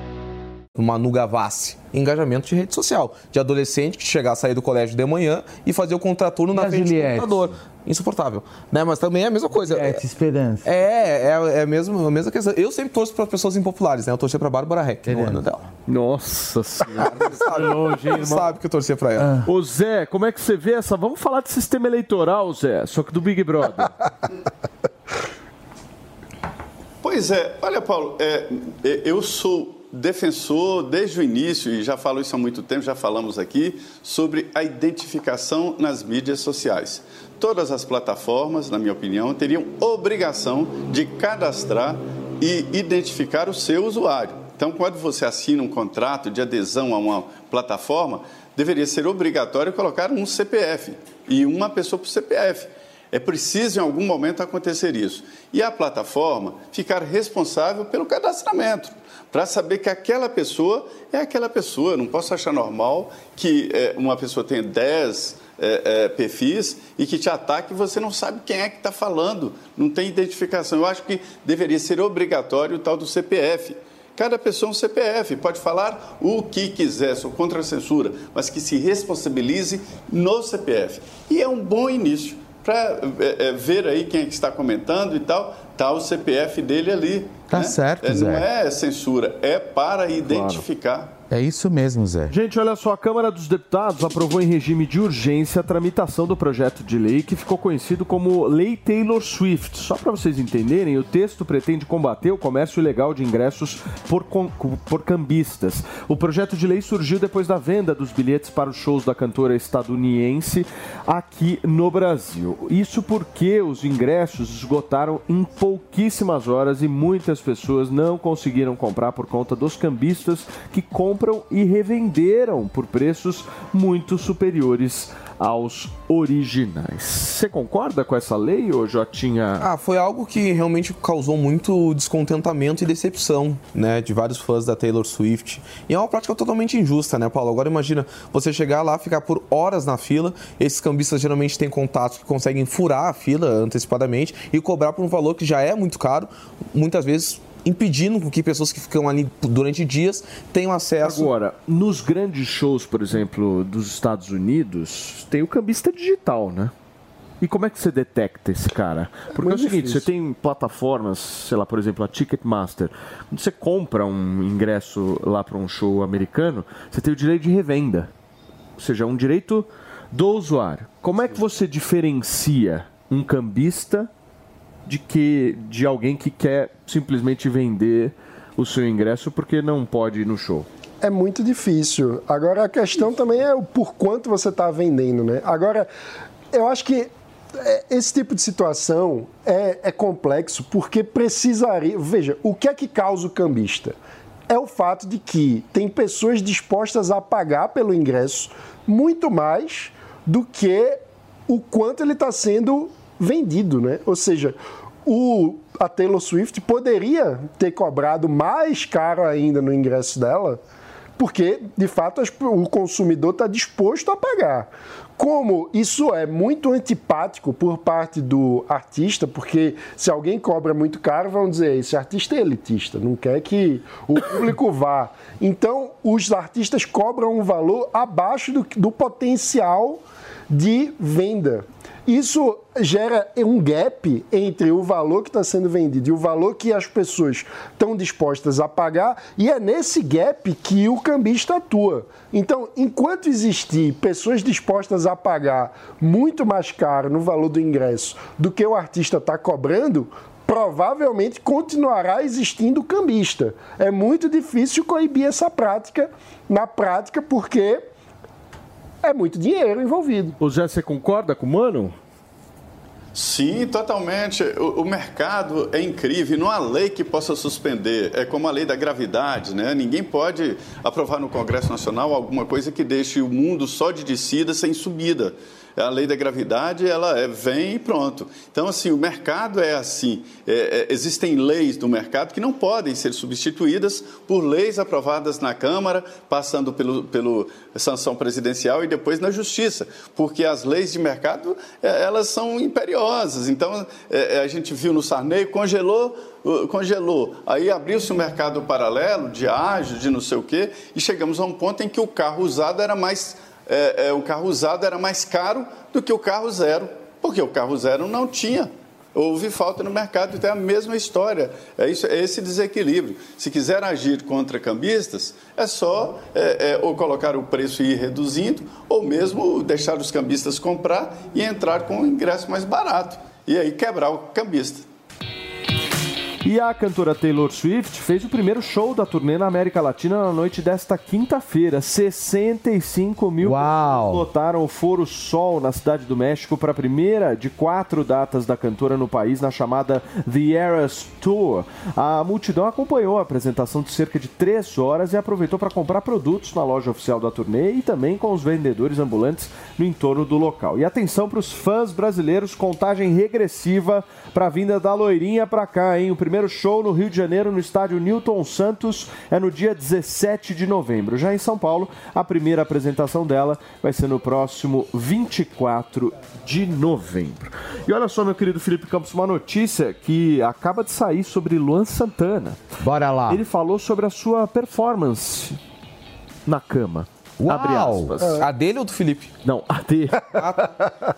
Manu 0.77 1.11
Gavassi, 1.11 1.77
engajamento 1.93 2.47
de 2.47 2.55
rede 2.55 2.73
social, 2.73 3.13
de 3.29 3.37
adolescente 3.41 3.97
que 3.97 4.05
chegar 4.05 4.31
a 4.31 4.35
sair 4.37 4.53
do 4.53 4.61
colégio 4.61 4.95
de 4.95 5.05
manhã 5.05 5.43
e 5.65 5.73
fazer 5.73 5.93
o 5.93 5.99
contraturno 5.99 6.53
na 6.53 6.61
a 6.61 6.69
frente 6.69 6.87
Juliette? 6.87 7.15
do 7.15 7.21
computador. 7.21 7.55
Insuportável. 7.85 8.43
Né? 8.71 8.81
Mas 8.85 8.97
também 8.97 9.23
é 9.23 9.27
a 9.27 9.29
mesma 9.29 9.49
coisa. 9.49 9.75
Juliette, 9.75 10.05
esperança. 10.05 10.69
É, 10.69 11.27
é, 11.27 11.57
é 11.57 11.61
a, 11.63 11.65
mesma, 11.65 12.07
a 12.07 12.11
mesma 12.11 12.31
questão. 12.31 12.53
Eu 12.55 12.71
sempre 12.71 12.93
torço 12.93 13.13
para 13.13 13.27
pessoas 13.27 13.57
impopulares, 13.57 14.05
né? 14.05 14.13
Eu 14.13 14.17
torcia 14.17 14.39
para 14.39 14.49
Bárbara 14.49 14.89
Heck 14.89 15.13
no 15.13 15.25
ano 15.25 15.41
dela. 15.41 15.61
Nossa 15.85 16.63
senhora. 16.63 17.11
sabe, 17.35 17.65
longe, 17.65 18.07
hein, 18.07 18.13
irmão? 18.13 18.37
sabe 18.37 18.59
que 18.59 18.65
eu 18.65 18.69
torcia 18.69 18.95
para 18.95 19.11
ela. 19.11 19.43
Ô 19.47 19.61
Zé, 19.61 20.05
como 20.05 20.25
é 20.25 20.31
que 20.31 20.39
você 20.39 20.55
vê 20.55 20.75
essa? 20.75 20.95
Vamos 20.95 21.19
falar 21.19 21.41
de 21.41 21.49
sistema 21.49 21.87
eleitoral, 21.87 22.53
Zé, 22.53 22.85
só 22.85 23.03
que 23.03 23.11
do 23.11 23.19
Big 23.19 23.43
Brother. 23.43 23.73
Pois 27.01 27.31
é, 27.31 27.57
olha, 27.63 27.81
Paulo, 27.81 28.15
é, 28.19 28.47
é, 28.83 29.01
eu 29.03 29.23
sou 29.23 29.80
defensor 29.91 30.83
desde 30.83 31.19
o 31.19 31.23
início, 31.23 31.71
e 31.71 31.83
já 31.83 31.97
falo 31.97 32.21
isso 32.21 32.35
há 32.35 32.39
muito 32.39 32.63
tempo, 32.63 32.81
já 32.81 32.95
falamos 32.95 33.37
aqui, 33.37 33.79
sobre 34.01 34.49
a 34.55 34.63
identificação 34.63 35.75
nas 35.77 36.01
mídias 36.01 36.39
sociais. 36.39 37.03
Todas 37.39 37.71
as 37.71 37.83
plataformas, 37.83 38.69
na 38.69 38.77
minha 38.79 38.93
opinião, 38.93 39.33
teriam 39.33 39.65
obrigação 39.79 40.67
de 40.91 41.05
cadastrar 41.05 41.95
e 42.41 42.65
identificar 42.71 43.49
o 43.49 43.53
seu 43.53 43.85
usuário. 43.85 44.41
Então, 44.55 44.71
quando 44.71 44.95
você 44.95 45.25
assina 45.25 45.63
um 45.63 45.67
contrato 45.67 46.29
de 46.29 46.41
adesão 46.41 46.93
a 46.93 46.97
uma 46.97 47.23
plataforma, 47.49 48.21
deveria 48.55 48.85
ser 48.85 49.07
obrigatório 49.07 49.73
colocar 49.73 50.11
um 50.11 50.25
CPF 50.25 50.93
e 51.27 51.45
uma 51.45 51.69
pessoa 51.69 51.99
por 51.99 52.07
CPF. 52.07 52.67
É 53.11 53.19
preciso 53.19 53.79
em 53.79 53.81
algum 53.81 54.05
momento 54.05 54.41
acontecer 54.41 54.95
isso. 54.95 55.23
E 55.51 55.61
a 55.61 55.69
plataforma 55.69 56.55
ficar 56.71 57.01
responsável 57.01 57.85
pelo 57.85 58.05
cadastramento, 58.05 58.89
para 59.31 59.45
saber 59.45 59.77
que 59.77 59.89
aquela 59.89 60.27
pessoa 60.27 60.87
é 61.11 61.19
aquela 61.19 61.47
pessoa. 61.47 61.95
Não 61.95 62.05
posso 62.05 62.33
achar 62.33 62.51
normal 62.51 63.11
que 63.35 63.69
é, 63.73 63.95
uma 63.97 64.17
pessoa 64.17 64.43
tenha 64.43 64.61
10 64.61 65.37
é, 65.57 65.81
é, 65.85 66.09
perfis 66.09 66.77
e 66.97 67.05
que 67.05 67.17
te 67.17 67.29
ataque 67.29 67.73
e 67.73 67.75
você 67.75 67.99
não 67.99 68.11
sabe 68.11 68.41
quem 68.45 68.59
é 68.59 68.69
que 68.69 68.77
está 68.77 68.91
falando, 68.91 69.53
não 69.77 69.89
tem 69.89 70.07
identificação. 70.07 70.79
Eu 70.79 70.85
acho 70.85 71.03
que 71.03 71.21
deveria 71.45 71.79
ser 71.79 72.01
obrigatório 72.01 72.75
o 72.75 72.79
tal 72.79 72.97
do 72.97 73.05
CPF. 73.05 73.75
Cada 74.15 74.37
pessoa 74.37 74.69
é 74.69 74.71
um 74.71 74.73
CPF, 74.73 75.35
pode 75.37 75.59
falar 75.59 76.17
o 76.21 76.43
que 76.43 76.69
quiser, 76.69 77.15
sou 77.15 77.31
contra 77.31 77.61
a 77.61 77.63
censura, 77.63 78.11
mas 78.35 78.49
que 78.49 78.59
se 78.59 78.77
responsabilize 78.77 79.79
no 80.11 80.43
CPF. 80.43 81.01
E 81.29 81.41
é 81.41 81.47
um 81.47 81.63
bom 81.63 81.89
início 81.89 82.40
para 82.63 82.99
é, 83.19 83.47
é, 83.47 83.51
ver 83.53 83.87
aí 83.87 84.05
quem 84.05 84.21
é 84.21 84.25
que 84.25 84.33
está 84.33 84.51
comentando 84.51 85.15
e 85.15 85.19
tal, 85.19 85.55
tá 85.75 85.91
o 85.91 85.99
CPF 85.99 86.61
dele 86.61 86.91
ali. 86.91 87.27
Tá 87.49 87.59
né? 87.59 87.63
certo, 87.63 88.05
É, 88.05 88.13
Zé. 88.13 88.25
Não 88.25 88.31
é 88.31 88.71
censura, 88.71 89.35
é 89.41 89.59
para 89.59 90.09
identificar. 90.09 91.20
É 91.31 91.39
isso 91.39 91.71
mesmo, 91.71 92.05
Zé. 92.05 92.27
Gente, 92.29 92.59
olha 92.59 92.75
só, 92.75 92.91
a 92.91 92.97
Câmara 92.97 93.31
dos 93.31 93.47
Deputados 93.47 94.03
aprovou 94.03 94.41
em 94.41 94.47
regime 94.47 94.85
de 94.85 94.99
urgência 94.99 95.61
a 95.61 95.63
tramitação 95.63 96.27
do 96.27 96.35
projeto 96.35 96.83
de 96.83 96.97
lei 96.97 97.23
que 97.23 97.37
ficou 97.37 97.57
conhecido 97.57 98.03
como 98.03 98.45
Lei 98.47 98.75
Taylor 98.75 99.21
Swift. 99.21 99.77
Só 99.77 99.95
para 99.95 100.11
vocês 100.11 100.37
entenderem, 100.37 100.97
o 100.97 101.05
texto 101.05 101.45
pretende 101.45 101.85
combater 101.85 102.31
o 102.31 102.37
comércio 102.37 102.81
ilegal 102.81 103.13
de 103.13 103.23
ingressos 103.23 103.81
por, 104.09 104.25
por 104.25 105.03
cambistas. 105.03 105.85
O 106.05 106.17
projeto 106.17 106.57
de 106.57 106.67
lei 106.67 106.81
surgiu 106.81 107.17
depois 107.17 107.47
da 107.47 107.57
venda 107.57 107.95
dos 107.95 108.11
bilhetes 108.11 108.49
para 108.49 108.69
os 108.69 108.75
shows 108.75 109.05
da 109.05 109.15
cantora 109.15 109.55
estadunidense 109.55 110.65
aqui 111.07 111.61
no 111.63 111.89
Brasil. 111.89 112.67
Isso 112.69 113.01
porque 113.01 113.61
os 113.61 113.85
ingressos 113.85 114.49
esgotaram 114.49 115.21
em 115.29 115.45
pouquíssimas 115.45 116.49
horas 116.49 116.81
e 116.81 116.89
muitas 116.89 117.39
pessoas 117.39 117.89
não 117.89 118.17
conseguiram 118.17 118.75
comprar 118.75 119.13
por 119.13 119.27
conta 119.27 119.55
dos 119.55 119.77
cambistas 119.77 120.45
que 120.73 120.81
compram 120.81 121.20
e 121.49 121.63
revenderam 121.63 122.67
por 122.67 122.85
preços 122.85 123.45
muito 123.73 124.17
superiores 124.17 125.11
aos 125.41 125.89
originais. 126.07 127.01
Você 127.01 127.49
concorda 127.49 128.05
com 128.05 128.15
essa 128.15 128.37
lei, 128.37 128.71
ou 128.71 128.85
Jotinha? 128.85 129.53
Ah, 129.59 129.75
foi 129.75 129.97
algo 129.97 130.23
que 130.23 130.51
realmente 130.51 130.93
causou 130.93 131.35
muito 131.35 131.95
descontentamento 131.95 132.83
e 132.83 132.87
decepção, 132.87 133.57
né, 133.73 134.01
de 134.01 134.13
vários 134.13 134.37
fãs 134.37 134.65
da 134.65 134.75
Taylor 134.75 135.03
Swift. 135.03 135.59
E 135.89 135.95
é 135.95 135.97
uma 135.97 136.07
prática 136.07 136.35
totalmente 136.35 136.77
injusta, 136.77 137.17
né, 137.17 137.27
Paulo? 137.27 137.49
Agora 137.49 137.67
imagina 137.67 138.05
você 138.31 138.53
chegar 138.53 138.83
lá, 138.83 138.99
ficar 138.99 139.21
por 139.21 139.41
horas 139.49 139.83
na 139.83 139.97
fila, 139.97 140.31
esses 140.59 140.79
cambistas 140.79 141.19
geralmente 141.19 141.57
têm 141.57 141.71
contatos 141.71 142.19
que 142.19 142.25
conseguem 142.25 142.63
furar 142.63 143.05
a 143.05 143.13
fila 143.13 143.47
antecipadamente 143.47 144.35
e 144.53 144.61
cobrar 144.61 144.93
por 144.93 145.03
um 145.03 145.07
valor 145.07 145.33
que 145.33 145.43
já 145.43 145.59
é 145.59 145.73
muito 145.73 145.97
caro, 145.97 146.27
muitas 146.71 147.03
vezes 147.03 147.41
impedindo 147.65 148.29
que 148.29 148.41
pessoas 148.41 148.71
que 148.71 148.79
ficam 148.79 149.07
ali 149.07 149.29
durante 149.41 149.85
dias 149.85 150.23
tenham 150.51 150.71
acesso. 150.71 151.21
Agora, 151.23 151.55
nos 151.67 152.01
grandes 152.01 152.47
shows, 152.47 152.85
por 152.85 153.01
exemplo, 153.01 153.63
dos 153.63 153.87
Estados 153.87 154.29
Unidos, 154.29 155.27
tem 155.29 155.41
o 155.41 155.47
cambista 155.47 155.91
digital, 155.91 156.51
né? 156.51 156.71
E 157.41 157.47
como 157.47 157.65
é 157.65 157.71
que 157.71 157.79
você 157.79 157.91
detecta 157.91 158.51
esse 158.51 158.69
cara? 158.69 159.09
Porque 159.33 159.49
Muito 159.49 159.53
é 159.53 159.55
o 159.55 159.57
seguinte, 159.57 159.85
difícil. 159.87 159.99
você 159.99 160.05
tem 160.05 160.33
plataformas, 160.33 161.17
sei 161.17 161.57
lá, 161.57 161.65
por 161.65 161.79
exemplo, 161.79 162.05
a 162.05 162.07
Ticketmaster. 162.07 162.89
Quando 163.27 163.39
você 163.39 163.49
compra 163.49 164.05
um 164.05 164.43
ingresso 164.43 165.19
lá 165.23 165.43
para 165.43 165.57
um 165.57 165.67
show 165.67 166.03
americano, 166.03 166.63
você 166.91 167.01
tem 167.01 167.11
o 167.11 167.15
direito 167.15 167.41
de 167.41 167.49
revenda. 167.49 168.09
Ou 168.75 168.79
seja, 168.79 169.07
um 169.07 169.15
direito 169.15 169.65
do 170.11 170.27
usuário. 170.29 170.85
Como 171.01 171.21
é 171.23 171.27
que 171.27 171.39
você 171.39 171.65
diferencia 171.65 172.85
um 173.09 173.23
cambista 173.23 174.07
de 174.85 174.99
que 174.99 175.57
de 175.69 175.85
alguém 175.85 176.15
que 176.15 176.29
quer 176.29 176.71
simplesmente 176.85 177.47
vender 177.49 178.13
o 178.57 178.65
seu 178.65 178.87
ingresso 178.87 179.31
porque 179.31 179.61
não 179.61 179.85
pode 179.85 180.21
ir 180.21 180.25
no 180.25 180.37
show? 180.37 180.65
É 180.99 181.09
muito 181.09 181.43
difícil. 181.43 182.21
Agora 182.27 182.65
a 182.65 182.69
questão 182.69 183.13
também 183.13 183.41
é 183.41 183.53
o 183.55 183.63
por 183.63 183.95
quanto 183.95 184.29
você 184.29 184.49
está 184.49 184.69
vendendo, 184.69 185.23
né? 185.23 185.41
Agora, 185.43 185.87
eu 186.53 186.67
acho 186.67 186.85
que 186.85 187.09
é, 187.55 187.85
esse 187.89 188.13
tipo 188.13 188.35
de 188.35 188.41
situação 188.41 189.27
é, 189.45 189.79
é 189.83 189.91
complexo 189.91 190.63
porque 190.65 191.03
precisaria. 191.03 191.97
Veja, 191.97 192.37
o 192.43 192.53
que 192.53 192.67
é 192.67 192.73
que 192.73 192.87
causa 192.87 193.27
o 193.27 193.29
cambista? 193.29 193.95
É 194.47 194.59
o 194.59 194.67
fato 194.67 195.07
de 195.07 195.17
que 195.17 195.63
tem 195.73 195.87
pessoas 195.87 196.41
dispostas 196.41 197.09
a 197.09 197.21
pagar 197.21 197.69
pelo 197.69 197.93
ingresso 197.93 198.51
muito 198.85 199.31
mais 199.31 199.91
do 200.25 200.43
que 200.43 200.97
o 201.47 201.59
quanto 201.59 202.03
ele 202.03 202.13
está 202.13 202.31
sendo 202.31 202.89
vendido, 203.21 203.79
né? 203.79 203.99
Ou 204.03 204.15
seja, 204.15 204.55
o, 205.05 205.59
a 205.79 205.87
Taylor 205.87 206.19
Swift 206.19 206.59
poderia 206.61 207.39
ter 207.59 207.69
cobrado 207.71 208.27
mais 208.27 208.83
caro 208.83 209.23
ainda 209.23 209.61
no 209.61 209.71
ingresso 209.71 210.19
dela, 210.19 210.59
porque 211.19 211.61
de 211.77 211.87
fato 211.87 212.19
o 212.41 212.67
consumidor 212.67 213.33
está 213.33 213.45
disposto 213.45 214.09
a 214.09 214.17
pagar. 214.17 214.69
Como 215.15 215.69
isso 215.71 216.15
é 216.15 216.25
muito 216.25 216.71
antipático 216.71 217.53
por 217.53 217.77
parte 217.77 218.19
do 218.19 218.65
artista, 218.67 219.27
porque 219.27 219.75
se 219.95 220.09
alguém 220.09 220.39
cobra 220.39 220.73
muito 220.73 220.99
caro, 220.99 221.29
vão 221.29 221.47
dizer, 221.47 221.77
esse 221.77 221.95
artista 221.95 222.35
é 222.35 222.39
elitista, 222.39 222.97
não 222.97 223.15
quer 223.15 223.39
que 223.41 223.83
o 224.07 224.19
público 224.19 224.71
vá. 224.73 225.11
Então, 225.39 225.91
os 226.03 226.31
artistas 226.31 226.85
cobram 226.85 227.37
um 227.37 227.43
valor 227.43 227.87
abaixo 227.93 228.51
do, 228.51 228.65
do 228.75 228.91
potencial 228.91 229.99
de 230.49 230.91
venda. 230.99 231.65
Isso 232.11 232.57
gera 232.81 233.31
um 233.37 233.57
gap 233.57 234.25
entre 234.33 234.69
o 234.69 234.83
valor 234.83 235.23
que 235.23 235.29
está 235.29 235.45
sendo 235.45 235.69
vendido 235.69 236.09
e 236.09 236.11
o 236.11 236.17
valor 236.17 236.55
que 236.55 236.73
as 236.73 236.85
pessoas 236.85 237.45
estão 237.71 237.95
dispostas 237.95 238.59
a 238.59 238.67
pagar, 238.67 239.23
e 239.37 239.49
é 239.49 239.61
nesse 239.61 240.03
gap 240.03 240.53
que 240.55 240.89
o 240.89 240.99
cambista 240.99 241.55
atua. 241.55 242.05
Então, 242.33 242.67
enquanto 242.75 243.29
existir 243.29 243.93
pessoas 243.93 244.43
dispostas 244.43 245.07
a 245.07 245.15
pagar 245.15 245.95
muito 246.01 246.45
mais 246.45 246.69
caro 246.69 247.09
no 247.09 247.21
valor 247.21 247.47
do 247.47 247.61
ingresso 247.61 248.17
do 248.37 248.51
que 248.51 248.65
o 248.65 248.75
artista 248.75 249.15
está 249.15 249.37
cobrando, 249.37 250.05
provavelmente 250.45 251.39
continuará 251.39 252.21
existindo 252.21 252.83
cambista. 252.83 253.55
É 253.79 253.89
muito 253.89 254.27
difícil 254.27 254.83
coibir 254.83 255.27
essa 255.27 255.49
prática 255.49 256.11
na 256.49 256.67
prática, 256.67 257.21
porque 257.21 257.79
é 259.01 259.13
muito 259.13 259.39
dinheiro 259.39 259.81
envolvido. 259.81 260.35
O 260.39 260.49
Zé, 260.49 260.67
você 260.67 260.81
concorda 260.81 261.33
com 261.33 261.45
o 261.45 261.49
Mano? 261.49 262.00
Sim, 263.13 263.67
totalmente. 263.67 264.41
O, 264.57 264.81
o, 264.81 264.85
mercado 264.85 265.69
é 265.73 265.81
incrível. 265.81 266.37
Não 266.37 266.49
há 266.49 266.57
lei 266.57 266.89
que 266.89 267.03
possa 267.03 267.35
suspender. 267.35 268.11
É 268.13 268.23
como 268.23 268.47
a 268.47 268.51
lei 268.51 268.63
da 268.63 268.75
gravidade, 268.75 269.53
né? 269.53 269.75
Ninguém 269.75 270.01
pode 270.01 270.57
aprovar 270.83 271.19
no 271.19 271.27
Congresso 271.27 271.69
Nacional 271.69 272.13
alguma 272.13 272.45
coisa 272.45 272.71
que 272.71 272.83
deixe 272.83 273.21
o 273.21 273.27
mundo 273.27 273.67
só 273.67 273.91
de 273.91 274.05
descida 274.05 274.53
sem 274.53 274.73
subida 274.73 275.33
a 275.75 275.89
lei 275.89 276.07
da 276.07 276.15
gravidade 276.15 276.87
ela 276.87 277.17
é, 277.17 277.27
vem 277.27 277.75
e 277.75 277.79
pronto. 277.79 278.27
Então, 278.51 278.67
assim, 278.67 278.91
o 278.91 278.97
mercado 278.97 279.59
é 279.59 279.73
assim. 279.73 280.23
É, 280.47 280.87
é, 280.89 280.93
existem 280.93 281.35
leis 281.35 281.77
do 281.77 281.87
mercado 281.87 282.33
que 282.33 282.39
não 282.39 282.51
podem 282.51 282.95
ser 282.95 283.13
substituídas 283.13 284.03
por 284.27 284.43
leis 284.43 284.79
aprovadas 284.79 285.39
na 285.39 285.53
Câmara, 285.53 286.03
passando 286.29 286.73
pelo, 286.73 287.03
pelo 287.03 287.47
sanção 287.75 288.15
presidencial 288.15 288.83
e 288.83 288.87
depois 288.87 289.19
na 289.19 289.31
Justiça, 289.31 289.87
porque 290.15 290.45
as 290.45 290.63
leis 290.63 290.91
de 290.91 290.99
mercado 290.99 291.55
é, 291.81 292.03
elas 292.03 292.27
são 292.27 292.59
imperiosas. 292.59 293.49
Então, 293.49 293.85
é, 294.09 294.37
é, 294.37 294.39
a 294.41 294.47
gente 294.47 294.73
viu 294.73 294.93
no 294.93 295.01
Sarney, 295.01 295.45
congelou 295.45 296.17
congelou. 296.69 297.35
Aí 297.45 297.69
abriu-se 297.69 298.11
um 298.11 298.15
mercado 298.15 298.63
paralelo 298.63 299.29
de 299.29 299.47
ágio, 299.47 299.99
de 299.99 300.09
não 300.09 300.19
sei 300.19 300.37
o 300.37 300.43
quê, 300.43 300.71
e 300.95 300.99
chegamos 300.99 301.39
a 301.39 301.45
um 301.45 301.53
ponto 301.53 301.83
em 301.83 301.89
que 301.89 301.99
o 301.99 302.07
carro 302.07 302.43
usado 302.43 302.81
era 302.81 302.95
mais 302.95 303.37
é, 303.71 304.07
é, 304.07 304.13
o 304.13 304.21
carro 304.21 304.49
usado 304.49 304.85
era 304.85 304.99
mais 304.99 305.23
caro 305.23 305.65
do 305.93 306.01
que 306.01 306.11
o 306.11 306.19
carro 306.19 306.51
zero, 306.51 306.89
porque 307.21 307.41
o 307.41 307.47
carro 307.47 307.77
zero 307.77 308.05
não 308.05 308.27
tinha. 308.27 308.69
Houve 309.15 309.49
falta 309.49 309.81
no 309.81 309.89
mercado, 309.89 310.35
então 310.35 310.49
é 310.49 310.53
a 310.53 310.55
mesma 310.55 310.95
história. 310.95 311.51
É, 311.77 311.89
isso, 311.89 312.05
é 312.05 312.19
esse 312.19 312.41
desequilíbrio. 312.41 313.15
Se 313.37 313.49
quiser 313.49 313.81
agir 313.81 314.23
contra 314.23 314.59
cambistas, 314.59 315.33
é 315.55 315.65
só 315.67 316.19
é, 316.35 316.71
é, 316.71 316.79
ou 316.81 316.95
colocar 316.95 317.35
o 317.37 317.43
preço 317.43 317.81
e 317.81 317.93
ir 317.93 317.95
reduzindo, 317.95 318.61
ou 318.89 319.03
mesmo 319.03 319.63
deixar 319.63 319.97
os 319.97 320.11
cambistas 320.11 320.59
comprar 320.59 321.17
e 321.33 321.41
entrar 321.41 321.83
com 321.83 322.01
um 322.01 322.05
ingresso 322.05 322.51
mais 322.51 322.65
barato. 322.65 323.17
E 323.47 323.57
aí 323.57 323.71
quebrar 323.71 324.09
o 324.09 324.17
cambista. 324.33 324.90
E 326.43 326.59
a 326.59 326.73
cantora 326.73 327.13
Taylor 327.13 327.51
Swift 327.51 328.01
fez 328.01 328.25
o 328.25 328.29
primeiro 328.29 328.63
show 328.63 328.95
da 328.95 329.05
turnê 329.05 329.37
na 329.37 329.45
América 329.45 329.79
Latina 329.79 330.23
na 330.23 330.33
noite 330.33 330.59
desta 330.59 330.97
quinta-feira. 330.97 331.81
65 331.81 333.29
mil 333.29 333.51
Uau. 333.51 334.11
lotaram 334.11 334.63
o 334.63 334.67
Foro 334.67 335.05
Sol 335.05 335.61
na 335.61 335.71
Cidade 335.71 336.05
do 336.05 336.17
México 336.17 336.57
para 336.57 336.71
a 336.71 336.73
primeira 336.73 337.35
de 337.35 337.47
quatro 337.47 338.03
datas 338.03 338.43
da 338.43 338.57
cantora 338.57 338.97
no 338.97 339.07
país, 339.07 339.39
na 339.39 339.51
chamada 339.51 340.01
The 340.29 340.53
Eras 340.53 341.05
Tour. 341.21 341.63
A 341.95 342.23
multidão 342.23 342.65
acompanhou 342.65 343.19
a 343.19 343.21
apresentação 343.21 343.83
de 343.83 343.91
cerca 343.91 344.19
de 344.19 344.27
três 344.27 344.79
horas 344.79 345.13
e 345.13 345.17
aproveitou 345.17 345.59
para 345.59 345.69
comprar 345.69 346.01
produtos 346.01 346.55
na 346.55 346.63
loja 346.63 346.89
oficial 346.89 347.19
da 347.19 347.29
turnê 347.29 347.73
e 347.73 347.83
também 347.83 348.17
com 348.17 348.33
os 348.33 348.41
vendedores 348.41 348.97
ambulantes 348.97 349.47
no 349.77 349.85
entorno 349.85 350.25
do 350.25 350.39
local. 350.39 350.79
E 350.79 350.83
atenção 350.83 351.29
para 351.29 351.39
os 351.39 351.51
fãs 351.51 351.91
brasileiros, 351.91 352.55
contagem 352.55 353.13
regressiva 353.13 354.03
para 354.33 354.47
a 354.47 354.49
vinda 354.49 354.79
da 354.79 354.95
loirinha 354.95 355.45
para 355.45 355.67
cá, 355.67 355.99
hein? 355.99 356.09
O 356.09 356.15
primeiro 356.31 356.47
show 356.47 356.81
no 356.81 356.93
Rio 356.93 357.09
de 357.09 357.17
Janeiro, 357.17 357.51
no 357.51 357.59
estádio 357.59 357.99
Newton 357.99 358.41
Santos, 358.45 359.09
é 359.29 359.37
no 359.37 359.51
dia 359.51 359.75
17 359.75 360.55
de 360.55 360.65
novembro. 360.65 361.17
Já 361.17 361.35
em 361.35 361.37
São 361.37 361.57
Paulo, 361.57 361.89
a 362.15 362.23
primeira 362.23 362.61
apresentação 362.61 363.27
dela 363.27 363.59
vai 363.83 363.91
ser 363.91 364.07
no 364.07 364.17
próximo 364.17 364.87
24 364.93 366.13
de 366.45 366.65
novembro. 366.65 367.51
E 367.85 367.91
olha 367.91 368.07
só, 368.07 368.23
meu 368.23 368.33
querido 368.33 368.61
Felipe 368.61 368.87
Campos, 368.87 369.13
uma 369.13 369.27
notícia 369.27 369.93
que 369.93 370.41
acaba 370.41 370.85
de 370.85 370.91
sair 370.91 371.25
sobre 371.25 371.59
Luan 371.59 371.83
Santana. 371.83 372.57
Bora 372.79 373.11
lá. 373.11 373.33
Ele 373.33 373.43
falou 373.43 373.77
sobre 373.77 374.05
a 374.05 374.09
sua 374.09 374.47
performance 374.47 375.59
na 376.47 376.61
cama. 376.61 377.09
Uau! 377.41 377.51
Abre 377.51 377.75
aspas. 377.75 378.41
A 378.41 378.51
dele 378.53 378.79
ou 378.79 378.85
do 378.85 378.93
Felipe? 378.93 379.29
Não, 379.43 379.65
a 379.67 379.81
dele. 379.81 380.11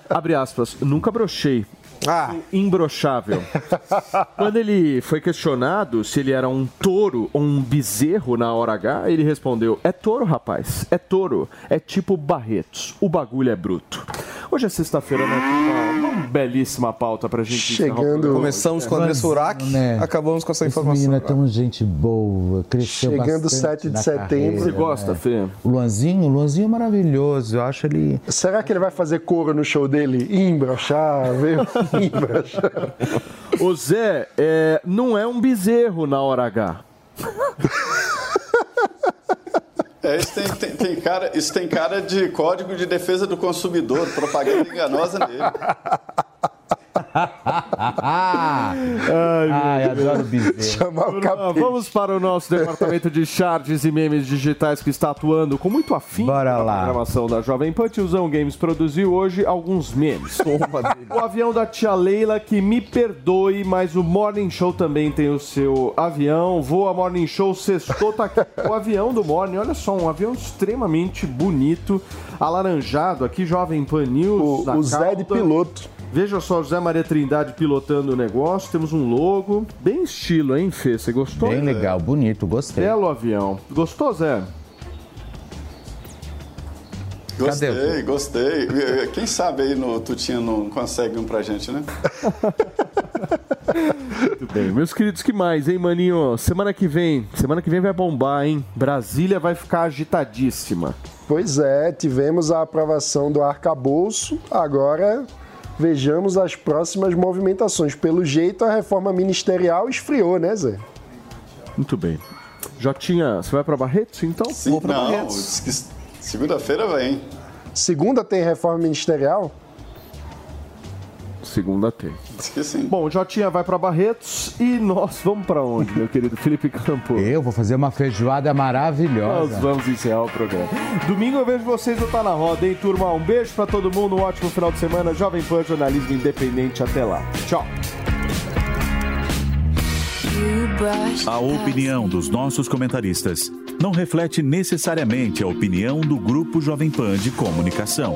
Abre 0.10 0.34
aspas. 0.34 0.78
Nunca 0.82 1.12
brochei. 1.12 1.68
Ah. 2.08 2.36
Imbrochável. 2.52 3.42
Quando 4.38 4.58
ele 4.58 5.02
foi 5.02 5.22
questionado 5.22 6.04
se 6.04 6.20
ele 6.20 6.32
era 6.32 6.48
um 6.48 6.66
touro 6.66 7.30
ou 7.34 7.42
um 7.42 7.62
bezerro 7.62 8.38
na 8.38 8.54
hora 8.54 8.74
H, 8.74 9.10
ele 9.10 9.24
respondeu: 9.24 9.80
É 9.84 9.92
touro, 9.92 10.26
rapaz. 10.26 10.86
É 10.92 10.98
touro. 10.98 11.50
É 11.70 11.80
tipo 11.80 12.18
Barretos. 12.18 12.96
O 13.00 13.10
bagulho 13.10 13.52
é 13.52 13.56
bruto. 13.56 14.06
Hoje 14.54 14.68
é 14.68 14.70
sexta-feira, 14.70 15.26
né? 15.26 15.36
Uma, 15.36 16.10
uma 16.10 16.28
belíssima 16.28 16.94
pauta 16.94 17.28
pra 17.28 17.42
gente 17.42 17.74
encerrar 17.74 17.94
o 17.94 18.04
programa. 18.04 18.36
Começamos 18.36 18.86
com 18.86 18.94
o 18.94 18.98
André 19.00 19.16
Surak, 19.16 19.66
Né? 19.66 19.98
acabamos 20.00 20.44
com 20.44 20.52
essa 20.52 20.66
Esse 20.68 20.72
informação. 20.78 20.94
menino 21.02 21.16
é 21.16 21.20
tão 21.20 21.48
gente 21.48 21.84
boa, 21.84 22.64
cresceu 22.70 23.10
Chegando 23.10 23.42
bastante 23.44 23.82
7 23.82 23.90
de 23.90 24.04
setembro. 24.04 24.30
carreira, 24.30 24.60
Você 24.60 24.72
gosta, 24.72 25.12
né? 25.14 25.18
Fê? 25.18 25.48
O 25.64 25.70
Luanzinho, 25.70 26.26
o 26.26 26.28
Luanzinho 26.28 26.66
é 26.66 26.68
maravilhoso, 26.68 27.58
eu 27.58 27.64
acho 27.64 27.88
ele... 27.88 28.22
Será 28.28 28.62
que 28.62 28.72
ele 28.72 28.78
vai 28.80 28.92
fazer 28.92 29.22
coro 29.22 29.56
no 29.56 29.64
show 29.64 29.88
dele? 29.88 30.28
Imbrochável, 30.30 31.66
imbrochável. 32.00 32.92
O 33.60 33.74
Zé 33.76 34.28
é, 34.38 34.80
não 34.86 35.18
é 35.18 35.26
um 35.26 35.42
bezerro 35.42 36.06
na 36.06 36.22
hora 36.22 36.46
H. 36.46 36.82
É, 40.04 40.18
isso 40.18 40.34
tem, 40.34 40.48
tem- 40.56 40.76
tem 40.76 40.96
cara, 41.02 41.32
isso 41.34 41.54
tem 41.54 41.68
cara 41.68 42.02
de 42.02 42.28
código 42.30 42.76
de 42.76 42.86
defesa 42.86 43.26
do 43.26 43.38
consumidor, 43.38 44.06
propaganda 44.14 44.70
enganosa 44.70 45.18
nele. 45.20 45.40
Ai, 48.02 49.84
adoro 49.90 50.24
bezerro. 50.24 50.62
Chamar 50.64 51.10
o 51.10 51.18
Ah, 51.28 51.52
Vamos 51.52 51.90
para 51.90 52.16
o 52.16 52.20
nosso 52.20 52.50
departamento 52.50 53.10
de 53.10 53.26
charts 53.26 53.84
e 53.86 53.92
memes 53.92 54.26
digitais 54.28 54.82
que 54.82 54.90
está 54.90 55.12
atuando 55.12 55.58
com 55.58 55.70
muito 55.70 55.94
afim 55.96 56.26
Bora 56.26 56.54
na 56.54 56.58
lá. 56.64 56.76
programação 56.84 57.28
da 57.28 57.42
Jovem 57.42 57.72
Pan. 57.74 57.88
Tiozão 57.90 58.30
Games 58.30 58.56
produziu 58.56 59.14
hoje 59.14 59.46
alguns 59.46 59.94
memes. 59.94 60.38
o 61.10 61.20
avião 61.20 61.52
da 61.54 61.66
tia 61.66 61.94
Leila, 61.96 62.40
que 62.40 62.62
me 62.62 62.82
perdoe, 62.82 63.64
mas 63.64 63.96
o 63.96 64.04
Morning 64.04 64.50
Show 64.50 64.74
também 64.74 65.12
tem 65.12 65.30
o 65.30 65.40
seu 65.40 65.94
avião. 65.98 66.62
Voa 66.62 66.94
Morning 66.94 67.28
Show, 67.28 67.54
sextou, 67.54 68.14
tá 68.14 68.26
aqui. 68.26 68.42
O 68.68 68.74
avião 68.74 69.14
do 69.14 69.24
Morning, 69.24 69.58
olha 69.58 69.74
só, 69.74 69.96
um 69.96 70.08
avião 70.10 70.34
extremamente 70.34 71.26
bonito, 71.26 72.02
alaranjado 72.40 73.26
aqui, 73.26 73.46
Jovem 73.46 73.84
Pan 73.84 74.06
News. 74.06 74.66
na 74.66 74.76
O 74.76 74.84
Zé 74.84 75.16
de 75.16 75.24
piloto. 75.24 75.93
Veja 76.14 76.40
só, 76.40 76.62
José 76.62 76.80
Maria 76.80 77.04
Trindade 77.04 77.54
pilotando 77.54 78.14
o 78.14 78.16
negócio. 78.16 78.72
Temos 78.72 78.94
um 78.94 79.10
logo. 79.10 79.66
Bem 79.80 80.04
estilo, 80.04 80.56
hein, 80.56 80.70
Fê? 80.70 80.96
Você 80.96 81.12
gostou? 81.12 81.50
Bem 81.50 81.62
legal, 81.62 82.00
bonito, 82.00 82.46
gostei. 82.46 82.84
Belo 82.84 83.10
avião. 83.10 83.60
Gostou, 83.72 84.14
Zé? 84.14 84.44
Gostei, 87.36 88.04
gostei. 88.04 88.68
Quem 89.12 89.26
sabe 89.26 89.64
aí 89.64 89.74
no 89.74 90.00
Tutinha 90.00 90.40
não 90.40 90.70
consegue 90.70 91.18
um 91.18 91.24
pra 91.24 91.42
gente, 91.42 91.72
né? 91.72 91.84
Muito 94.40 94.54
bem. 94.54 94.72
Meus 94.72 94.94
queridos, 94.94 95.24
que 95.24 95.34
mais, 95.34 95.68
hein, 95.68 95.80
maninho? 95.80 96.38
Semana 96.38 96.72
que 96.76 96.88
vem, 96.88 97.28
semana 97.34 97.60
que 97.60 97.72
vem 97.72 97.82
vai 97.82 97.92
bombar, 97.92 98.46
hein? 98.46 98.64
Brasília 98.76 99.40
vai 99.40 99.56
ficar 99.56 99.82
agitadíssima. 99.84 100.94
Pois 101.28 101.58
é, 101.58 101.92
tivemos 101.92 102.52
a 102.52 102.62
aprovação 102.62 103.32
do 103.32 103.42
arcabouço, 103.42 104.40
agora 104.52 105.26
vejamos 105.78 106.38
as 106.38 106.56
próximas 106.56 107.14
movimentações. 107.14 107.96
Pelo 107.96 108.24
jeito, 108.24 108.66
a 108.66 108.74
reforma 108.74 109.12
ministerial 109.12 109.90
esfriou, 109.90 110.40
né, 110.40 110.56
Zé? 110.56 110.78
Muito 111.76 111.98
bem. 111.98 112.20
Jotinha, 112.80 113.38
você 113.38 113.52
vai 113.52 113.64
pra 113.64 113.78
Barretos, 113.78 114.22
então? 114.24 114.52
Sim, 114.54 114.80
que 115.64 115.72
segunda-feira 116.20 116.88
vem. 116.96 117.22
Segunda 117.74 118.24
tem 118.24 118.44
reforma 118.44 118.80
ministerial? 118.80 119.52
Segunda 121.44 121.92
tem. 121.92 122.12
Sim. 122.40 122.86
Bom, 122.86 123.10
Jotinha 123.10 123.50
vai 123.50 123.64
pra 123.64 123.78
Barretos 123.78 124.56
e 124.60 124.64
nós 124.80 125.20
vamos 125.24 125.46
pra 125.46 125.62
onde, 125.64 125.92
meu 125.98 126.08
querido 126.08 126.36
Felipe 126.38 126.70
Campos? 126.70 127.22
Eu 127.22 127.42
vou 127.42 127.52
fazer 127.52 127.76
uma 127.76 127.92
feijoada 127.92 128.50
Nós 128.54 128.58
maravilhosa. 128.58 129.60
vamos 129.60 129.88
encerrar 129.88 130.24
o 130.24 130.30
programa. 130.30 130.70
Domingo 131.08 131.38
eu 131.38 131.46
vejo 131.46 131.64
vocês 131.64 132.00
no 132.00 132.08
Tá 132.08 132.24
Na 132.24 132.32
Roda, 132.32 132.66
hein, 132.68 132.78
turma? 132.82 133.12
Um 133.14 133.20
beijo 133.20 133.54
pra 133.54 133.66
todo 133.66 133.92
mundo, 133.92 134.16
um 134.16 134.22
ótimo 134.22 134.50
final 134.50 134.72
de 134.72 134.80
semana. 134.80 135.14
Jovem 135.14 135.42
Pan, 135.44 135.64
jornalismo 135.64 136.14
independente. 136.14 136.82
Até 136.82 137.04
lá. 137.04 137.22
Tchau. 137.48 137.66
A 141.26 141.40
opinião 141.40 142.08
dos 142.10 142.30
nossos 142.30 142.68
comentaristas 142.68 143.52
não 143.82 143.92
reflete 143.92 144.42
necessariamente 144.42 145.44
a 145.44 145.48
opinião 145.48 146.02
do 146.02 146.18
Grupo 146.18 146.60
Jovem 146.62 146.90
Pan 146.90 147.16
de 147.18 147.32
Comunicação. 147.32 148.16